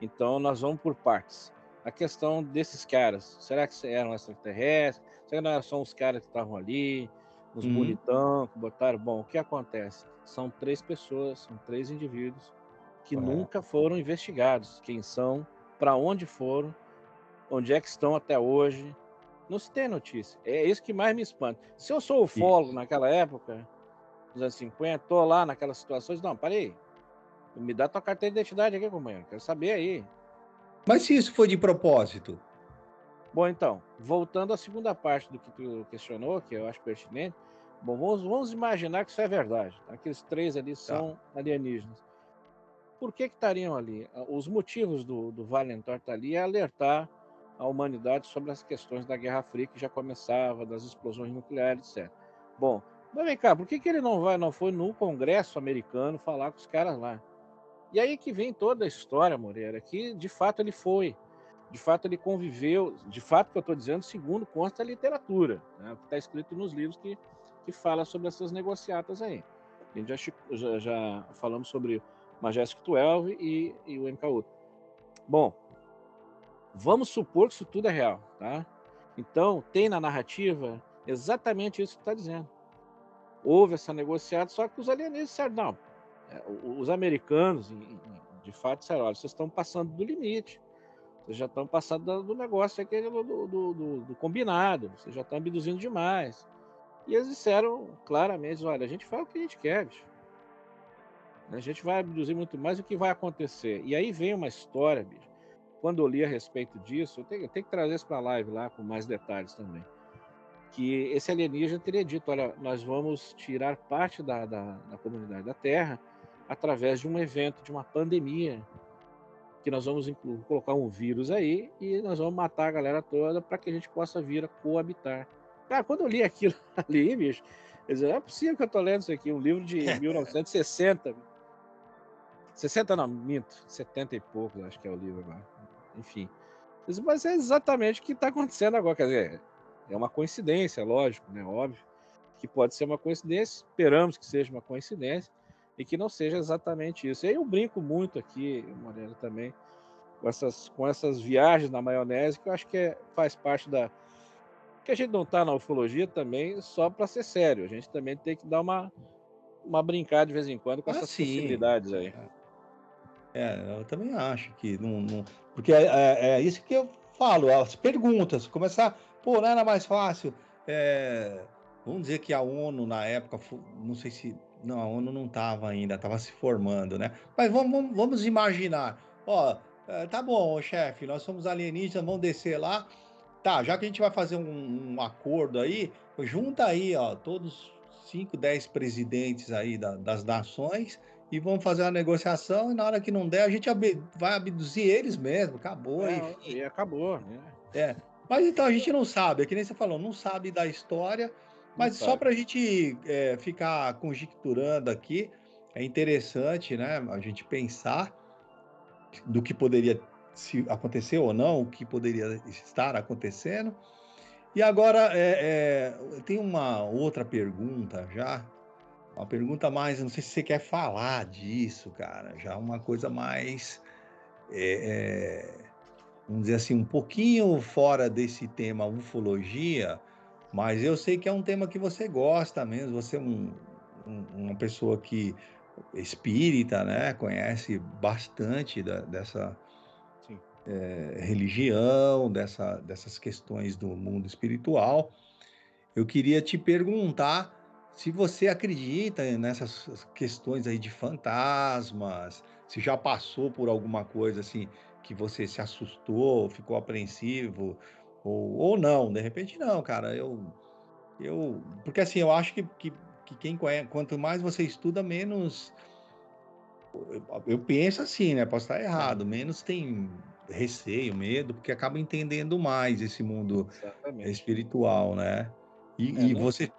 Então 0.00 0.38
nós 0.38 0.60
vamos 0.60 0.80
por 0.80 0.94
partes. 0.94 1.52
A 1.84 1.90
questão 1.90 2.44
desses 2.44 2.84
caras, 2.84 3.36
será 3.40 3.66
que 3.66 3.86
eram 3.88 4.14
extraterrestres? 4.14 5.04
Será 5.26 5.42
que 5.42 5.44
não 5.44 5.50
eram 5.50 5.62
só 5.62 5.82
os 5.82 5.92
caras 5.92 6.22
que 6.22 6.28
estavam 6.28 6.56
ali, 6.56 7.10
os 7.56 7.64
uhum. 7.64 7.74
bonitão 7.74 8.46
que 8.46 8.58
botaram? 8.58 9.00
Bom, 9.00 9.20
o 9.20 9.24
que 9.24 9.36
acontece? 9.36 10.06
São 10.24 10.48
três 10.48 10.80
pessoas, 10.80 11.40
são 11.40 11.56
três 11.66 11.90
indivíduos 11.90 12.52
que 13.04 13.16
nunca 13.16 13.60
foram 13.60 13.98
investigados. 13.98 14.80
Quem 14.84 15.02
são, 15.02 15.44
para 15.80 15.96
onde 15.96 16.26
foram, 16.26 16.74
onde 17.50 17.72
é 17.72 17.80
que 17.80 17.88
estão 17.88 18.14
até 18.14 18.38
hoje. 18.38 18.94
Não 19.48 19.58
se 19.58 19.72
tem 19.72 19.88
notícia. 19.88 20.38
É 20.44 20.64
isso 20.64 20.82
que 20.82 20.92
mais 20.92 21.16
me 21.16 21.22
espanta. 21.22 21.58
Se 21.76 21.92
eu 21.92 22.00
sou 22.00 22.22
ufólogo 22.22 22.72
naquela 22.72 23.08
época, 23.08 23.66
nos 24.32 24.42
anos 24.42 24.54
50, 24.54 25.04
tô 25.08 25.24
lá 25.24 25.44
naquelas 25.44 25.78
situações, 25.78 26.22
não, 26.22 26.36
parei. 26.36 26.76
Me 27.56 27.74
dá 27.74 27.88
tua 27.88 28.00
carteira 28.00 28.32
de 28.32 28.40
identidade 28.40 28.76
aqui, 28.76 28.88
companheiro. 28.88 29.26
Quero 29.28 29.40
saber 29.40 29.72
aí. 29.72 30.04
Mas 30.86 31.02
se 31.02 31.16
isso 31.16 31.34
foi 31.34 31.48
de 31.48 31.56
propósito? 31.56 32.38
Bom, 33.32 33.48
então, 33.48 33.82
voltando 33.98 34.52
à 34.52 34.56
segunda 34.56 34.94
parte 34.94 35.32
do 35.32 35.38
que 35.38 35.50
tu 35.50 35.86
questionou, 35.90 36.40
que 36.42 36.54
eu 36.54 36.68
acho 36.68 36.80
pertinente, 36.82 37.34
bom, 37.82 37.96
vamos, 37.96 38.22
vamos 38.22 38.52
imaginar 38.52 39.04
que 39.04 39.10
isso 39.10 39.20
é 39.20 39.26
verdade. 39.26 39.80
Aqueles 39.88 40.22
três 40.22 40.56
ali 40.56 40.72
tá. 40.72 40.76
são 40.76 41.18
tá. 41.32 41.40
alienígenas 41.40 42.09
por 43.00 43.12
que, 43.14 43.24
estariam 43.24 43.74
ali? 43.74 44.06
Ah, 44.14 44.24
os 44.28 44.46
motivos 44.46 45.02
do, 45.02 45.32
do 45.32 45.42
Valentor 45.42 45.96
estar 45.96 46.12
ali 46.12 46.36
é 46.36 46.42
alertar 46.42 47.08
a 47.58 47.66
humanidade 47.66 48.26
sobre 48.26 48.50
as 48.50 48.62
questões 48.62 49.06
da 49.06 49.16
Guerra 49.16 49.42
Fria 49.42 49.66
que 49.66 49.80
já 49.80 49.88
começava, 49.88 50.66
das 50.66 50.84
explosões 50.84 51.32
nucleares, 51.32 51.96
etc. 51.96 52.10
Bom, 52.58 52.82
mas 53.12 53.24
vem 53.24 53.36
cá, 53.36 53.56
por 53.56 53.66
que, 53.66 53.80
que 53.80 53.88
ele 53.88 54.00
não 54.00 54.20
vai, 54.20 54.36
não 54.36 54.52
foi 54.52 54.70
no 54.70 54.94
Congresso 54.94 55.58
americano 55.58 56.18
falar 56.18 56.52
com 56.52 56.58
os 56.58 56.66
caras 56.66 56.96
lá? 56.98 57.20
E 57.92 57.98
aí 57.98 58.16
que 58.16 58.32
vem 58.32 58.52
toda 58.52 58.84
a 58.84 58.88
história, 58.88 59.36
Moreira, 59.36 59.80
que 59.80 60.14
de 60.14 60.28
fato 60.28 60.60
ele 60.60 60.70
foi, 60.70 61.16
de 61.70 61.78
fato 61.78 62.06
ele 62.06 62.16
conviveu, 62.16 62.96
de 63.06 63.20
fato 63.20 63.50
que 63.50 63.58
eu 63.58 63.60
estou 63.60 63.74
dizendo, 63.74 64.02
segundo 64.02 64.46
consta 64.46 64.82
a 64.82 64.86
literatura, 64.86 65.60
né, 65.78 65.96
está 66.04 66.16
escrito 66.16 66.54
nos 66.54 66.72
livros 66.72 66.96
que, 66.98 67.18
que 67.64 67.72
fala 67.72 68.04
sobre 68.04 68.28
essas 68.28 68.52
negociatas 68.52 69.20
aí. 69.20 69.42
A 69.94 69.98
gente 69.98 70.08
já, 70.08 70.32
já, 70.52 70.78
já 70.78 71.24
falamos 71.34 71.68
sobre 71.68 72.00
Majestic 72.40 72.78
12 72.84 73.36
e, 73.40 73.74
e 73.86 73.98
o 73.98 74.08
MK 74.08 74.26
Ultra. 74.26 74.52
Bom, 75.28 75.52
vamos 76.74 77.08
supor 77.08 77.48
que 77.48 77.54
isso 77.54 77.64
tudo 77.64 77.88
é 77.88 77.90
real, 77.90 78.20
tá? 78.38 78.66
Então, 79.16 79.62
tem 79.72 79.88
na 79.88 80.00
narrativa 80.00 80.82
exatamente 81.06 81.82
isso 81.82 81.96
que 81.96 82.02
está 82.02 82.14
dizendo. 82.14 82.48
Houve 83.44 83.74
essa 83.74 83.92
negociada, 83.92 84.50
só 84.50 84.68
que 84.68 84.80
os 84.80 84.88
alienígenas 84.88 85.28
disseram, 85.28 85.54
não, 85.54 85.78
é, 86.30 86.42
os 86.78 86.88
americanos, 86.88 87.72
de 88.42 88.52
fato, 88.52 88.80
disseram, 88.80 89.04
olha, 89.04 89.14
vocês 89.14 89.32
estão 89.32 89.48
passando 89.48 89.92
do 89.92 90.04
limite, 90.04 90.60
vocês 91.24 91.36
já 91.36 91.46
estão 91.46 91.66
passando 91.66 92.22
do 92.22 92.34
negócio 92.34 92.82
aqui 92.82 93.00
do, 93.00 93.22
do, 93.22 93.46
do, 93.46 94.00
do 94.00 94.14
combinado, 94.16 94.90
vocês 94.96 95.14
já 95.14 95.20
estão 95.22 95.38
abduzindo 95.38 95.78
demais. 95.78 96.46
E 97.06 97.14
eles 97.14 97.28
disseram 97.28 97.88
claramente, 98.04 98.64
olha, 98.64 98.84
a 98.84 98.88
gente 98.88 99.06
faz 99.06 99.22
o 99.22 99.26
que 99.26 99.38
a 99.38 99.42
gente 99.42 99.58
quer, 99.58 99.86
bicho. 99.86 100.04
A 101.52 101.58
gente 101.58 101.84
vai 101.84 102.00
abduzir 102.00 102.34
muito 102.34 102.56
mais 102.56 102.78
o 102.78 102.82
que 102.82 102.96
vai 102.96 103.10
acontecer. 103.10 103.82
E 103.84 103.94
aí 103.94 104.12
vem 104.12 104.34
uma 104.34 104.46
história, 104.46 105.02
bicho. 105.02 105.28
Quando 105.80 106.02
eu 106.02 106.06
li 106.06 106.24
a 106.24 106.28
respeito 106.28 106.78
disso, 106.80 107.20
eu 107.20 107.24
tenho, 107.24 107.44
eu 107.44 107.48
tenho 107.48 107.64
que 107.64 107.70
trazer 107.70 107.94
isso 107.94 108.06
para 108.06 108.18
a 108.18 108.20
live 108.20 108.50
lá 108.50 108.70
com 108.70 108.82
mais 108.82 109.06
detalhes 109.06 109.54
também. 109.54 109.84
Que 110.72 111.10
esse 111.12 111.30
alienígena 111.30 111.80
teria 111.80 112.04
dito: 112.04 112.30
olha, 112.30 112.54
nós 112.60 112.82
vamos 112.82 113.32
tirar 113.34 113.76
parte 113.76 114.22
da, 114.22 114.46
da, 114.46 114.72
da 114.90 114.98
comunidade 114.98 115.42
da 115.42 115.54
Terra 115.54 115.98
através 116.48 117.00
de 117.00 117.08
um 117.08 117.18
evento, 117.18 117.62
de 117.62 117.70
uma 117.70 117.82
pandemia, 117.82 118.60
que 119.62 119.70
nós 119.70 119.86
vamos 119.86 120.12
colocar 120.46 120.74
um 120.74 120.88
vírus 120.88 121.30
aí 121.30 121.70
e 121.80 122.00
nós 122.02 122.18
vamos 122.18 122.34
matar 122.34 122.68
a 122.68 122.72
galera 122.72 123.02
toda 123.02 123.40
para 123.40 123.58
que 123.58 123.70
a 123.70 123.72
gente 123.72 123.88
possa 123.88 124.20
vir 124.20 124.44
a 124.44 124.48
coabitar. 124.48 125.26
Cara, 125.68 125.82
quando 125.82 126.02
eu 126.02 126.08
li 126.08 126.22
aquilo 126.24 126.54
ali, 126.76 127.16
bicho, 127.16 127.42
eu 127.88 127.94
disse, 127.94 128.06
é 128.06 128.20
possível 128.20 128.56
que 128.56 128.62
eu 128.62 128.68
tô 128.68 128.80
lendo 128.80 129.02
isso 129.02 129.12
aqui, 129.12 129.32
um 129.32 129.40
livro 129.40 129.64
de 129.64 129.80
1960. 130.00 131.14
60 132.54 132.96
não, 132.96 133.08
minto, 133.08 133.54
70 133.66 134.16
e 134.16 134.20
poucos, 134.20 134.62
acho 134.64 134.78
que 134.80 134.88
é 134.88 134.90
o 134.90 134.96
livro 134.96 135.20
agora. 135.20 135.46
Enfim. 135.98 136.28
Mas 137.04 137.24
é 137.24 137.34
exatamente 137.34 138.00
o 138.00 138.04
que 138.04 138.12
está 138.12 138.28
acontecendo 138.28 138.76
agora. 138.76 138.96
Quer 138.96 139.04
dizer, 139.04 139.40
é 139.88 139.96
uma 139.96 140.08
coincidência, 140.08 140.84
lógico, 140.84 141.30
né? 141.32 141.44
Óbvio 141.44 141.90
que 142.40 142.48
pode 142.48 142.74
ser 142.74 142.84
uma 142.84 142.98
coincidência, 142.98 143.64
esperamos 143.66 144.16
que 144.16 144.24
seja 144.24 144.50
uma 144.50 144.62
coincidência 144.62 145.30
e 145.78 145.84
que 145.84 145.96
não 145.96 146.08
seja 146.08 146.38
exatamente 146.38 147.08
isso. 147.08 147.26
E 147.26 147.28
aí 147.28 147.34
eu 147.34 147.44
brinco 147.44 147.80
muito 147.80 148.18
aqui, 148.18 148.64
Moreno, 148.82 149.14
também, 149.20 149.52
com 150.20 150.28
essas, 150.28 150.70
com 150.70 150.88
essas 150.88 151.20
viagens 151.20 151.70
na 151.70 151.82
maionese, 151.82 152.40
que 152.40 152.48
eu 152.48 152.52
acho 152.52 152.66
que 152.66 152.76
é, 152.76 152.98
faz 153.14 153.36
parte 153.36 153.68
da. 153.68 153.90
que 154.84 154.90
a 154.90 154.94
gente 154.94 155.10
não 155.10 155.22
está 155.22 155.44
na 155.44 155.54
ufologia 155.54 156.06
também 156.06 156.60
só 156.62 156.88
para 156.88 157.06
ser 157.06 157.22
sério, 157.22 157.64
a 157.64 157.68
gente 157.68 157.88
também 157.90 158.16
tem 158.16 158.34
que 158.34 158.46
dar 158.46 158.62
uma, 158.62 158.90
uma 159.64 159.82
brincada 159.82 160.26
de 160.26 160.32
vez 160.32 160.48
em 160.48 160.58
quando 160.58 160.82
com 160.82 160.90
ah, 160.90 160.94
essas 160.94 161.10
sim. 161.10 161.24
possibilidades 161.24 161.92
aí. 161.92 162.08
É, 162.08 162.39
eu 163.34 163.84
também 163.84 164.14
acho 164.14 164.52
que 164.54 164.78
não. 164.78 165.00
não... 165.00 165.24
Porque 165.54 165.72
é, 165.72 165.84
é, 165.84 166.30
é, 166.30 166.40
isso 166.40 166.62
que 166.62 166.74
eu 166.74 166.88
falo, 167.18 167.52
as 167.52 167.74
perguntas, 167.76 168.46
começar, 168.46 168.98
pô, 169.22 169.40
não 169.40 169.48
era 169.48 169.64
mais 169.64 169.86
fácil. 169.86 170.34
É, 170.66 171.40
vamos 171.84 172.02
dizer 172.02 172.18
que 172.18 172.32
a 172.32 172.40
ONU, 172.40 172.86
na 172.86 173.04
época, 173.04 173.38
não 173.82 173.94
sei 173.94 174.10
se. 174.10 174.36
Não, 174.62 174.80
a 174.80 174.86
ONU 174.86 175.10
não 175.10 175.24
estava 175.24 175.68
ainda, 175.68 175.94
estava 175.94 176.18
se 176.18 176.32
formando, 176.32 176.98
né? 176.98 177.12
Mas 177.36 177.50
vamos, 177.50 177.72
vamos, 177.72 177.96
vamos 177.96 178.26
imaginar. 178.26 179.00
Ó, 179.26 179.56
é, 179.88 180.06
tá 180.06 180.22
bom, 180.22 180.60
chefe, 180.60 181.06
nós 181.06 181.22
somos 181.22 181.46
alienígenas, 181.46 182.04
vamos 182.04 182.20
descer 182.20 182.58
lá. 182.58 182.86
Tá, 183.42 183.62
já 183.64 183.78
que 183.78 183.86
a 183.86 183.88
gente 183.88 184.00
vai 184.00 184.10
fazer 184.10 184.36
um, 184.36 184.94
um 184.94 185.00
acordo 185.00 185.60
aí, 185.60 185.90
junta 186.18 186.66
aí, 186.66 186.94
ó, 186.94 187.14
todos 187.14 187.72
5, 188.04 188.36
10 188.36 188.66
presidentes 188.66 189.50
aí 189.50 189.78
da, 189.78 189.96
das 189.96 190.22
nações 190.24 191.00
e 191.30 191.38
vamos 191.38 191.62
fazer 191.62 191.82
uma 191.82 191.90
negociação 191.90 192.72
e 192.72 192.74
na 192.74 192.84
hora 192.84 193.00
que 193.00 193.10
não 193.10 193.28
der, 193.28 193.42
a 193.42 193.50
gente 193.50 193.70
ab 193.70 194.02
vai 194.16 194.34
abduzir 194.34 194.88
eles 194.88 195.16
mesmo, 195.16 195.56
acabou. 195.56 196.06
É, 196.06 196.34
e... 196.44 196.56
e 196.56 196.64
acabou, 196.64 197.20
né? 197.20 197.38
É. 197.72 197.96
Mas 198.28 198.46
então 198.46 198.64
a 198.64 198.72
gente 198.72 198.92
não 198.92 199.04
sabe, 199.04 199.42
é 199.42 199.46
que 199.46 199.54
nem 199.54 199.64
você 199.64 199.74
falou, 199.74 199.98
não 199.98 200.12
sabe 200.12 200.50
da 200.50 200.66
história, 200.66 201.32
mas 201.76 201.96
só 201.96 202.16
para 202.16 202.30
a 202.30 202.32
gente 202.32 202.96
é, 203.04 203.36
ficar 203.38 203.94
conjecturando 203.94 204.90
aqui, 204.90 205.30
é 205.74 205.82
interessante, 205.82 206.76
né, 206.76 206.98
a 207.10 207.18
gente 207.18 207.44
pensar 207.44 208.12
do 209.26 209.42
que 209.42 209.52
poderia 209.52 210.00
se 210.34 210.64
acontecer 210.68 211.18
ou 211.18 211.32
não, 211.32 211.62
o 211.62 211.66
que 211.66 211.84
poderia 211.84 212.40
estar 212.46 212.94
acontecendo. 212.94 213.74
E 214.54 214.62
agora 214.62 215.10
é, 215.12 215.96
é, 216.18 216.20
tem 216.22 216.38
uma 216.38 216.82
outra 216.82 217.24
pergunta 217.24 218.08
já 218.12 218.44
uma 219.16 219.26
pergunta 219.26 219.70
mais, 219.70 220.00
não 220.00 220.08
sei 220.08 220.22
se 220.22 220.30
você 220.30 220.42
quer 220.42 220.58
falar 220.58 221.26
disso, 221.26 221.90
cara. 221.90 222.34
Já 222.38 222.56
uma 222.56 222.78
coisa 222.78 223.10
mais, 223.10 223.82
é, 224.50 225.52
vamos 226.26 226.42
dizer 226.42 226.54
assim, 226.54 226.74
um 226.74 226.84
pouquinho 226.84 227.60
fora 227.60 228.08
desse 228.08 228.48
tema 228.48 228.86
ufologia, 228.86 230.00
mas 230.52 230.82
eu 230.82 230.96
sei 230.96 231.18
que 231.18 231.28
é 231.28 231.32
um 231.32 231.42
tema 231.42 231.68
que 231.68 231.78
você 231.78 232.08
gosta 232.08 232.64
mesmo. 232.64 233.00
Você 233.00 233.16
é 233.16 233.20
um, 233.20 233.52
um, 234.06 234.24
uma 234.34 234.54
pessoa 234.54 234.98
que 234.98 235.34
espírita, 235.94 236.84
né? 236.84 237.14
Conhece 237.14 237.78
bastante 238.00 238.82
da, 238.82 239.00
dessa 239.02 239.56
é, 240.66 241.18
religião, 241.20 242.30
dessa, 242.30 242.76
dessas 242.76 243.18
questões 243.18 243.76
do 243.76 243.88
mundo 243.88 244.26
espiritual. 244.26 245.12
Eu 245.94 246.06
queria 246.06 246.40
te 246.40 246.56
perguntar 246.56 247.59
se 247.94 248.10
você 248.10 248.48
acredita 248.48 249.36
nessas 249.38 250.04
questões 250.14 250.66
aí 250.66 250.78
de 250.78 250.90
fantasmas, 250.90 252.42
se 252.66 252.80
já 252.80 252.96
passou 252.96 253.50
por 253.52 253.68
alguma 253.68 254.04
coisa 254.04 254.40
assim 254.40 254.70
que 255.02 255.14
você 255.14 255.46
se 255.46 255.60
assustou, 255.60 256.48
ficou 256.48 256.76
apreensivo, 256.76 257.78
ou, 258.24 258.56
ou 258.56 258.78
não, 258.78 259.12
de 259.12 259.20
repente 259.20 259.58
não, 259.58 259.82
cara, 259.82 260.14
eu, 260.16 260.52
eu, 261.18 261.62
porque 261.84 262.00
assim, 262.00 262.20
eu 262.20 262.30
acho 262.30 262.54
que, 262.54 262.62
que, 262.78 262.92
que 263.26 263.36
quem 263.36 263.56
conhece, 263.56 263.88
quanto 263.88 264.18
mais 264.18 264.42
você 264.42 264.62
estuda, 264.62 265.02
menos, 265.02 265.72
eu, 266.94 267.44
eu 267.46 267.64
penso 267.64 268.02
assim, 268.02 268.34
né, 268.34 268.46
posso 268.46 268.64
estar 268.64 268.80
errado, 268.80 269.26
menos 269.26 269.62
tem 269.62 270.18
receio, 270.48 271.14
medo, 271.14 271.54
porque 271.54 271.70
acaba 271.72 271.98
entendendo 271.98 272.58
mais 272.58 273.00
esse 273.00 273.22
mundo 273.22 273.68
Exatamente. 273.70 274.30
espiritual, 274.30 275.14
né? 275.14 275.52
E, 275.98 276.16
é, 276.16 276.26
e 276.26 276.34
você 276.34 276.72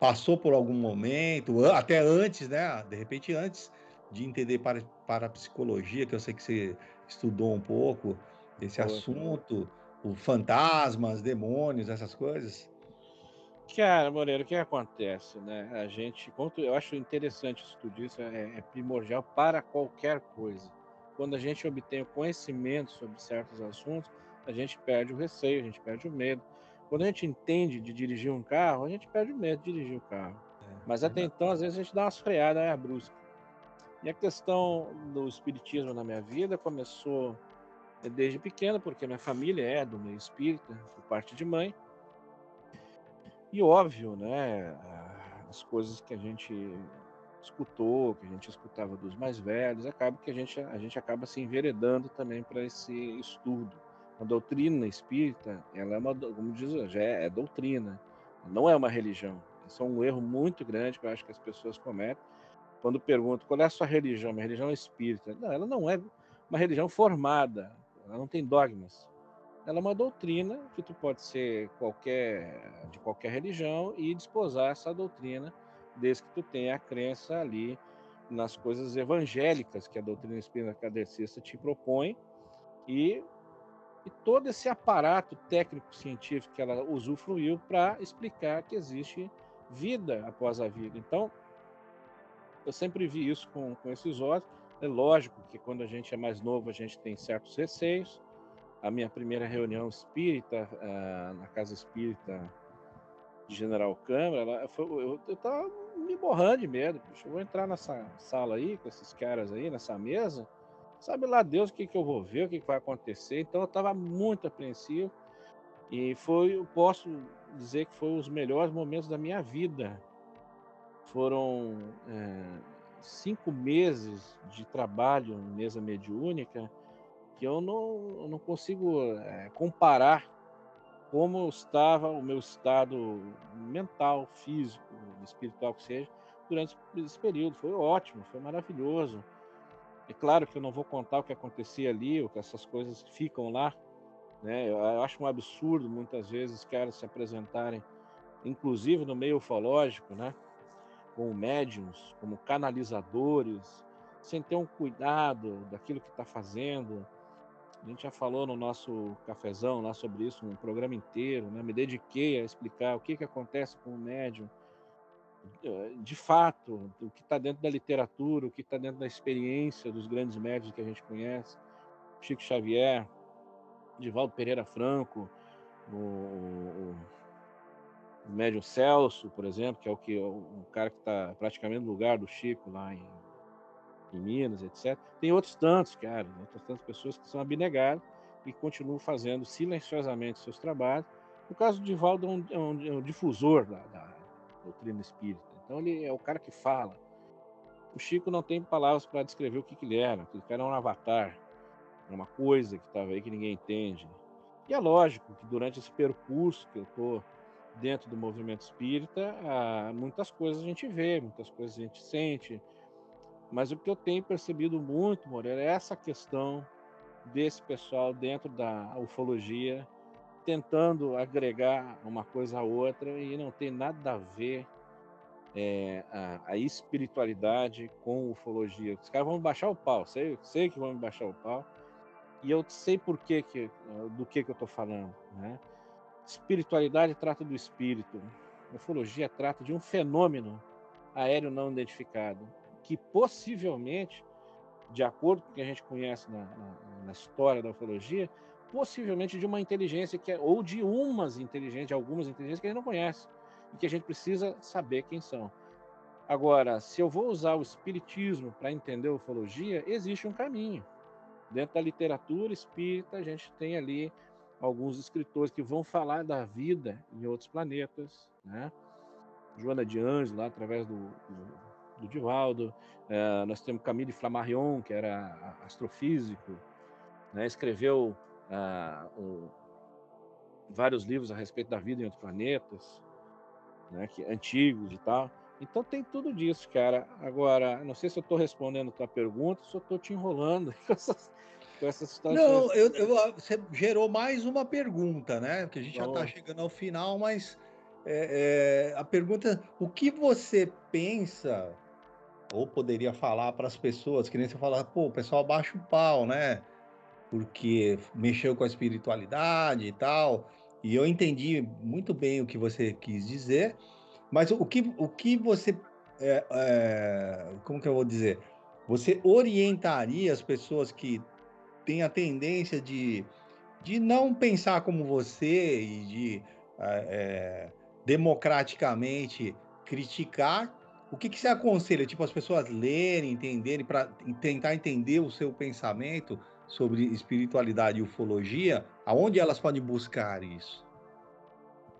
passou 0.00 0.36
por 0.36 0.54
algum 0.54 0.74
momento, 0.74 1.64
até 1.66 1.98
antes, 1.98 2.48
né? 2.48 2.84
De 2.88 2.96
repente, 2.96 3.34
antes 3.34 3.72
de 4.10 4.24
entender 4.24 4.58
para, 4.58 4.82
para 5.06 5.26
a 5.26 5.30
psicologia, 5.30 6.06
que 6.06 6.14
eu 6.14 6.20
sei 6.20 6.34
que 6.34 6.42
você 6.42 6.76
estudou 7.06 7.54
um 7.54 7.60
pouco 7.60 8.16
esse 8.60 8.80
assunto, 8.80 9.68
o 10.04 10.14
fantasmas, 10.14 11.20
demônios, 11.20 11.88
essas 11.88 12.14
coisas. 12.14 12.68
Cara, 13.76 14.10
Moreira, 14.10 14.42
o 14.42 14.46
que 14.46 14.54
acontece, 14.54 15.38
né? 15.40 15.68
A 15.74 15.86
gente, 15.88 16.32
eu 16.56 16.74
acho 16.74 16.96
interessante 16.96 17.62
isso 17.62 17.76
tudo 17.82 18.02
isso, 18.02 18.20
é, 18.22 18.56
é 18.56 18.60
primordial 18.72 19.22
para 19.22 19.60
qualquer 19.60 20.20
coisa. 20.34 20.70
Quando 21.16 21.34
a 21.34 21.38
gente 21.38 21.66
obtém 21.66 22.02
o 22.02 22.06
conhecimento 22.06 22.92
sobre 22.92 23.20
certos 23.20 23.60
assuntos, 23.60 24.10
a 24.46 24.52
gente 24.52 24.78
perde 24.78 25.12
o 25.12 25.16
receio, 25.16 25.60
a 25.60 25.64
gente 25.64 25.80
perde 25.80 26.08
o 26.08 26.10
medo, 26.12 26.42
quando 26.88 27.02
a 27.02 27.06
gente 27.06 27.26
entende 27.26 27.80
de 27.80 27.92
dirigir 27.92 28.32
um 28.32 28.42
carro, 28.42 28.84
a 28.84 28.88
gente 28.88 29.06
perde 29.08 29.32
o 29.32 29.36
medo 29.36 29.62
de 29.62 29.72
dirigir 29.72 29.98
o 29.98 30.00
carro. 30.02 30.36
É, 30.62 30.74
Mas 30.86 31.04
até 31.04 31.22
então, 31.22 31.50
às 31.50 31.60
vezes, 31.60 31.78
a 31.78 31.82
gente 31.82 31.94
dá 31.94 32.04
umas 32.04 32.18
freadas 32.18 32.62
é 32.62 32.76
brusca. 32.76 33.14
E 34.02 34.08
a 34.08 34.14
questão 34.14 34.88
do 35.12 35.26
espiritismo 35.26 35.92
na 35.92 36.04
minha 36.04 36.20
vida 36.20 36.56
começou 36.56 37.36
desde 38.12 38.38
pequeno, 38.38 38.80
porque 38.80 39.06
minha 39.06 39.18
família 39.18 39.62
é 39.62 39.84
do 39.84 39.98
meio 39.98 40.16
espírita, 40.16 40.74
por 40.94 41.02
parte 41.04 41.34
de 41.34 41.44
mãe. 41.44 41.74
E 43.52 43.62
óbvio, 43.62 44.14
né, 44.14 44.76
as 45.48 45.62
coisas 45.64 46.00
que 46.00 46.14
a 46.14 46.16
gente 46.16 46.54
escutou, 47.42 48.14
que 48.14 48.26
a 48.26 48.28
gente 48.28 48.48
escutava 48.48 48.96
dos 48.96 49.14
mais 49.14 49.38
velhos, 49.38 49.86
acaba 49.86 50.16
que 50.22 50.30
a 50.30 50.34
gente, 50.34 50.60
a 50.60 50.78
gente 50.78 50.98
acaba 50.98 51.26
se 51.26 51.40
enveredando 51.40 52.08
também 52.10 52.42
para 52.42 52.62
esse 52.62 52.92
estudo. 53.18 53.74
A 54.20 54.24
doutrina 54.24 54.86
espírita, 54.86 55.64
ela 55.74 55.94
é 55.94 55.98
uma, 55.98 56.14
como 56.14 56.52
diz, 56.52 56.90
já 56.90 57.00
é, 57.00 57.26
é 57.26 57.30
doutrina, 57.30 58.00
não 58.46 58.68
é 58.68 58.74
uma 58.74 58.88
religião. 58.88 59.40
Isso 59.66 59.82
é 59.82 59.86
um 59.86 60.02
erro 60.02 60.20
muito 60.20 60.64
grande 60.64 60.98
que 60.98 61.06
eu 61.06 61.10
acho 61.10 61.24
que 61.24 61.30
as 61.30 61.38
pessoas 61.38 61.78
cometem 61.78 62.22
quando 62.80 63.00
perguntam 63.00 63.46
qual 63.46 63.60
é 63.60 63.64
a 63.64 63.70
sua 63.70 63.86
religião, 63.86 64.32
minha 64.32 64.44
religião 64.44 64.70
é 64.70 64.72
espírita. 64.72 65.36
Não, 65.40 65.52
ela 65.52 65.66
não 65.66 65.90
é 65.90 66.00
uma 66.48 66.58
religião 66.58 66.88
formada, 66.88 67.74
ela 68.04 68.16
não 68.16 68.26
tem 68.26 68.44
dogmas. 68.44 69.06
Ela 69.66 69.78
é 69.78 69.80
uma 69.80 69.94
doutrina 69.94 70.58
que 70.74 70.82
tu 70.82 70.94
pode 70.94 71.20
ser 71.20 71.68
qualquer 71.78 72.88
de 72.90 72.98
qualquer 73.00 73.30
religião 73.30 73.92
e 73.98 74.14
desposar 74.14 74.70
essa 74.70 74.94
doutrina 74.94 75.52
desde 75.96 76.22
que 76.22 76.30
tu 76.30 76.42
tenha 76.42 76.76
a 76.76 76.78
crença 76.78 77.38
ali 77.38 77.78
nas 78.30 78.56
coisas 78.56 78.96
evangélicas 78.96 79.86
que 79.86 79.98
a 79.98 80.02
doutrina 80.02 80.38
espírita 80.38 80.74
kardecista 80.74 81.40
te 81.40 81.56
propõe 81.58 82.16
e 82.86 83.22
e 84.06 84.10
todo 84.24 84.48
esse 84.48 84.68
aparato 84.68 85.36
técnico-científico 85.48 86.54
que 86.54 86.62
ela 86.62 86.82
usufruiu 86.82 87.60
para 87.68 87.96
explicar 88.00 88.62
que 88.62 88.74
existe 88.74 89.30
vida 89.70 90.24
após 90.26 90.60
a 90.60 90.68
vida. 90.68 90.98
Então, 90.98 91.30
eu 92.64 92.72
sempre 92.72 93.06
vi 93.06 93.28
isso 93.28 93.48
com, 93.48 93.74
com 93.76 93.90
esses 93.90 94.20
olhos. 94.20 94.44
É 94.80 94.86
lógico 94.86 95.40
que 95.50 95.58
quando 95.58 95.82
a 95.82 95.86
gente 95.86 96.14
é 96.14 96.16
mais 96.16 96.40
novo, 96.40 96.70
a 96.70 96.72
gente 96.72 96.98
tem 96.98 97.16
certos 97.16 97.56
receios, 97.56 98.20
a 98.82 98.90
minha 98.90 99.08
primeira 99.08 99.46
reunião 99.46 99.88
espírita, 99.88 100.68
uh, 100.74 101.34
na 101.34 101.46
Casa 101.48 101.74
Espírita 101.74 102.40
de 103.48 103.56
General 103.56 103.94
Câmara, 104.04 104.68
foi, 104.68 104.84
eu, 104.84 105.20
eu 105.26 105.36
tava 105.36 105.68
me 105.96 106.16
borrando 106.16 106.58
de 106.58 106.68
medo. 106.68 107.00
Eu 107.24 107.30
vou 107.32 107.40
entrar 107.40 107.66
nessa 107.66 108.06
sala 108.18 108.56
aí, 108.56 108.76
com 108.76 108.88
esses 108.88 109.12
caras 109.14 109.52
aí, 109.52 109.68
nessa 109.68 109.98
mesa, 109.98 110.46
sabe 111.00 111.26
lá 111.26 111.42
Deus 111.42 111.70
o 111.70 111.74
que, 111.74 111.86
que 111.86 111.96
eu 111.96 112.04
vou 112.04 112.22
ver, 112.22 112.46
o 112.46 112.48
que, 112.48 112.60
que 112.60 112.66
vai 112.66 112.78
acontecer. 112.78 113.40
Então 113.40 113.60
eu 113.60 113.66
estava 113.66 113.94
muito 113.94 114.46
apreensivo 114.46 115.10
e 115.90 116.14
foi, 116.14 116.56
eu 116.56 116.66
posso 116.74 117.08
dizer 117.56 117.86
que 117.86 117.94
foi 117.94 118.18
os 118.18 118.28
melhores 118.28 118.72
momentos 118.72 119.08
da 119.08 119.16
minha 119.16 119.42
vida. 119.42 120.00
Foram 121.06 121.78
é, 122.08 122.44
cinco 123.00 123.50
meses 123.50 124.36
de 124.50 124.64
trabalho 124.66 125.34
em 125.34 125.54
mesa 125.54 125.80
mediúnica 125.80 126.70
que 127.38 127.46
eu 127.46 127.60
não, 127.60 128.28
não 128.28 128.38
consigo 128.38 129.00
é, 129.02 129.50
comparar 129.54 130.28
como 131.10 131.48
estava 131.48 132.10
o 132.10 132.22
meu 132.22 132.38
estado 132.38 133.22
mental, 133.54 134.28
físico, 134.34 134.84
espiritual 135.24 135.72
que 135.72 135.82
seja, 135.82 136.08
durante 136.48 136.76
esse 136.96 137.18
período. 137.18 137.54
Foi 137.54 137.72
ótimo, 137.72 138.24
foi 138.30 138.40
maravilhoso. 138.40 139.24
É 140.08 140.12
claro 140.14 140.46
que 140.46 140.56
eu 140.56 140.62
não 140.62 140.72
vou 140.72 140.84
contar 140.84 141.18
o 141.18 141.22
que 141.22 141.32
acontecia 141.32 141.90
ali, 141.90 142.22
ou 142.22 142.28
que 142.28 142.38
essas 142.38 142.64
coisas 142.64 143.02
ficam 143.10 143.50
lá. 143.50 143.74
Né? 144.42 144.70
Eu 144.70 145.02
acho 145.02 145.22
um 145.22 145.26
absurdo, 145.26 145.88
muitas 145.88 146.28
vezes, 146.30 146.64
caras 146.64 146.94
se 146.94 147.04
apresentarem, 147.04 147.82
inclusive 148.44 149.04
no 149.04 149.14
meio 149.14 149.36
ufológico, 149.36 150.14
né? 150.14 150.34
como 151.14 151.34
médiums, 151.34 152.14
como 152.20 152.38
canalizadores, 152.38 153.84
sem 154.22 154.40
ter 154.40 154.56
um 154.56 154.66
cuidado 154.66 155.66
daquilo 155.70 156.00
que 156.00 156.10
está 156.10 156.24
fazendo, 156.24 157.04
a 157.82 157.86
gente 157.88 158.02
já 158.02 158.10
falou 158.10 158.46
no 158.46 158.56
nosso 158.56 159.16
cafezão 159.26 159.80
lá 159.80 159.94
sobre 159.94 160.24
isso, 160.24 160.44
um 160.44 160.56
programa 160.56 160.94
inteiro, 160.94 161.46
né? 161.46 161.62
Me 161.62 161.72
dediquei 161.72 162.40
a 162.40 162.44
explicar 162.44 162.96
o 162.96 163.00
que, 163.00 163.16
que 163.16 163.24
acontece 163.24 163.76
com 163.78 163.90
o 163.90 163.98
médium, 163.98 164.48
de 165.98 166.16
fato, 166.16 166.90
o 167.00 167.10
que 167.10 167.20
está 167.20 167.38
dentro 167.38 167.62
da 167.62 167.70
literatura, 167.70 168.46
o 168.46 168.50
que 168.50 168.60
está 168.60 168.78
dentro 168.78 168.98
da 169.00 169.06
experiência 169.06 169.92
dos 169.92 170.06
grandes 170.06 170.36
médios 170.36 170.72
que 170.72 170.80
a 170.80 170.84
gente 170.84 171.02
conhece, 171.02 171.56
Chico 172.20 172.42
Xavier, 172.42 173.06
Divaldo 173.98 174.32
Pereira 174.32 174.64
Franco, 174.64 175.28
o, 175.92 175.96
o, 175.96 176.96
o 178.28 178.30
médium 178.32 178.62
Celso, 178.62 179.30
por 179.30 179.44
exemplo, 179.44 179.82
que 179.82 179.88
é 179.88 179.92
o 179.92 179.96
que 179.96 180.18
o 180.18 180.66
cara 180.72 180.90
que 180.90 180.98
está 180.98 181.34
praticamente 181.38 181.84
no 181.84 181.90
lugar 181.90 182.18
do 182.18 182.26
Chico 182.26 182.70
lá 182.70 182.94
em 182.94 183.02
em 184.12 184.18
Minas, 184.18 184.62
etc. 184.62 184.98
Tem 185.20 185.32
outros 185.32 185.54
tantos, 185.54 185.94
cara, 185.96 186.26
outras 186.40 186.62
tantas 186.62 186.82
pessoas 186.82 187.18
que 187.18 187.28
são 187.28 187.40
abnegadas 187.40 188.02
e 188.46 188.52
continuam 188.52 188.98
fazendo 188.98 189.44
silenciosamente 189.44 190.38
seus 190.38 190.58
trabalhos. 190.58 191.06
No 191.48 191.56
caso 191.56 191.80
do 191.80 191.84
Divaldo, 191.84 192.26
é 192.26 192.30
um, 192.30 192.44
é 192.50 192.58
um, 192.58 192.86
é 192.86 192.92
um 192.92 193.02
difusor 193.02 193.64
da, 193.66 193.78
da, 193.92 194.14
doutrina 194.64 195.00
espírita. 195.00 195.42
Então, 195.64 195.78
ele 195.78 196.04
é 196.04 196.12
o 196.12 196.18
cara 196.18 196.38
que 196.38 196.50
fala. 196.50 196.96
O 197.94 197.98
Chico 197.98 198.30
não 198.30 198.42
tem 198.42 198.62
palavras 198.62 199.06
para 199.06 199.22
descrever 199.22 199.58
o 199.58 199.62
que, 199.62 199.74
que 199.74 199.84
ele 199.84 199.98
era. 199.98 200.22
Aquele 200.22 200.42
cara 200.44 200.62
é 200.62 200.64
um 200.66 200.72
avatar, 200.72 201.38
é 202.10 202.14
uma 202.14 202.26
coisa 202.26 202.78
que 202.78 202.86
estava 202.86 203.10
aí 203.10 203.20
que 203.20 203.30
ninguém 203.30 203.52
entende. 203.52 204.08
E 204.68 204.74
é 204.74 204.78
lógico 204.78 205.34
que 205.34 205.46
durante 205.46 205.78
esse 205.78 205.90
percurso 205.90 206.68
que 206.72 206.78
eu 206.78 206.82
estou 206.82 207.24
dentro 207.76 208.10
do 208.10 208.16
movimento 208.16 208.60
espírita, 208.60 209.34
muitas 209.94 210.30
coisas 210.30 210.62
a 210.62 210.66
gente 210.66 210.86
vê, 210.86 211.20
muitas 211.20 211.48
coisas 211.50 211.78
a 211.78 211.82
gente 211.82 212.02
sente, 212.02 212.60
mas 213.50 213.72
o 213.72 213.76
que 213.76 213.88
eu 213.88 213.96
tenho 213.96 214.22
percebido 214.22 214.78
muito, 214.78 215.28
Moreira, 215.28 215.60
é 215.60 215.66
essa 215.66 215.96
questão 215.96 216.66
desse 217.26 217.62
pessoal 217.62 218.12
dentro 218.12 218.48
da 218.48 218.94
ufologia 218.98 219.86
tentando 220.48 221.14
agregar 221.14 221.98
uma 222.02 222.24
coisa 222.24 222.60
a 222.60 222.62
outra 222.62 223.10
e 223.10 223.36
não 223.36 223.50
tem 223.50 223.70
nada 223.70 224.14
a 224.14 224.16
ver 224.16 224.66
é, 225.54 226.02
a, 226.10 226.40
a, 226.46 226.56
espiritualidade 226.56 227.90
com 228.02 228.30
ufologia. 228.30 228.96
Os 228.98 229.10
caras 229.10 229.28
vão 229.28 229.38
baixar 229.38 229.68
o 229.68 229.76
pau, 229.76 230.06
sei, 230.06 230.38
sei 230.40 230.70
que 230.70 230.78
vão 230.78 230.94
me 230.94 230.98
baixar 230.98 231.26
o 231.26 231.34
pau. 231.34 231.66
E 232.42 232.50
eu 232.50 232.64
sei 232.66 232.96
por 232.96 233.18
que, 233.18 233.42
que 233.42 233.70
do 234.16 234.24
que, 234.24 234.42
que 234.42 234.50
eu 234.50 234.54
estou 234.54 234.66
falando. 234.66 235.14
Né? 235.36 235.60
Espiritualidade 236.26 237.14
trata 237.14 237.44
do 237.44 237.54
espírito, 237.54 238.18
ufologia 238.72 239.28
trata 239.28 239.62
de 239.62 239.74
um 239.74 239.78
fenômeno 239.78 240.58
aéreo 241.14 241.50
não 241.50 241.70
identificado 241.70 242.48
que 242.84 242.96
possivelmente, 242.96 244.24
de 244.92 245.02
acordo 245.02 245.42
com 245.42 245.50
o 245.50 245.54
que 245.56 245.60
a 245.60 245.66
gente 245.66 245.82
conhece 245.82 246.30
na, 246.30 246.38
na, 246.38 247.04
na 247.04 247.12
história 247.12 247.62
da 247.62 247.68
ufologia, 247.68 248.30
possivelmente 248.72 249.38
de 249.38 249.46
uma 249.46 249.60
inteligência 249.60 250.18
que 250.18 250.32
é, 250.32 250.38
ou 250.38 250.62
de 250.62 250.82
umas 250.82 251.38
inteligências, 251.38 251.92
algumas 251.92 252.26
inteligências 252.26 252.60
que 252.60 252.66
a 252.66 252.70
gente 252.70 252.76
não 252.76 252.82
conhece 252.82 253.28
e 253.72 253.76
que 253.76 253.86
a 253.86 253.90
gente 253.90 254.02
precisa 254.02 254.56
saber 254.60 255.02
quem 255.04 255.20
são. 255.20 255.50
Agora, 256.28 256.80
se 256.80 257.00
eu 257.00 257.08
vou 257.08 257.28
usar 257.28 257.54
o 257.54 257.62
espiritismo 257.62 258.54
para 258.60 258.70
entender 258.70 259.08
a 259.08 259.14
ufologia, 259.14 259.82
existe 259.86 260.28
um 260.28 260.32
caminho. 260.32 260.84
Dentro 261.50 261.74
da 261.74 261.80
literatura 261.80 262.52
espírita, 262.52 263.16
a 263.16 263.22
gente 263.22 263.50
tem 263.52 263.76
ali 263.76 264.12
alguns 264.60 264.98
escritores 264.98 265.50
que 265.50 265.62
vão 265.62 265.82
falar 265.82 266.22
da 266.22 266.44
vida 266.44 267.02
em 267.12 267.26
outros 267.26 267.48
planetas, 267.48 268.28
né? 268.44 268.70
Joana 269.56 269.84
de 269.84 269.98
Anjos, 269.98 270.36
lá 270.36 270.46
através 270.46 270.86
do, 270.86 270.94
do 270.94 271.68
do 272.00 272.08
Divaldo. 272.08 272.72
É, 273.08 273.44
nós 273.44 273.60
temos 273.60 273.82
Camille 273.82 274.12
Flammarion, 274.12 274.82
que 274.82 274.92
era 274.92 275.56
astrofísico, 275.64 276.52
né, 277.32 277.46
escreveu 277.46 278.16
uh, 278.50 279.50
vários 280.70 281.04
livros 281.04 281.30
a 281.30 281.34
respeito 281.34 281.68
da 281.68 281.78
vida 281.78 282.02
em 282.02 282.04
outros 282.06 282.20
planetas, 282.20 283.02
né, 283.90 284.06
que, 284.06 284.24
antigos 284.24 284.92
e 284.92 284.98
tal. 284.98 285.30
Então 285.60 285.82
tem 285.82 286.04
tudo 286.04 286.32
disso, 286.32 286.68
cara. 286.68 287.06
Agora, 287.20 287.82
não 287.84 287.94
sei 287.94 288.08
se 288.08 288.18
eu 288.18 288.20
estou 288.20 288.38
respondendo 288.38 288.88
a 288.88 288.92
tua 288.92 289.08
pergunta, 289.08 289.64
se 289.64 289.74
eu 289.74 289.80
estou 289.80 289.98
te 289.98 290.12
enrolando 290.12 290.72
com 290.86 290.92
essas, 290.92 291.32
com 291.80 291.86
essas 291.86 292.10
situações. 292.10 292.40
Não, 292.40 292.72
eu, 292.72 292.92
eu, 292.94 293.32
você 293.32 293.60
gerou 293.72 294.08
mais 294.08 294.44
uma 294.44 294.64
pergunta, 294.64 295.40
né? 295.40 295.66
Que 295.66 295.80
a 295.80 295.82
gente 295.82 295.96
já 295.96 296.06
está 296.06 296.26
chegando 296.26 296.62
ao 296.62 296.68
final, 296.68 297.18
mas 297.18 297.58
é, 298.06 298.92
é, 298.94 298.98
a 298.98 299.04
pergunta: 299.04 299.60
o 299.80 299.88
que 299.88 300.10
você 300.10 300.72
pensa 300.92 301.74
ou 302.54 302.66
poderia 302.66 303.12
falar 303.12 303.52
para 303.52 303.66
as 303.66 303.76
pessoas, 303.76 304.28
que 304.28 304.38
nem 304.38 304.48
você 304.48 304.56
falar, 304.56 304.84
pô, 304.84 305.06
o 305.06 305.10
pessoal 305.10 305.44
baixa 305.44 305.76
o 305.76 305.80
pau, 305.80 306.24
né? 306.24 306.62
Porque 307.30 307.98
mexeu 308.14 308.56
com 308.56 308.64
a 308.64 308.66
espiritualidade 308.66 309.86
e 309.86 309.92
tal. 309.92 310.48
E 310.82 310.94
eu 310.94 311.06
entendi 311.06 311.66
muito 311.82 312.14
bem 312.14 312.40
o 312.40 312.46
que 312.46 312.56
você 312.56 312.92
quis 312.92 313.26
dizer, 313.26 313.76
mas 314.30 314.50
o 314.50 314.64
que, 314.64 314.92
o 314.96 315.08
que 315.08 315.36
você. 315.36 315.76
É, 316.20 316.44
é, 316.50 317.46
como 317.64 317.80
que 317.80 317.88
eu 317.88 317.94
vou 317.94 318.04
dizer? 318.04 318.38
Você 318.88 319.20
orientaria 319.22 320.32
as 320.32 320.40
pessoas 320.40 320.90
que 320.90 321.20
têm 321.84 322.02
a 322.02 322.08
tendência 322.08 322.80
de, 322.80 323.24
de 323.82 324.00
não 324.00 324.32
pensar 324.32 324.80
como 324.80 325.04
você 325.04 325.80
e 325.80 326.04
de 326.06 326.42
é, 326.78 327.70
democraticamente 328.06 329.54
criticar 329.84 330.74
o 331.10 331.16
que, 331.16 331.28
que 331.28 331.38
você 331.38 331.48
aconselha? 331.48 332.06
Tipo, 332.06 332.22
as 332.22 332.32
pessoas 332.32 332.68
lerem, 332.68 333.32
entenderem, 333.32 333.84
para 333.84 334.06
tentar 334.40 334.74
entender 334.74 335.20
o 335.20 335.30
seu 335.30 335.52
pensamento 335.52 336.38
sobre 336.68 337.06
espiritualidade 337.06 337.98
e 337.98 338.02
ufologia, 338.02 338.86
aonde 339.04 339.40
elas 339.40 339.58
podem 339.58 339.82
buscar 339.82 340.44
isso? 340.44 340.86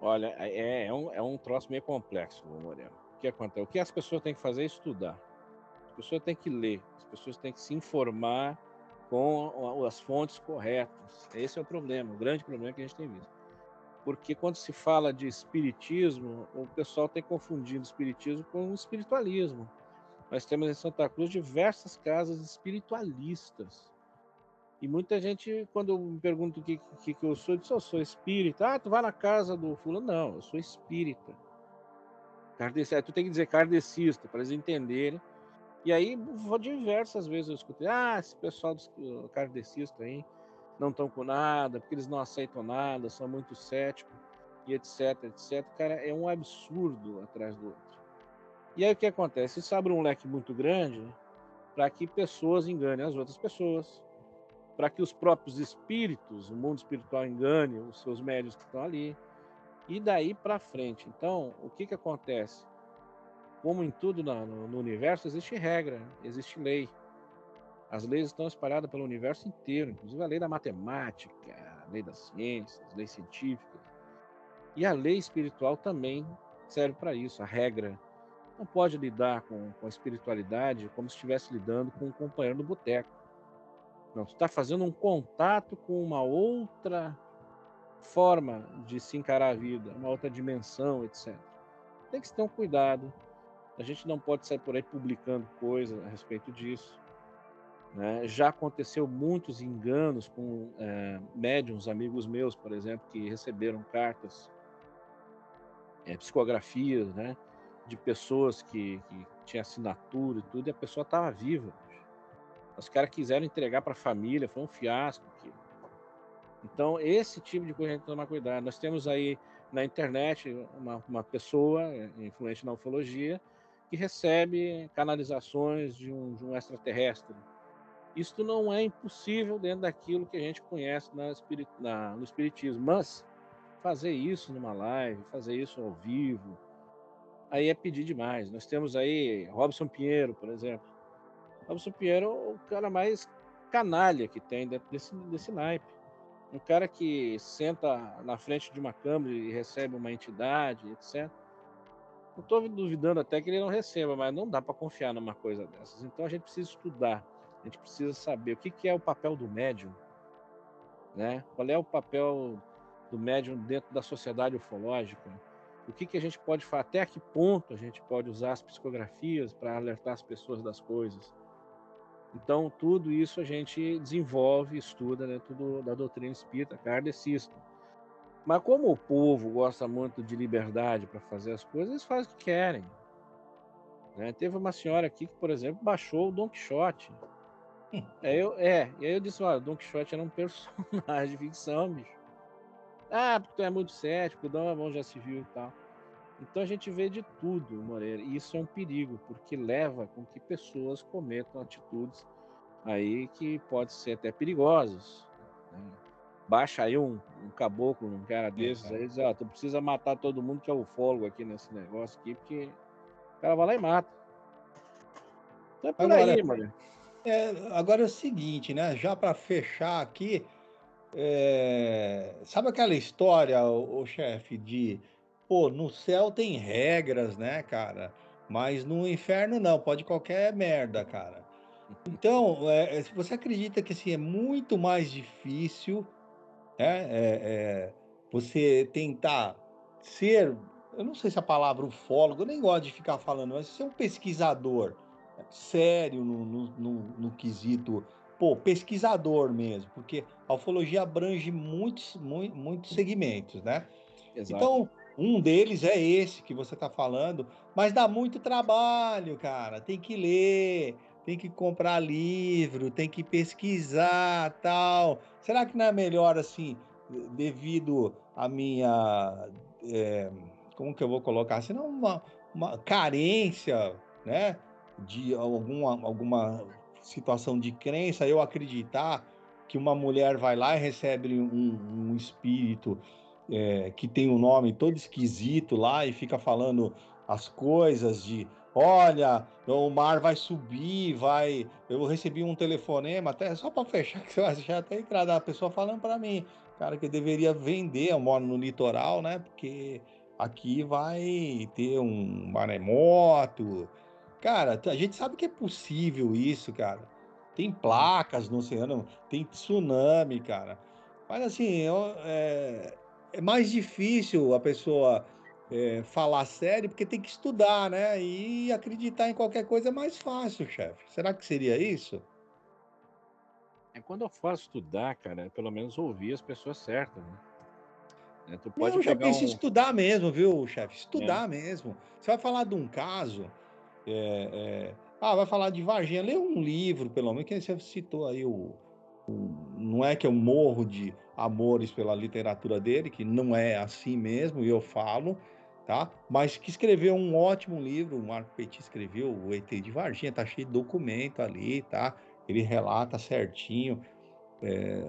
Olha, 0.01 0.33
é, 0.39 0.87
é, 0.87 0.93
um, 0.93 1.13
é 1.13 1.21
um 1.21 1.37
troço 1.37 1.69
meio 1.69 1.83
complexo, 1.83 2.45
Moreno. 2.47 2.93
O 3.17 3.21
que 3.21 3.27
acontece? 3.27 3.61
O 3.61 3.67
que 3.67 3.81
as 3.81 3.91
pessoas 3.91 4.23
têm 4.23 4.35
que 4.35 4.41
fazer 4.41 4.63
é 4.63 4.67
estudar. 4.67 5.19
As 5.91 5.97
pessoas 5.97 6.23
têm 6.23 6.37
que 6.37 6.49
ler, 6.49 6.81
as 6.97 7.05
pessoas 7.05 7.37
têm 7.37 7.53
que 7.53 7.61
se 7.61 7.75
informar 7.75 8.57
com 9.11 9.85
as 9.85 9.99
fontes 9.99 10.39
corretas. 10.39 11.29
Esse 11.35 11.59
é 11.59 11.63
o 11.63 11.65
problema, 11.65 12.15
o 12.15 12.17
grande 12.17 12.45
problema 12.45 12.73
que 12.73 12.81
a 12.81 12.87
gente 12.87 12.95
tem 12.95 13.09
visto 13.09 13.39
porque 14.09 14.35
quando 14.35 14.57
se 14.57 14.73
fala 14.73 15.13
de 15.13 15.27
espiritismo, 15.27 16.49
o 16.55 16.67
pessoal 16.69 17.11
tem 17.11 17.23
confundido 17.23 17.83
espiritismo 17.83 18.43
com 18.45 18.73
espiritualismo. 18.73 19.69
Nós 20.31 20.47
temos 20.47 20.67
em 20.67 20.73
Santa 20.73 21.07
Cruz 21.11 21.29
diversas 21.29 21.99
casas 21.99 22.41
espiritualistas. 22.41 23.93
E 24.81 24.87
muita 24.87 25.21
gente, 25.21 25.69
quando 25.73 25.99
me 25.99 26.21
pergunto 26.21 26.61
o 26.61 26.63
que, 26.63 26.81
que, 27.03 27.15
que 27.15 27.27
eu 27.27 27.35
sou, 27.35 27.55
eu 27.55 27.59
digo, 27.59 27.75
eu 27.75 27.81
sou 27.81 28.01
espírita. 28.01 28.75
Ah, 28.75 28.79
tu 28.79 28.89
vai 28.89 29.03
na 29.03 29.11
casa 29.11 29.57
do 29.57 29.75
fulano? 29.77 30.07
Não, 30.07 30.35
eu 30.37 30.43
sou 30.43 30.59
espírita. 30.59 31.33
Kardecista, 32.57 33.03
tu 33.03 33.13
tem 33.13 33.25
que 33.25 33.31
dizer 33.31 33.47
kardecista, 33.47 34.29
para 34.29 34.41
eles 34.41 34.53
entenderem. 34.53 35.21
E 35.85 35.93
aí, 35.93 36.17
diversas 36.61 37.27
vezes 37.27 37.49
eu 37.49 37.55
escutei, 37.55 37.89
ah, 37.89 38.17
esse 38.19 38.37
pessoal 38.37 38.75
dos 38.75 38.91
kardecistas 39.33 40.01
aí, 40.01 40.25
não 40.79 40.91
estão 40.91 41.09
com 41.09 41.25
nada, 41.25 41.81
porque 41.81 41.95
eles 41.95 42.07
não 42.07 42.21
aceitam 42.21 42.63
nada, 42.63 43.09
são 43.09 43.27
muito 43.27 43.55
céticos 43.55 44.13
e 44.67 44.75
etc, 44.75 45.25
etc. 45.25 45.65
Cara, 45.77 45.95
é 45.95 46.13
um 46.13 46.29
absurdo 46.29 47.23
atrás 47.23 47.57
do 47.57 47.67
outro. 47.67 47.99
E 48.77 48.85
aí 48.85 48.93
o 48.93 48.97
que 48.97 49.07
acontece? 49.07 49.59
Isso 49.59 49.75
abre 49.75 49.93
um 49.93 50.03
leque 50.03 50.29
muito 50.29 50.55
grande 50.55 51.03
para 51.75 51.89
que 51.91 52.07
pessoas 52.07 52.69
enganem 52.69 53.05
as 53.05 53.17
outras 53.17 53.37
pessoas. 53.37 54.03
Para 54.79 54.89
que 54.89 55.03
os 55.03 55.13
próprios 55.13 55.59
espíritos, 55.59 56.51
o 56.51 56.55
mundo 56.55 56.79
espiritual 56.79 57.27
engane 57.27 57.81
os 57.81 58.01
seus 58.01 58.21
médios 58.21 58.55
que 58.55 58.63
estão 58.63 58.81
ali. 58.81 59.17
E 59.89 59.99
daí 59.99 60.35
para 60.35 60.61
frente. 60.61 61.09
Então, 61.09 61.53
o 61.65 61.69
que, 61.69 61.85
que 61.85 61.95
acontece? 61.95 62.65
Como 63.61 63.83
em 63.83 63.91
tudo 63.91 64.23
no, 64.23 64.69
no 64.69 64.79
universo, 64.79 65.27
existe 65.27 65.57
regra, 65.57 66.01
existe 66.23 66.61
lei. 66.61 66.89
As 67.91 68.07
leis 68.07 68.27
estão 68.27 68.47
espalhadas 68.47 68.89
pelo 68.89 69.03
universo 69.03 69.49
inteiro, 69.49 69.91
inclusive 69.91 70.23
a 70.23 70.27
lei 70.27 70.39
da 70.39 70.49
matemática, 70.49 71.35
a 71.53 71.91
lei 71.91 72.03
das 72.05 72.19
ciências, 72.19 72.81
as 72.87 72.95
leis 72.95 73.11
científicas. 73.11 73.81
E 74.77 74.87
a 74.87 74.93
lei 74.93 75.17
espiritual 75.17 75.77
também 75.77 76.25
serve 76.69 76.95
para 77.01 77.13
isso, 77.15 77.43
a 77.43 77.47
regra. 77.47 77.99
Não 78.57 78.65
pode 78.65 78.97
lidar 78.97 79.41
com, 79.43 79.73
com 79.73 79.87
a 79.87 79.89
espiritualidade 79.89 80.89
como 80.95 81.09
se 81.09 81.17
estivesse 81.17 81.53
lidando 81.53 81.91
com 81.91 82.07
um 82.07 82.13
companheiro 82.13 82.59
no 82.59 82.65
boteco. 82.65 83.19
Não, 84.19 84.27
você 84.27 84.33
está 84.33 84.49
fazendo 84.49 84.83
um 84.83 84.91
contato 84.91 85.77
com 85.77 86.03
uma 86.03 86.21
outra 86.21 87.17
forma 88.03 88.67
de 88.85 88.99
se 88.99 89.17
encarar 89.17 89.51
a 89.51 89.55
vida, 89.55 89.93
uma 89.93 90.09
outra 90.09 90.29
dimensão, 90.29 91.05
etc. 91.05 91.37
Tem 92.11 92.21
que 92.21 92.33
ter 92.33 92.43
um 92.43 92.49
cuidado. 92.49 93.13
A 93.79 93.83
gente 93.85 94.09
não 94.09 94.19
pode 94.19 94.45
sair 94.45 94.59
por 94.59 94.75
aí 94.75 94.83
publicando 94.83 95.49
coisas 95.61 96.05
a 96.05 96.09
respeito 96.09 96.51
disso. 96.51 97.01
Né? 97.95 98.27
Já 98.27 98.49
aconteceu 98.49 99.07
muitos 99.07 99.63
enganos 99.63 100.29
com 100.29 100.69
é, 100.81 101.21
médiums, 101.33 101.87
amigos 101.87 102.27
meus, 102.27 102.57
por 102.57 102.73
exemplo, 102.73 103.07
que 103.13 103.31
receberam 103.31 103.85
cartas, 103.93 104.51
é, 106.07 106.17
psicografias, 106.17 107.15
né? 107.15 107.37
de 107.87 107.97
pessoas 107.97 108.63
que, 108.63 109.01
que 109.09 109.27
tinham 109.45 109.61
assinatura 109.61 110.41
e 110.41 110.43
tudo, 110.43 110.67
e 110.67 110.71
a 110.73 110.75
pessoa 110.75 111.03
estava 111.03 111.31
viva. 111.31 111.73
Os 112.79 112.89
caras 112.89 113.11
quiseram 113.11 113.45
entregar 113.45 113.83
para 113.83 113.93
a 113.93 113.97
família, 113.97 114.49
foi 114.49 114.63
um 114.63 114.69
fiasco. 114.69 115.25
Então, 116.65 116.99
esse 117.01 117.41
tipo 117.41 117.67
de 117.67 117.75
coisa 117.75 117.93
a 117.93 117.95
gente 117.95 118.01
tem 118.01 118.07
que 118.07 118.13
tomar 118.13 118.27
cuidado. 118.27 118.65
Nós 118.65 118.79
temos 118.79 119.07
aí 119.07 119.39
na 119.73 119.85
internet 119.85 120.51
uma, 120.79 121.03
uma 121.09 121.23
pessoa 121.23 121.83
é, 121.83 122.09
influente 122.19 122.65
na 122.65 122.73
ufologia 122.73 123.41
que 123.91 123.97
recebe 123.97 124.91
canalizações 124.95 125.97
de 125.97 126.13
um, 126.13 126.35
de 126.35 126.45
um 126.45 126.57
extraterrestre 126.57 127.35
isto 128.19 128.43
não 128.43 128.73
é 128.73 128.83
impossível 128.83 129.59
dentro 129.59 129.83
daquilo 129.83 130.27
que 130.27 130.37
a 130.37 130.41
gente 130.41 130.61
conhece 130.63 131.15
na, 131.15 131.31
espirit, 131.31 131.69
na, 131.79 132.17
no 132.17 132.25
Espiritismo, 132.25 132.81
mas 132.81 133.25
fazer 133.81 134.11
isso 134.11 134.53
numa 134.53 134.73
live, 134.73 135.23
fazer 135.31 135.55
isso 135.55 135.81
ao 135.81 135.93
vivo, 135.93 136.59
aí 137.49 137.69
é 137.69 137.75
pedir 137.75 138.03
demais. 138.05 138.51
Nós 138.51 138.67
temos 138.67 138.97
aí 138.97 139.45
Robson 139.53 139.87
Pinheiro, 139.87 140.35
por 140.35 140.49
exemplo. 140.49 140.87
Robson 141.69 141.93
Pinheiro 141.93 142.27
é 142.27 142.29
o 142.29 142.59
cara 142.69 142.89
mais 142.89 143.29
canalha 143.71 144.27
que 144.27 144.41
tem 144.41 144.67
dentro 144.67 144.89
desse, 144.91 145.15
desse 145.15 145.53
naipe. 145.53 145.87
Um 146.53 146.59
cara 146.59 146.89
que 146.89 147.39
senta 147.39 147.99
na 148.25 148.39
frente 148.39 148.73
de 148.73 148.81
uma 148.81 148.93
câmera 148.93 149.35
e 149.35 149.53
recebe 149.53 149.95
uma 149.95 150.11
entidade, 150.11 150.91
etc. 150.93 151.31
Não 152.35 152.43
estou 152.43 152.67
duvidando 152.69 153.21
até 153.21 153.41
que 153.43 153.51
ele 153.51 153.61
não 153.61 153.69
receba, 153.69 154.17
mas 154.17 154.35
não 154.35 154.49
dá 154.49 154.63
para 154.63 154.73
confiar 154.73 155.13
numa 155.13 155.35
coisa 155.35 155.67
dessas. 155.67 156.03
Então 156.03 156.25
a 156.25 156.29
gente 156.29 156.43
precisa 156.43 156.71
estudar 156.71 157.23
a 157.61 157.65
gente 157.65 157.79
precisa 157.79 158.13
saber 158.13 158.53
o 158.53 158.57
que, 158.57 158.71
que 158.71 158.89
é 158.89 158.95
o 158.95 159.01
papel 159.01 159.35
do 159.35 159.49
médium, 159.49 159.93
né? 161.15 161.45
Qual 161.57 161.69
é 161.69 161.77
o 161.77 161.85
papel 161.85 162.61
do 163.11 163.19
médium 163.19 163.57
dentro 163.57 163.93
da 163.93 164.03
sociedade 164.03 164.57
ufológica? 164.57 165.29
O 165.89 165.93
que, 165.93 166.07
que 166.07 166.17
a 166.17 166.21
gente 166.21 166.39
pode 166.39 166.65
fazer? 166.65 166.81
Até 166.81 167.07
que 167.07 167.19
ponto 167.19 167.75
a 167.75 167.77
gente 167.77 168.01
pode 168.03 168.29
usar 168.29 168.53
as 168.53 168.63
psicografias 168.63 169.55
para 169.55 169.77
alertar 169.77 170.15
as 170.15 170.23
pessoas 170.23 170.63
das 170.63 170.81
coisas? 170.81 171.35
Então, 172.43 172.71
tudo 172.79 173.11
isso 173.11 173.41
a 173.41 173.45
gente 173.45 173.99
desenvolve, 173.99 174.79
estuda 174.79 175.27
dentro 175.27 175.55
do, 175.55 175.83
da 175.83 175.95
doutrina 175.95 176.33
espírita 176.33 176.79
kardecista. 176.79 177.55
Mas 178.47 178.63
como 178.63 178.91
o 178.91 178.97
povo 178.97 179.51
gosta 179.51 179.87
muito 179.87 180.23
de 180.23 180.35
liberdade 180.35 181.07
para 181.07 181.21
fazer 181.21 181.53
as 181.53 181.65
coisas, 181.65 181.91
eles 181.91 182.05
fazem 182.05 182.33
o 182.33 182.37
que 182.37 182.45
querem. 182.45 182.85
Né? 184.17 184.33
Teve 184.33 184.57
uma 184.57 184.73
senhora 184.73 185.07
aqui 185.07 185.27
que, 185.27 185.35
por 185.37 185.51
exemplo, 185.51 185.83
baixou 185.83 186.29
o 186.29 186.33
Don 186.33 186.49
Quixote. 186.49 187.13
É, 188.23 188.37
eu, 188.37 188.55
é, 188.59 188.93
e 189.01 189.07
aí 189.07 189.15
eu 189.15 189.21
disse, 189.21 189.43
olha, 189.43 189.61
Don 189.61 189.77
Quixote 189.77 190.15
era 190.15 190.23
um 190.23 190.29
personagem 190.29 191.31
de 191.31 191.39
ficção, 191.39 191.91
bicho. 191.91 192.19
Ah, 193.11 193.41
porque 193.41 193.55
tu 193.57 193.63
é 193.63 193.71
muito 193.71 193.91
cético, 193.91 194.47
o 194.47 194.51
Dom 194.51 194.91
já 194.91 195.03
se 195.03 195.19
viu 195.19 195.41
e 195.41 195.45
tal. 195.55 195.73
Então 196.41 196.63
a 196.63 196.67
gente 196.67 196.91
vê 196.91 197.09
de 197.09 197.23
tudo, 197.41 197.75
Moreira, 197.83 198.23
e 198.23 198.37
isso 198.37 198.57
é 198.57 198.61
um 198.61 198.67
perigo, 198.67 199.19
porque 199.27 199.57
leva 199.57 200.07
com 200.15 200.25
que 200.25 200.39
pessoas 200.39 201.03
cometam 201.03 201.61
atitudes 201.61 202.25
aí 202.85 203.27
que 203.35 203.59
podem 203.71 203.93
ser 203.93 204.13
até 204.13 204.31
perigosas. 204.31 205.27
Né? 205.73 205.79
Baixa 206.47 206.85
aí 206.85 206.97
um, 206.97 207.19
um 207.45 207.51
caboclo, 207.51 208.09
um 208.09 208.25
cara 208.25 208.51
desses, 208.51 208.91
é, 208.91 208.97
aí 208.97 209.09
diz, 209.09 209.19
ó, 209.19 209.35
tu 209.35 209.45
precisa 209.45 209.81
matar 209.81 210.17
todo 210.17 210.43
mundo 210.43 210.61
que 210.61 210.71
é 210.71 210.75
ufólogo 210.75 211.27
aqui 211.27 211.45
nesse 211.45 211.73
negócio 211.75 212.19
aqui, 212.21 212.35
porque 212.37 212.69
o 213.37 213.41
cara 213.41 213.55
vai 213.55 213.67
lá 213.67 213.75
e 213.75 213.79
mata. 213.79 214.09
Então 215.79 215.91
é 215.91 215.93
por 215.93 216.05
Agora, 216.05 216.33
aí, 216.33 216.43
Moreira. 216.43 216.75
É, 217.25 217.51
agora 217.73 218.03
é 218.03 218.05
o 218.05 218.09
seguinte, 218.09 218.73
né? 218.73 218.97
Já 218.97 219.15
para 219.15 219.35
fechar 219.35 220.01
aqui, 220.01 220.47
é... 221.13 222.35
sabe 222.45 222.69
aquela 222.69 222.95
história, 222.95 223.63
o, 223.65 224.01
o 224.01 224.07
chefe, 224.07 224.57
de 224.57 225.01
pô, 225.49 225.71
no 225.71 225.89
céu 225.91 226.31
tem 226.31 226.57
regras, 226.57 227.37
né, 227.37 227.63
cara? 227.63 228.13
Mas 228.49 228.85
no 228.85 229.09
inferno 229.09 229.59
não, 229.59 229.79
pode 229.79 230.05
qualquer 230.05 230.55
merda, 230.55 231.05
cara. 231.05 231.45
Então, 232.07 232.69
é, 232.71 233.01
se 233.03 233.15
você 233.15 233.35
acredita 233.35 233.81
que 233.83 233.93
assim, 233.93 234.13
é 234.13 234.17
muito 234.17 234.77
mais 234.77 235.11
difícil 235.11 236.07
né, 236.79 237.05
é, 237.05 237.09
é, 237.11 237.93
você 238.31 238.89
tentar 238.93 239.57
ser, 240.03 240.55
eu 240.97 241.05
não 241.05 241.15
sei 241.15 241.31
se 241.31 241.39
a 241.39 241.43
palavra 241.43 241.87
ufólogo, 241.87 242.43
eu 242.43 242.47
nem 242.47 242.61
gosto 242.61 242.85
de 242.85 242.93
ficar 242.93 243.19
falando, 243.19 243.55
mas 243.55 243.67
ser 243.67 243.85
um 243.85 243.91
pesquisador 243.91 244.95
sério 245.51 246.25
no, 246.25 246.45
no, 246.45 246.65
no, 246.79 246.93
no 247.19 247.31
quesito 247.31 248.05
pô, 248.39 248.55
pesquisador 248.55 249.53
mesmo, 249.53 249.91
porque 249.95 250.25
a 250.47 250.55
ufologia 250.55 251.03
abrange 251.03 251.51
muitos, 251.51 252.17
muitos, 252.17 252.95
segmentos, 252.95 253.63
né? 253.63 253.87
Exato. 254.35 254.65
Então, 254.65 254.91
um 255.19 255.41
deles 255.41 255.83
é 255.83 256.01
esse 256.01 256.43
que 256.43 256.55
você 256.55 256.75
está 256.75 256.89
falando, 256.89 257.47
mas 257.75 257.93
dá 257.93 258.07
muito 258.07 258.39
trabalho, 258.39 259.37
cara. 259.37 259.81
Tem 259.81 259.99
que 259.99 260.15
ler, 260.17 260.95
tem 261.25 261.37
que 261.37 261.49
comprar 261.49 261.99
livro, 261.99 262.91
tem 262.91 263.09
que 263.09 263.25
pesquisar, 263.25 264.53
tal. 264.63 265.19
Será 265.41 265.67
que 265.67 265.77
não 265.77 265.87
é 265.87 265.93
melhor 265.93 266.39
assim, 266.39 266.77
devido 267.33 268.15
à 268.37 268.49
minha, 268.49 269.49
é, 269.93 270.31
como 270.77 270.95
que 270.95 271.03
eu 271.03 271.09
vou 271.09 271.21
colocar, 271.21 271.57
assim, 271.57 271.73
não 271.73 271.89
uma, 271.89 272.23
uma 272.55 272.79
carência, 272.79 273.97
né? 274.25 274.57
de 275.07 275.35
alguma, 275.35 275.91
alguma 276.03 276.65
situação 277.03 277.59
de 277.59 277.73
crença, 277.73 278.27
eu 278.27 278.41
acreditar 278.41 279.25
que 279.69 279.79
uma 279.79 279.95
mulher 279.95 280.37
vai 280.37 280.57
lá 280.57 280.77
e 280.77 280.81
recebe 280.81 281.39
um, 281.39 281.79
um 282.11 282.17
espírito 282.17 282.99
é, 283.51 283.91
que 283.91 284.07
tem 284.07 284.29
um 284.29 284.39
nome 284.39 284.73
todo 284.73 284.97
esquisito 284.97 285.77
lá 285.77 286.07
e 286.07 286.13
fica 286.13 286.39
falando 286.39 286.95
as 287.27 287.49
coisas 287.49 288.25
de 288.25 288.47
olha, 288.75 289.47
o 289.67 289.91
mar 289.91 290.21
vai 290.21 290.37
subir, 290.37 291.15
vai. 291.15 291.69
Eu 291.89 292.05
recebi 292.07 292.45
um 292.45 292.55
telefonema, 292.55 293.31
até 293.31 293.55
só 293.55 293.71
para 293.71 293.85
fechar, 293.85 294.21
que 294.27 294.33
você 294.33 294.63
já 294.63 294.79
até 294.79 294.99
entrada 294.99 295.35
a 295.35 295.41
pessoa 295.41 295.71
falando 295.71 296.01
para 296.01 296.19
mim, 296.19 296.45
cara, 296.79 296.97
que 296.97 297.07
eu 297.07 297.11
deveria 297.11 297.53
vender, 297.53 298.13
eu 298.13 298.21
moro 298.21 298.45
no 298.45 298.57
litoral, 298.57 299.21
né? 299.21 299.39
Porque 299.39 300.01
aqui 300.39 300.85
vai 300.85 301.69
ter 301.75 301.99
um 301.99 302.51
maremoto, 302.53 303.89
Cara, 304.41 304.81
a 304.87 304.95
gente 304.95 305.17
sabe 305.17 305.37
que 305.37 305.47
é 305.47 305.49
possível 305.49 306.35
isso, 306.35 306.73
cara. 306.73 307.01
Tem 307.57 307.73
placas 307.73 308.49
no 308.49 308.59
oceano, 308.59 309.07
tem 309.29 309.45
tsunami, 309.45 310.41
cara. 310.41 310.79
Mas 311.29 311.43
assim, 311.43 311.83
é, 312.25 312.95
é 313.33 313.41
mais 313.41 313.71
difícil 313.71 314.55
a 314.55 314.61
pessoa 314.61 315.27
é, 315.71 316.03
falar 316.03 316.45
sério, 316.47 316.89
porque 316.89 317.05
tem 317.05 317.21
que 317.21 317.29
estudar, 317.29 317.91
né? 317.91 318.21
E 318.21 318.73
acreditar 318.73 319.29
em 319.29 319.35
qualquer 319.35 319.67
coisa 319.67 319.89
é 319.89 319.93
mais 319.93 320.17
fácil, 320.19 320.67
chefe. 320.69 321.05
Será 321.11 321.35
que 321.35 321.45
seria 321.45 321.77
isso? 321.77 322.23
É 323.95 324.01
quando 324.01 324.23
eu 324.23 324.29
faço 324.29 324.63
estudar, 324.63 325.17
cara, 325.17 325.47
é 325.47 325.49
pelo 325.49 325.71
menos 325.71 325.99
ouvir 325.99 326.33
as 326.33 326.41
pessoas 326.41 326.79
certas, 326.79 327.23
né? 327.23 327.39
É, 328.51 328.57
tu 328.57 328.71
pode 328.71 328.93
Não, 328.93 329.01
eu 329.01 329.03
já 329.03 329.15
pensei 329.15 329.47
um... 329.47 329.51
estudar 329.51 329.93
mesmo, 329.93 330.33
viu, 330.33 330.67
chefe? 330.67 330.97
Estudar 330.97 331.45
é. 331.45 331.49
mesmo. 331.49 331.97
Você 332.19 332.31
vai 332.31 332.39
falar 332.39 332.65
de 332.65 332.75
um 332.75 332.89
caso, 332.89 333.51
é, 334.07 334.11
é, 334.11 334.95
ah, 335.21 335.35
vai 335.35 335.47
falar 335.47 335.71
de 335.71 335.83
Varginha, 335.83 336.23
lê 336.23 336.37
um 336.37 336.63
livro, 336.63 337.11
pelo 337.11 337.33
menos, 337.33 337.47
que 337.47 337.61
você 337.61 337.79
citou 337.79 338.27
aí 338.27 338.45
o, 338.45 338.75
o, 339.29 339.33
Não 339.77 340.03
é 340.03 340.17
que 340.17 340.27
eu 340.27 340.33
morro 340.33 340.87
de 340.87 341.15
amores 341.39 341.91
pela 341.91 342.15
literatura 342.15 342.81
dele, 342.81 343.09
que 343.11 343.25
não 343.25 343.55
é 343.55 343.77
assim 343.77 344.17
mesmo, 344.17 344.65
e 344.65 344.69
eu 344.69 344.81
falo, 344.81 345.39
tá? 345.87 346.11
Mas 346.29 346.57
que 346.57 346.69
escreveu 346.69 347.15
um 347.15 347.37
ótimo 347.37 347.81
livro, 347.81 348.19
o 348.19 348.27
Marco 348.27 348.51
Petit 348.57 348.81
escreveu, 348.81 349.31
o 349.33 349.55
ET 349.55 349.69
de 349.69 349.91
Varginha, 349.91 350.33
tá 350.33 350.45
cheio 350.45 350.67
de 350.67 350.73
documento 350.73 351.41
ali, 351.41 351.83
tá? 351.83 352.15
Ele 352.49 352.63
relata 352.63 353.19
certinho. 353.19 354.01
é, 354.63 355.03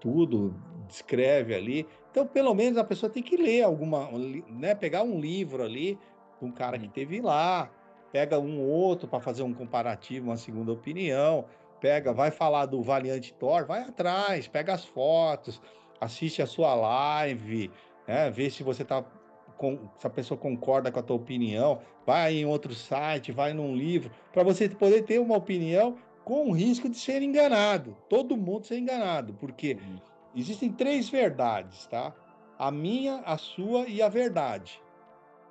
tudo, 0.00 0.54
descreve 0.86 1.54
ali. 1.54 1.86
Então, 2.10 2.26
pelo 2.26 2.54
menos 2.54 2.78
a 2.78 2.84
pessoa 2.84 3.10
tem 3.10 3.22
que 3.22 3.36
ler 3.36 3.62
alguma, 3.62 4.08
né? 4.48 4.74
Pegar 4.74 5.02
um 5.02 5.18
livro 5.18 5.62
ali, 5.62 5.98
um 6.40 6.50
cara 6.50 6.78
que 6.78 6.88
teve 6.88 7.20
lá, 7.20 7.70
pega 8.12 8.38
um 8.38 8.60
outro 8.60 9.08
para 9.08 9.20
fazer 9.20 9.42
um 9.42 9.52
comparativo, 9.52 10.26
uma 10.26 10.36
segunda 10.36 10.72
opinião, 10.72 11.46
pega, 11.86 12.12
vai 12.12 12.32
falar 12.32 12.66
do 12.66 12.82
Valiante 12.82 13.32
Thor, 13.32 13.64
vai 13.64 13.82
atrás, 13.82 14.48
pega 14.48 14.74
as 14.74 14.84
fotos, 14.84 15.62
assiste 16.00 16.42
a 16.42 16.46
sua 16.46 16.74
live, 16.74 17.70
né? 18.08 18.28
Vê 18.28 18.50
se 18.50 18.64
você 18.64 18.84
tá 18.84 19.04
com, 19.56 19.88
se 19.96 20.04
a 20.04 20.10
pessoa 20.10 20.36
concorda 20.36 20.90
com 20.90 20.98
a 20.98 21.02
tua 21.02 21.14
opinião, 21.14 21.78
vai 22.04 22.34
em 22.34 22.44
outro 22.44 22.74
site, 22.74 23.30
vai 23.30 23.52
num 23.52 23.76
livro, 23.76 24.10
para 24.32 24.42
você 24.42 24.68
poder 24.68 25.02
ter 25.02 25.20
uma 25.20 25.36
opinião 25.36 25.96
com 26.24 26.50
o 26.50 26.52
risco 26.52 26.88
de 26.88 26.98
ser 26.98 27.22
enganado. 27.22 27.96
Todo 28.08 28.36
mundo 28.36 28.66
ser 28.66 28.78
enganado, 28.78 29.34
porque 29.34 29.78
uhum. 29.80 30.00
existem 30.34 30.72
três 30.72 31.08
verdades, 31.08 31.86
tá? 31.86 32.12
A 32.58 32.68
minha, 32.72 33.22
a 33.24 33.38
sua 33.38 33.86
e 33.86 34.02
a 34.02 34.08
verdade. 34.08 34.82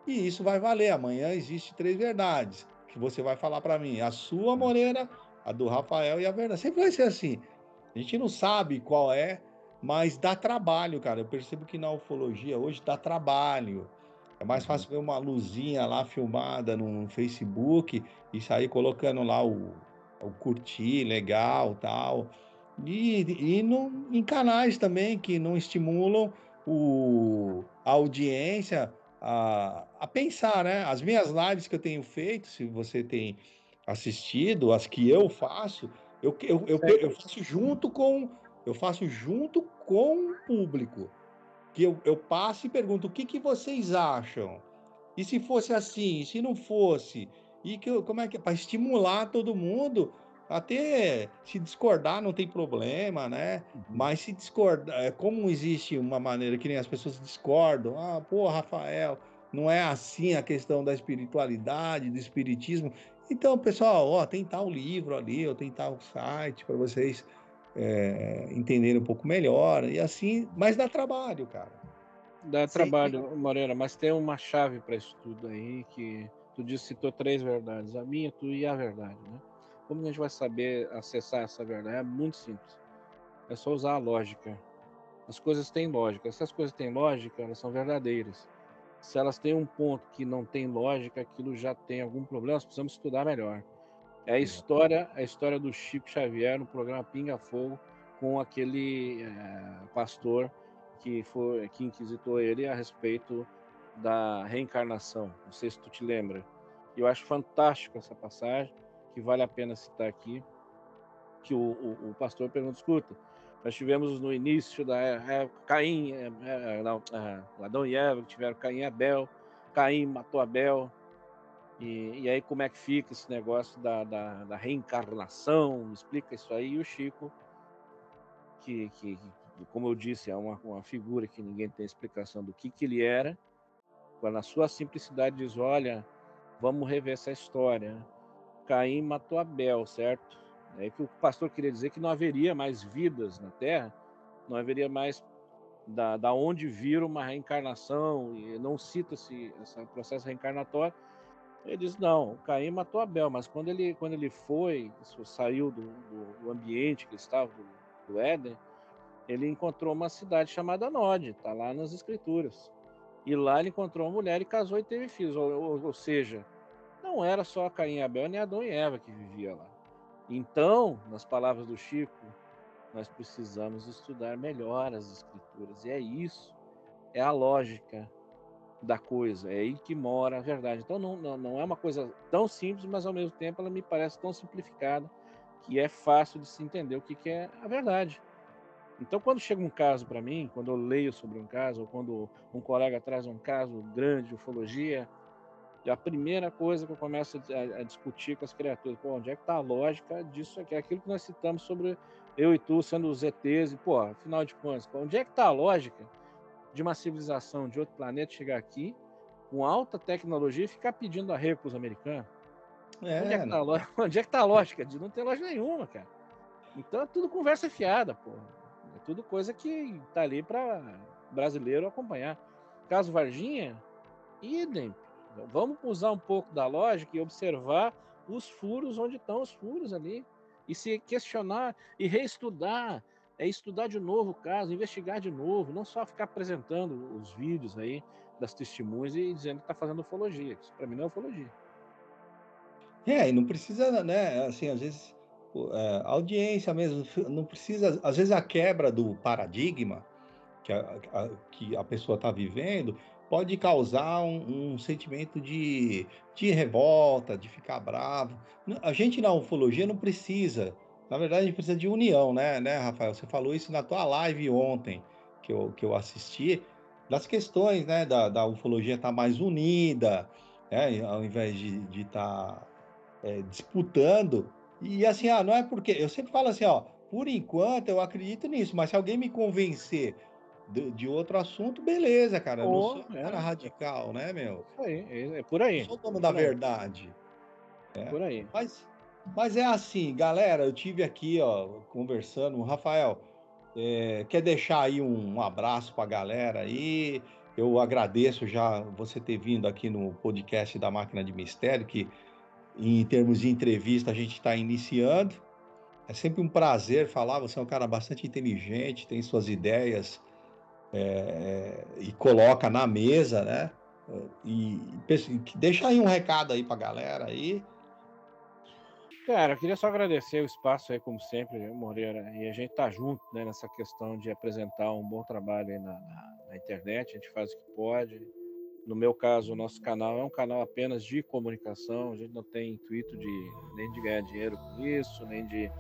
E 0.06 0.28
isso 0.28 0.44
vai 0.44 0.60
valer. 0.60 0.92
Amanhã 0.92 1.30
existe 1.30 1.74
três 1.76 1.96
verdades 1.96 2.68
que 2.90 3.00
você 3.00 3.22
vai 3.22 3.38
falar 3.38 3.62
para 3.62 3.80
mim. 3.80 4.02
A 4.02 4.12
sua, 4.12 4.52
uhum. 4.52 4.58
Moreira, 4.58 5.10
a 5.46 5.52
do 5.52 5.68
Rafael 5.68 6.20
e 6.20 6.26
a 6.26 6.32
verdade. 6.32 6.60
Sempre 6.60 6.82
vai 6.82 6.92
ser 6.92 7.04
assim. 7.04 7.40
A 7.96 8.00
gente 8.00 8.18
não 8.18 8.28
sabe 8.28 8.80
qual 8.80 9.14
é, 9.14 9.40
mas 9.82 10.18
dá 10.18 10.36
trabalho, 10.36 11.00
cara. 11.00 11.22
Eu 11.22 11.26
percebo 11.26 11.66
que 11.66 11.78
na 11.78 11.92
ufologia 11.92 12.58
hoje 12.58 12.82
dá 12.84 12.98
trabalho. 12.98 13.88
É 14.40 14.44
mais 14.44 14.64
uhum. 14.64 14.68
fácil 14.68 14.90
ver 14.90 14.98
uma 14.98 15.18
luzinha 15.18 15.86
lá 15.86 16.04
filmada 16.04 16.76
no 16.76 17.08
Facebook 17.08 18.04
e 18.34 18.42
sair 18.42 18.68
colocando 18.68 19.24
lá 19.24 19.46
o, 19.46 19.72
o 20.20 20.32
curtir, 20.32 21.04
legal, 21.04 21.76
tal. 21.76 22.28
E, 22.84 23.22
e 23.22 23.64
no, 23.64 24.08
em 24.12 24.24
canais 24.24 24.78
também 24.78 25.18
que 25.18 25.40
não 25.40 25.56
estimulam 25.56 26.34
o, 26.68 27.64
a 27.86 27.92
audiência 27.92 28.94
a, 29.22 29.86
a 30.00 30.08
pensar, 30.08 30.64
né? 30.64 30.84
As 30.84 31.02
minhas 31.02 31.30
lives 31.30 31.68
que 31.68 31.76
eu 31.76 31.80
tenho 31.80 32.04
feito, 32.04 32.48
se 32.48 32.66
você 32.66 33.04
tem 33.04 33.38
assistido, 33.86 34.72
as 34.72 34.88
que 34.88 35.10
eu 35.10 35.30
faço, 35.30 35.90
eu, 36.22 36.36
eu, 36.42 36.64
eu, 36.68 36.80
eu 36.80 37.12
faço 37.12 37.44
junto 37.44 37.90
com 37.90 38.30
eu 38.66 38.74
faço 38.74 39.08
junto 39.08 39.62
com 39.86 40.32
o 40.32 40.36
público. 40.48 41.10
Que 41.74 41.84
eu, 41.84 42.00
eu 42.04 42.18
passo 42.18 42.66
e 42.66 42.70
pergunto 42.70 43.08
o 43.08 43.10
que, 43.10 43.26
que 43.26 43.38
vocês 43.38 43.94
acham? 43.94 44.60
E 45.16 45.24
se 45.24 45.40
fosse 45.40 45.74
assim, 45.74 46.22
e 46.22 46.26
se 46.26 46.42
não 46.42 46.56
fosse? 46.56 47.30
E 47.64 47.78
que, 47.78 48.02
como 48.02 48.22
é 48.22 48.28
que 48.28 48.38
é? 48.38 48.40
Para 48.40 48.54
estimular 48.54 49.28
todo 49.28 49.56
mundo 49.56 50.12
até 50.50 51.28
se 51.44 51.60
discordar 51.60 52.22
não 52.22 52.32
tem 52.32 52.48
problema, 52.48 53.28
né? 53.28 53.64
Uhum. 53.74 53.82
Mas 53.90 54.22
se 54.22 54.32
discordar, 54.32 55.04
é, 55.04 55.12
como 55.12 55.50
existe 55.50 55.98
uma 55.98 56.20
maneira 56.20 56.58
que 56.58 56.68
nem 56.68 56.78
as 56.78 56.88
pessoas 56.88 57.20
discordam, 57.20 57.98
ah, 57.98 58.22
pô, 58.22 58.48
Rafael, 58.48 59.18
não 59.52 59.70
é 59.70 59.82
assim 59.82 60.36
a 60.36 60.44
questão 60.44 60.84
da 60.84 60.94
espiritualidade, 60.94 62.10
do 62.10 62.18
espiritismo. 62.18 62.92
Então, 63.30 63.58
pessoal, 63.58 64.08
ó, 64.08 64.26
tem 64.26 64.46
tal 64.46 64.70
livro 64.70 65.16
ali, 65.16 65.48
ou 65.48 65.56
tem 65.56 65.72
tal 65.72 66.00
site 66.00 66.66
para 66.66 66.76
vocês 66.76 67.26
é, 67.76 68.48
entenderem 68.52 69.02
um 69.02 69.04
pouco 69.04 69.28
melhor. 69.28 69.84
E 69.84 70.00
assim, 70.00 70.48
mas 70.56 70.76
dá 70.76 70.88
trabalho, 70.88 71.48
cara. 71.48 71.72
Dá 72.44 72.68
Sim. 72.68 72.74
trabalho, 72.74 73.36
Moreira, 73.36 73.74
mas 73.74 73.96
tem 73.96 74.12
uma 74.12 74.38
chave 74.38 74.80
para 74.80 74.96
isso 74.96 75.16
tudo 75.24 75.48
aí 75.48 75.84
que 75.96 76.30
tu 76.56 76.64
disse, 76.64 76.86
citou 76.86 77.12
três 77.12 77.42
verdades, 77.42 77.96
a 77.96 78.04
minha, 78.04 78.32
tu 78.32 78.46
e 78.46 78.66
a 78.66 78.76
verdade, 78.76 79.18
né? 79.32 79.42
Como 79.88 80.02
a 80.02 80.06
gente 80.06 80.20
vai 80.20 80.30
saber 80.30 80.88
acessar 80.94 81.44
essa 81.44 81.66
verdade? 81.66 81.98
É 81.98 82.04
muito 82.04 82.38
simples. 82.38 82.78
É 83.50 83.56
só 83.56 83.72
usar 83.72 83.94
a 83.94 83.98
lógica. 83.98 84.58
As 85.28 85.40
coisas 85.40 85.70
têm 85.70 85.88
lógica. 85.88 86.32
Se 86.32 86.44
as 86.44 86.52
coisas 86.52 86.76
têm 86.76 86.92
lógica, 86.92 87.42
elas 87.42 87.60
são 87.60 87.72
verdadeiras. 87.72 88.48
Se 89.06 89.20
elas 89.20 89.38
têm 89.38 89.54
um 89.54 89.68
ponto 89.68 90.10
que 90.14 90.26
não 90.26 90.44
tem 90.44 90.66
lógica, 90.66 91.22
aquilo 91.22 91.56
já 91.56 91.76
tem 91.76 92.02
algum 92.02 92.26
problema, 92.26 92.56
nós 92.56 92.66
precisamos 92.66 92.94
estudar 92.94 93.24
melhor. 93.24 93.64
É 94.26 94.34
a 94.34 94.40
história, 94.40 95.08
a 95.14 95.22
história 95.22 95.60
do 95.60 95.72
Chico 95.72 96.10
Xavier 96.10 96.58
no 96.58 96.66
programa 96.66 97.04
Pinga 97.04 97.38
Fogo 97.38 97.80
com 98.20 98.40
aquele 98.40 99.22
é, 99.22 99.88
pastor 99.94 100.52
que 101.02 101.22
foi 101.22 101.70
que 101.70 101.86
inquisitou 101.86 102.40
ele 102.40 102.68
a 102.68 102.74
respeito 102.74 103.46
da 103.98 104.44
reencarnação. 104.46 105.32
Não 105.46 105.52
sei 105.52 105.70
se 105.70 105.80
tu 105.80 105.90
te 105.92 106.04
lembra. 106.04 106.44
Eu 106.98 107.06
acho 107.06 107.24
fantástico 107.26 108.00
essa 108.00 108.16
passagem 108.16 108.74
que 109.14 109.22
vale 109.22 109.44
a 109.44 109.48
pena 109.48 109.76
citar 109.76 110.08
aqui, 110.08 110.44
que 111.44 111.54
o, 111.54 111.60
o, 111.60 112.10
o 112.10 112.16
pastor 112.16 112.50
pergunta, 112.50 112.80
escuta, 112.80 113.16
nós 113.66 113.74
tivemos 113.74 114.20
no 114.20 114.32
início 114.32 114.86
da 114.86 114.96
é, 114.96 115.50
Caim, 115.66 116.12
é, 116.12 116.32
é, 116.44 116.84
não, 116.84 117.02
Adão 117.60 117.84
e 117.84 117.96
Eva, 117.96 118.22
tiveram 118.22 118.54
Caim 118.54 118.78
e 118.78 118.86
Abel, 118.86 119.28
Caim 119.74 120.06
matou 120.06 120.40
Abel, 120.40 120.92
e, 121.80 122.12
e 122.22 122.30
aí 122.30 122.44
como 122.44 122.62
é 122.62 122.70
que 122.70 122.78
fica 122.78 123.12
esse 123.12 123.28
negócio 123.28 123.80
da, 123.80 124.04
da, 124.04 124.44
da 124.44 124.56
reencarnação, 124.56 125.92
explica 125.92 126.36
isso 126.36 126.54
aí, 126.54 126.74
e 126.74 126.78
o 126.78 126.86
Chico, 126.86 127.32
que, 128.62 128.88
que, 128.98 129.18
como 129.74 129.88
eu 129.88 129.96
disse, 129.96 130.30
é 130.30 130.36
uma, 130.36 130.62
uma 130.64 130.84
figura 130.84 131.26
que 131.26 131.42
ninguém 131.42 131.68
tem 131.68 131.88
explicação 131.88 132.44
do 132.44 132.54
que, 132.54 132.70
que 132.70 132.86
ele 132.86 133.04
era, 133.04 133.36
na 134.22 134.44
sua 134.44 134.68
simplicidade 134.68 135.38
diz, 135.38 135.58
olha, 135.58 136.06
vamos 136.62 136.88
rever 136.88 137.14
essa 137.14 137.32
história, 137.32 137.98
Caim 138.68 139.02
matou 139.02 139.40
Abel, 139.40 139.88
certo? 139.88 140.45
É 140.78 140.90
que 140.90 141.04
o 141.04 141.08
pastor 141.22 141.50
queria 141.50 141.72
dizer 141.72 141.90
que 141.90 142.00
não 142.00 142.10
haveria 142.10 142.54
mais 142.54 142.84
vidas 142.84 143.40
na 143.40 143.50
Terra, 143.52 143.94
não 144.50 144.58
haveria 144.58 144.90
mais 144.90 145.24
da, 145.88 146.18
da 146.18 146.34
onde 146.34 146.68
vir 146.68 147.04
uma 147.04 147.24
reencarnação, 147.24 148.36
e 148.36 148.58
não 148.60 148.78
cita-se 148.78 149.54
esse 149.62 149.86
processo 149.88 150.26
reencarnatório. 150.26 150.94
Ele 151.66 151.78
diz, 151.78 151.98
não, 151.98 152.38
Caim 152.46 152.70
matou 152.70 153.02
Abel, 153.02 153.30
mas 153.30 153.48
quando 153.48 153.70
ele, 153.70 153.96
quando 153.96 154.14
ele 154.14 154.30
foi, 154.30 154.92
saiu 155.24 155.72
do, 155.72 155.82
do, 156.42 156.52
ambiente 156.52 157.08
que 157.08 157.16
estava, 157.16 157.52
do, 157.54 158.14
do, 158.14 158.20
Éden, 158.20 158.56
ele 159.28 159.48
encontrou 159.48 159.94
uma 159.94 160.08
cidade 160.08 160.52
chamada 160.52 160.90
Nod, 160.92 161.30
está 161.30 161.54
lá 161.54 161.74
nas 161.74 161.92
escrituras. 161.92 162.72
E 163.26 163.36
lá 163.36 163.60
ele 163.60 163.70
encontrou 163.70 164.08
uma 164.08 164.14
mulher 164.14 164.40
e 164.42 164.46
casou 164.46 164.78
e 164.78 164.84
teve 164.84 165.08
filhos, 165.08 165.36
ou, 165.36 165.52
ou, 165.52 165.86
ou 165.86 165.94
seja, 165.94 166.46
não 167.02 167.26
era 167.26 167.44
só 167.44 167.68
Caim 167.68 167.96
e 167.96 168.02
Abel, 168.04 168.30
nem 168.30 168.40
Adão 168.40 168.62
e 168.62 168.70
Eva 168.70 169.00
que 169.00 169.12
vivia 169.12 169.56
lá. 169.56 169.75
Então, 170.30 171.00
nas 171.10 171.24
palavras 171.24 171.68
do 171.68 171.78
Chico, 171.78 172.26
nós 172.94 173.08
precisamos 173.08 173.88
estudar 173.88 174.38
melhor 174.38 174.94
as 174.94 175.12
escrituras. 175.12 175.84
E 175.86 175.92
é 175.92 176.00
isso, 176.00 176.56
é 177.14 177.22
a 177.22 177.32
lógica 177.32 178.10
da 178.82 178.98
coisa, 178.98 179.52
é 179.52 179.60
aí 179.60 179.78
que 179.78 179.96
mora 179.96 180.38
a 180.38 180.42
verdade. 180.42 180.82
Então 180.82 181.00
não, 181.00 181.38
não, 181.38 181.60
é 181.60 181.64
uma 181.64 181.76
coisa 181.76 182.10
tão 182.30 182.48
simples, 182.48 182.86
mas 182.86 183.06
ao 183.06 183.14
mesmo 183.14 183.32
tempo 183.32 183.62
ela 183.62 183.70
me 183.70 183.82
parece 183.82 184.20
tão 184.20 184.32
simplificada 184.32 185.10
que 185.64 185.80
é 185.80 185.88
fácil 185.88 186.40
de 186.40 186.48
se 186.48 186.64
entender 186.64 186.96
o 186.96 187.02
que, 187.02 187.16
que 187.16 187.30
é 187.30 187.50
a 187.62 187.68
verdade. 187.68 188.22
Então, 189.02 189.20
quando 189.20 189.40
chega 189.40 189.62
um 189.62 189.70
caso 189.70 190.06
para 190.06 190.22
mim, 190.22 190.50
quando 190.54 190.72
eu 190.72 190.78
leio 190.78 191.12
sobre 191.12 191.38
um 191.38 191.46
caso, 191.46 191.82
ou 191.82 191.88
quando 191.88 192.30
um 192.54 192.62
colega 192.62 193.02
traz 193.02 193.26
um 193.26 193.38
caso 193.38 193.82
grande 193.94 194.30
de 194.30 194.36
ufologia, 194.36 195.10
e 195.86 195.92
a 195.92 195.96
primeira 195.96 196.50
coisa 196.50 196.86
que 196.86 196.92
eu 196.92 196.98
começo 196.98 197.38
a, 197.38 197.80
a 197.80 197.84
discutir 197.84 198.36
com 198.36 198.44
as 198.44 198.52
criaturas, 198.52 198.98
pô, 199.02 199.14
onde 199.14 199.30
é 199.30 199.36
que 199.36 199.44
está 199.44 199.54
a 199.54 199.60
lógica 199.60 200.24
disso 200.24 200.60
aqui? 200.60 200.76
Aquilo 200.76 201.02
que 201.02 201.08
nós 201.08 201.22
citamos 201.22 201.62
sobre 201.62 201.96
eu 202.36 202.54
e 202.56 202.60
tu 202.60 202.82
sendo 202.82 203.08
os 203.08 203.24
ETs, 203.24 203.74
e, 203.74 203.78
pô, 203.78 204.00
afinal 204.00 204.44
de 204.44 204.56
contas, 204.56 204.90
onde 204.94 205.16
é 205.16 205.24
que 205.24 205.30
está 205.30 205.46
a 205.46 205.52
lógica 205.52 206.04
de 206.74 206.82
uma 206.82 206.96
civilização 206.96 207.70
de 207.70 207.80
outro 207.80 207.96
planeta 207.96 208.34
chegar 208.34 208.58
aqui 208.58 208.96
com 209.50 209.64
alta 209.64 210.00
tecnologia 210.00 210.66
e 210.66 210.68
ficar 210.68 210.92
pedindo 210.92 211.32
arrego 211.32 211.62
para 211.62 211.68
os 211.68 211.76
americanos? 211.76 212.26
É, 213.04 213.22
onde, 213.22 213.34
é 213.34 213.40
que 213.40 213.50
tá 213.50 213.58
a 213.58 213.64
onde 214.04 214.20
é 214.20 214.24
que 214.24 214.30
tá 214.30 214.40
a 214.40 214.46
lógica? 214.46 214.84
De 214.84 215.00
não 215.00 215.10
ter 215.10 215.22
lógica 215.22 215.48
nenhuma, 215.48 215.86
cara. 215.86 216.08
Então 216.76 217.02
é 217.02 217.06
tudo 217.06 217.30
conversa 217.30 217.70
fiada, 217.70 218.16
pô. 218.16 218.32
É 218.32 219.00
tudo 219.06 219.22
coisa 219.22 219.54
que 219.54 220.02
tá 220.14 220.22
ali 220.22 220.42
para 220.42 220.82
brasileiro 221.32 221.88
acompanhar. 221.88 222.38
Caso 222.90 223.12
Varginha, 223.12 223.80
idem. 224.42 224.94
Vamos 225.52 225.78
usar 225.84 226.12
um 226.12 226.18
pouco 226.18 226.54
da 226.54 226.68
lógica 226.68 227.16
e 227.16 227.22
observar 227.22 227.94
os 228.28 228.50
furos 228.50 228.98
onde 228.98 229.18
estão 229.18 229.42
os 229.42 229.52
furos 229.52 229.94
ali 229.94 230.26
e 230.68 230.74
se 230.74 231.00
questionar 231.00 231.76
e 232.00 232.08
reestudar, 232.08 233.04
é 233.38 233.48
estudar 233.48 233.88
de 233.88 234.00
novo 234.00 234.32
o 234.32 234.34
caso, 234.34 234.74
investigar 234.74 235.20
de 235.20 235.30
novo, 235.30 235.72
não 235.72 235.86
só 235.86 236.06
ficar 236.06 236.24
apresentando 236.24 237.16
os 237.16 237.34
vídeos 237.34 237.78
aí 237.78 238.04
das 238.40 238.54
testemunhas 238.54 239.16
e 239.16 239.34
dizendo 239.34 239.58
que 239.58 239.64
está 239.64 239.74
fazendo 239.74 240.00
ufologia. 240.00 240.58
Isso 240.60 240.74
para 240.74 240.88
mim 240.88 240.96
não 240.96 241.04
é 241.04 241.08
ufologia. 241.08 241.52
É, 243.06 243.30
e 243.30 243.32
não 243.32 243.46
precisa, 243.46 244.04
né? 244.04 244.46
Assim, 244.46 244.70
às 244.70 244.80
vezes 244.80 245.16
é, 245.74 246.02
a 246.04 246.10
audiência 246.10 246.74
mesmo 246.74 247.06
não 247.30 247.46
precisa, 247.46 248.00
às 248.04 248.18
vezes 248.18 248.32
a 248.32 248.42
quebra 248.42 248.92
do 248.92 249.16
paradigma 249.16 250.04
que 250.64 250.74
a, 250.74 250.80
a 251.14 251.30
que 251.52 251.78
a 251.78 251.84
pessoa 251.84 252.16
está 252.16 252.32
vivendo 252.32 252.98
pode 253.30 253.56
causar 253.58 254.22
um, 254.22 254.74
um 254.74 254.78
sentimento 254.78 255.40
de, 255.40 256.06
de 256.36 256.52
revolta, 256.52 257.38
de 257.38 257.50
ficar 257.50 257.80
bravo. 257.80 258.38
A 258.82 258.94
gente 258.94 259.22
na 259.22 259.32
ufologia 259.34 259.86
não 259.86 259.98
precisa 259.98 260.74
na 261.10 261.18
verdade, 261.18 261.44
a 261.44 261.46
gente 261.46 261.56
precisa 261.56 261.78
de 261.78 261.88
união, 261.88 262.34
né, 262.34 262.60
né, 262.60 262.78
Rafael? 262.78 263.14
Você 263.14 263.26
falou 263.28 263.54
isso 263.54 263.72
na 263.72 263.84
tua 263.84 264.04
live 264.04 264.50
ontem, 264.50 265.04
que 265.44 265.52
eu, 265.52 265.72
que 265.76 265.86
eu 265.86 265.96
assisti, 265.96 266.62
das 267.10 267.28
questões, 267.28 267.86
né, 267.86 268.06
da, 268.06 268.30
da 268.30 268.46
ufologia 268.46 268.96
estar 268.96 269.10
tá 269.10 269.14
mais 269.14 269.40
unida, 269.40 270.28
né, 270.72 271.02
ao 271.04 271.24
invés 271.24 271.56
de 271.56 272.02
estar 272.02 272.56
tá, 272.56 272.68
é, 273.24 273.42
disputando. 273.44 274.50
E 274.82 275.06
assim, 275.06 275.30
ah, 275.30 275.44
não 275.44 275.54
é 275.54 275.62
porque. 275.62 275.92
Eu 275.92 276.10
sempre 276.10 276.32
falo 276.32 276.48
assim, 276.48 276.66
ó, 276.66 276.82
por 277.12 277.28
enquanto 277.28 277.90
eu 277.90 278.02
acredito 278.02 278.48
nisso, 278.48 278.76
mas 278.76 278.90
se 278.90 278.96
alguém 278.96 279.16
me 279.16 279.30
convencer 279.30 280.16
de, 280.68 280.92
de 280.92 281.08
outro 281.08 281.38
assunto, 281.38 281.82
beleza, 281.82 282.40
cara. 282.40 282.66
Oh, 282.66 282.72
não 282.72 283.04
sou 283.04 283.04
cara 283.04 283.38
é. 283.38 283.40
radical, 283.40 284.14
né, 284.14 284.34
meu? 284.34 284.66
É, 284.80 284.92
é, 284.92 285.40
é 285.40 285.44
por 285.44 285.62
aí. 285.62 285.80
Eu 285.80 285.86
sou 285.86 285.98
dono 285.98 286.20
da 286.20 286.32
verdade. 286.32 287.10
É. 287.94 288.06
Por 288.06 288.22
aí. 288.22 288.48
Mas, 288.54 288.88
mas 289.36 289.56
é 289.56 289.66
assim, 289.66 290.16
galera, 290.16 290.66
eu 290.66 290.74
tive 290.74 291.04
aqui, 291.04 291.40
ó, 291.42 291.68
conversando, 291.90 292.62
Rafael, 292.62 293.20
é, 293.76 294.26
quer 294.30 294.42
deixar 294.42 294.82
aí 294.82 295.02
um, 295.02 295.36
um 295.36 295.42
abraço 295.42 295.94
para 295.94 296.04
a 296.04 296.08
galera 296.08 296.60
aí? 296.62 297.22
Eu 297.58 297.80
agradeço 297.80 298.46
já 298.46 298.82
você 298.82 299.20
ter 299.20 299.38
vindo 299.38 299.68
aqui 299.68 299.90
no 299.90 300.14
podcast 300.16 300.78
da 300.78 300.92
Máquina 300.92 301.24
de 301.24 301.32
Mistério, 301.32 301.86
que 301.86 302.08
em 302.78 303.06
termos 303.06 303.40
de 303.40 303.50
entrevista 303.50 304.12
a 304.12 304.14
gente 304.14 304.34
está 304.34 304.56
iniciando. 304.56 305.36
É 306.08 306.14
sempre 306.14 306.42
um 306.42 306.50
prazer 306.50 307.08
falar. 307.08 307.40
Você 307.40 307.58
é 307.58 307.62
um 307.62 307.66
cara 307.66 307.88
bastante 307.88 308.28
inteligente, 308.28 309.08
tem 309.08 309.22
suas 309.22 309.48
ideias 309.48 310.22
é, 310.96 311.84
e 312.00 312.12
coloca 312.14 312.70
na 312.70 312.88
mesa, 312.88 313.44
né? 313.44 313.72
E, 314.44 314.76
e 314.76 315.58
deixa 315.58 315.88
aí 315.88 316.00
um 316.00 316.06
recado 316.06 316.54
aí 316.54 316.64
para 316.64 316.76
a 316.76 316.80
galera 316.80 317.26
aí. 317.26 317.62
Cara, 319.26 319.54
eu 319.54 319.58
queria 319.58 319.76
só 319.76 319.88
agradecer 319.88 320.42
o 320.42 320.46
espaço 320.46 320.94
aí, 320.94 321.00
como 321.00 321.20
sempre, 321.20 321.58
Moreira, 321.74 322.32
e 322.36 322.48
a 322.48 322.54
gente 322.54 322.76
tá 322.76 322.92
junto 322.92 323.22
né, 323.34 323.44
nessa 323.44 323.68
questão 323.70 324.18
de 324.20 324.30
apresentar 324.30 324.94
um 324.94 325.04
bom 325.04 325.24
trabalho 325.24 325.74
aí 325.74 325.80
na, 325.80 325.94
na, 325.94 326.38
na, 326.50 326.56
internet, 326.56 327.10
a 327.10 327.14
gente 327.14 327.32
faz 327.32 327.52
o 327.52 327.58
que 327.58 327.72
pode. 327.76 328.22
No 328.86 328.96
meu 328.96 329.16
caso, 329.16 329.54
o 329.54 329.56
nosso 329.56 329.82
canal 329.82 330.20
é 330.20 330.24
um 330.24 330.30
canal 330.30 330.62
apenas 330.62 331.04
de 331.04 331.24
comunicação, 331.24 332.12
a 332.12 332.18
gente 332.18 332.36
não 332.36 332.44
tem 332.44 332.74
intuito 332.74 333.18
de 333.18 333.50
nem 333.76 333.92
de 333.94 334.02
ganhar 334.04 334.22
dinheiro 334.22 334.58
com 334.58 334.86
isso, 334.86 335.26
nem 335.26 335.44
de, 335.48 335.72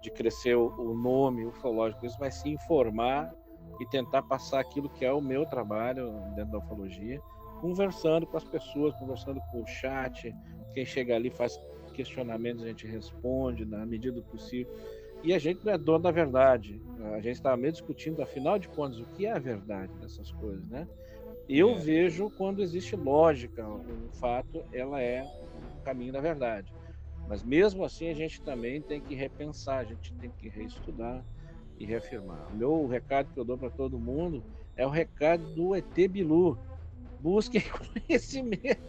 de 0.00 0.10
crescer 0.10 0.56
o, 0.56 0.68
o 0.68 0.94
nome 0.94 1.44
ufológico, 1.44 2.06
isso 2.06 2.18
vai 2.18 2.30
se 2.30 2.48
informar 2.48 3.30
e 3.80 3.86
tentar 3.86 4.22
passar 4.22 4.60
aquilo 4.60 4.88
que 4.88 5.04
é 5.04 5.12
o 5.12 5.20
meu 5.20 5.46
trabalho 5.46 6.10
dentro 6.34 6.52
da 6.52 6.58
ufologia, 6.58 7.20
conversando 7.60 8.26
com 8.26 8.36
as 8.36 8.44
pessoas, 8.44 8.94
conversando 8.96 9.40
com 9.50 9.62
o 9.62 9.66
chat, 9.66 10.34
quem 10.72 10.84
chega 10.84 11.14
ali 11.14 11.30
faz 11.30 11.58
questionamentos 11.92 12.62
a 12.62 12.68
gente 12.68 12.86
responde 12.86 13.64
na 13.64 13.84
medida 13.84 14.20
do 14.20 14.22
possível. 14.22 14.72
E 15.24 15.34
a 15.34 15.38
gente 15.38 15.64
não 15.64 15.72
é 15.72 15.78
dono 15.78 16.04
da 16.04 16.12
verdade. 16.12 16.80
A 17.12 17.20
gente 17.20 17.34
estava 17.34 17.56
meio 17.56 17.72
discutindo, 17.72 18.22
afinal 18.22 18.56
de 18.56 18.68
contas, 18.68 19.00
o 19.00 19.04
que 19.06 19.26
é 19.26 19.32
a 19.32 19.38
verdade 19.38 19.92
dessas 19.94 20.30
coisas, 20.30 20.64
né? 20.68 20.86
Eu 21.48 21.70
é. 21.70 21.74
vejo 21.74 22.30
quando 22.30 22.62
existe 22.62 22.94
lógica, 22.94 23.66
um 23.66 24.08
fato, 24.12 24.64
ela 24.72 25.02
é 25.02 25.24
o 25.80 25.82
caminho 25.82 26.12
da 26.12 26.20
verdade. 26.20 26.72
Mas 27.26 27.42
mesmo 27.42 27.84
assim, 27.84 28.08
a 28.08 28.14
gente 28.14 28.40
também 28.42 28.80
tem 28.80 29.00
que 29.00 29.14
repensar, 29.14 29.78
a 29.78 29.84
gente 29.84 30.14
tem 30.14 30.30
que 30.30 30.48
reestudar 30.48 31.24
e 31.78 31.84
reafirmar. 31.84 32.48
O 32.52 32.56
meu 32.56 32.86
recado 32.86 33.32
que 33.32 33.38
eu 33.38 33.44
dou 33.44 33.56
para 33.56 33.70
todo 33.70 33.98
mundo 33.98 34.42
é 34.76 34.86
o 34.86 34.90
recado 34.90 35.44
do 35.54 35.74
ET 35.74 35.94
Bilu. 36.08 36.58
Busquem 37.20 37.62
conhecimento 38.06 38.80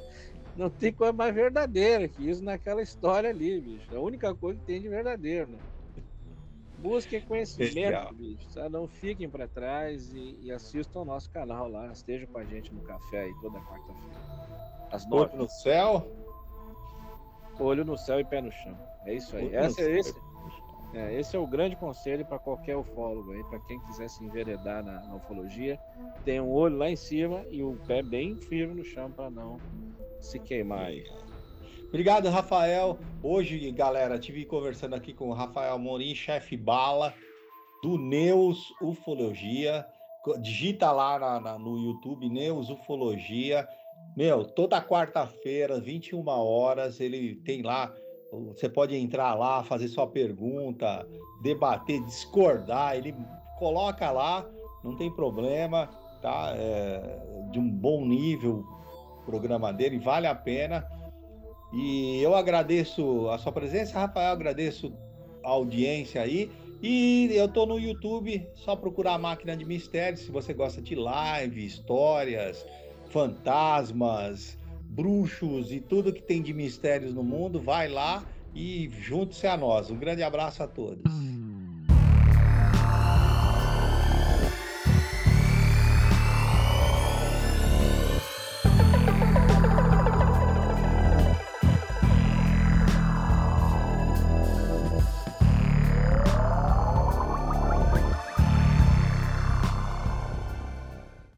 não 0.59 0.69
tem 0.69 0.91
coisa 0.91 1.13
mais 1.13 1.33
verdadeira 1.33 2.05
que 2.09 2.29
isso 2.29 2.43
naquela 2.43 2.81
história 2.81 3.29
ali, 3.29 3.61
bicho. 3.61 3.87
É 3.93 3.95
a 3.95 4.01
única 4.01 4.35
coisa 4.35 4.59
que 4.59 4.65
tem 4.65 4.81
de 4.81 4.89
verdadeiro, 4.89 5.51
né? 5.51 5.57
Busquem 6.79 7.21
conhecimento, 7.21 8.13
bicho. 8.13 8.45
Tá? 8.53 8.69
Não 8.69 8.85
fiquem 8.85 9.29
para 9.29 9.47
trás 9.47 10.13
e, 10.13 10.37
e, 10.41 10.51
assistam 10.51 10.99
ao 10.99 11.05
nosso 11.05 11.29
canal 11.31 11.69
lá. 11.69 11.87
Estejam 11.93 12.27
com 12.27 12.39
a 12.39 12.43
gente 12.43 12.73
no 12.73 12.81
café 12.81 13.21
aí 13.21 13.33
toda 13.41 13.57
quarta-feira. 13.59 14.89
Às 14.91 15.09
nove. 15.09 15.31
Olho 15.31 15.37
no 15.43 15.49
céu? 15.49 16.07
Olho 17.57 17.85
no 17.85 17.97
céu 17.97 18.19
e 18.19 18.25
pé 18.25 18.41
no 18.41 18.51
chão. 18.51 18.77
É 19.05 19.13
isso 19.13 19.35
aí. 19.37 19.55
Essa, 19.55 19.81
esse, 19.81 20.13
é, 20.93 21.19
esse 21.19 21.35
é 21.35 21.39
o 21.39 21.45
grande 21.45 21.75
conselho 21.75 22.25
para 22.25 22.39
qualquer 22.39 22.75
ufólogo 22.75 23.31
aí, 23.31 23.43
para 23.43 23.59
quem 23.59 23.79
quiser 23.81 24.09
se 24.09 24.23
enveredar 24.23 24.83
na, 24.83 25.01
na 25.01 25.15
ufologia. 25.15 25.79
Tem 26.25 26.41
um 26.41 26.49
olho 26.49 26.77
lá 26.77 26.89
em 26.89 26.95
cima 26.95 27.45
e 27.49 27.61
o 27.61 27.75
pé 27.85 28.01
bem 28.01 28.35
firme 28.35 28.75
no 28.75 28.83
chão 28.83 29.11
para 29.11 29.29
não 29.29 29.57
se 30.19 30.39
queimar 30.39 30.85
aí. 30.85 31.03
Obrigado, 31.87 32.29
Rafael. 32.29 32.99
Hoje, 33.21 33.71
galera, 33.71 34.19
tive 34.19 34.45
conversando 34.45 34.95
aqui 34.95 35.13
com 35.13 35.29
o 35.29 35.33
Rafael 35.33 35.77
Morim, 35.79 36.13
chefe 36.13 36.55
bala 36.55 37.13
do 37.81 37.97
Neus 37.97 38.73
Ufologia. 38.81 39.85
Digita 40.41 40.91
lá 40.91 41.17
na, 41.17 41.39
na, 41.39 41.59
no 41.59 41.77
YouTube 41.77 42.29
Neus 42.29 42.69
Ufologia. 42.69 43.67
Meu, 44.15 44.43
toda 44.43 44.81
quarta-feira, 44.81 45.79
21 45.79 46.27
horas, 46.27 46.99
ele 46.99 47.35
tem 47.35 47.61
lá. 47.61 47.93
Você 48.31 48.69
pode 48.69 48.95
entrar 48.95 49.33
lá, 49.33 49.63
fazer 49.63 49.87
sua 49.87 50.05
pergunta, 50.07 51.07
debater, 51.41 52.03
discordar. 52.05 52.95
Ele 52.95 53.15
coloca 53.57 54.09
lá, 54.11 54.47
não 54.83 54.95
tem 54.95 55.11
problema, 55.11 55.89
tá? 56.21 56.53
É, 56.55 57.19
de 57.51 57.59
um 57.59 57.69
bom 57.69 58.05
nível, 58.05 58.63
programa 59.25 59.73
dele, 59.73 59.97
vale 59.97 60.27
a 60.27 60.35
pena. 60.35 60.85
E 61.73 62.21
eu 62.21 62.35
agradeço 62.35 63.29
a 63.29 63.37
sua 63.37 63.51
presença, 63.51 63.99
Rafael, 63.99 64.31
agradeço 64.31 64.93
a 65.43 65.49
audiência 65.49 66.21
aí. 66.21 66.51
E 66.81 67.29
eu 67.33 67.47
tô 67.47 67.65
no 67.65 67.77
YouTube, 67.77 68.47
só 68.55 68.75
procurar 68.75 69.15
a 69.15 69.17
Máquina 69.17 69.55
de 69.55 69.65
Mistérios, 69.65 70.21
se 70.21 70.31
você 70.31 70.53
gosta 70.53 70.81
de 70.81 70.95
live, 70.95 71.65
histórias, 71.65 72.65
fantasmas, 73.09 74.57
bruxos 74.89 75.71
e 75.71 75.79
tudo 75.79 76.11
que 76.11 76.21
tem 76.21 76.41
de 76.41 76.53
mistérios 76.53 77.13
no 77.13 77.23
mundo, 77.23 77.61
vai 77.61 77.87
lá 77.87 78.25
e 78.53 78.89
junte-se 78.99 79.45
a 79.45 79.55
nós. 79.55 79.91
Um 79.91 79.97
grande 79.97 80.23
abraço 80.23 80.63
a 80.63 80.67
todos. 80.67 81.03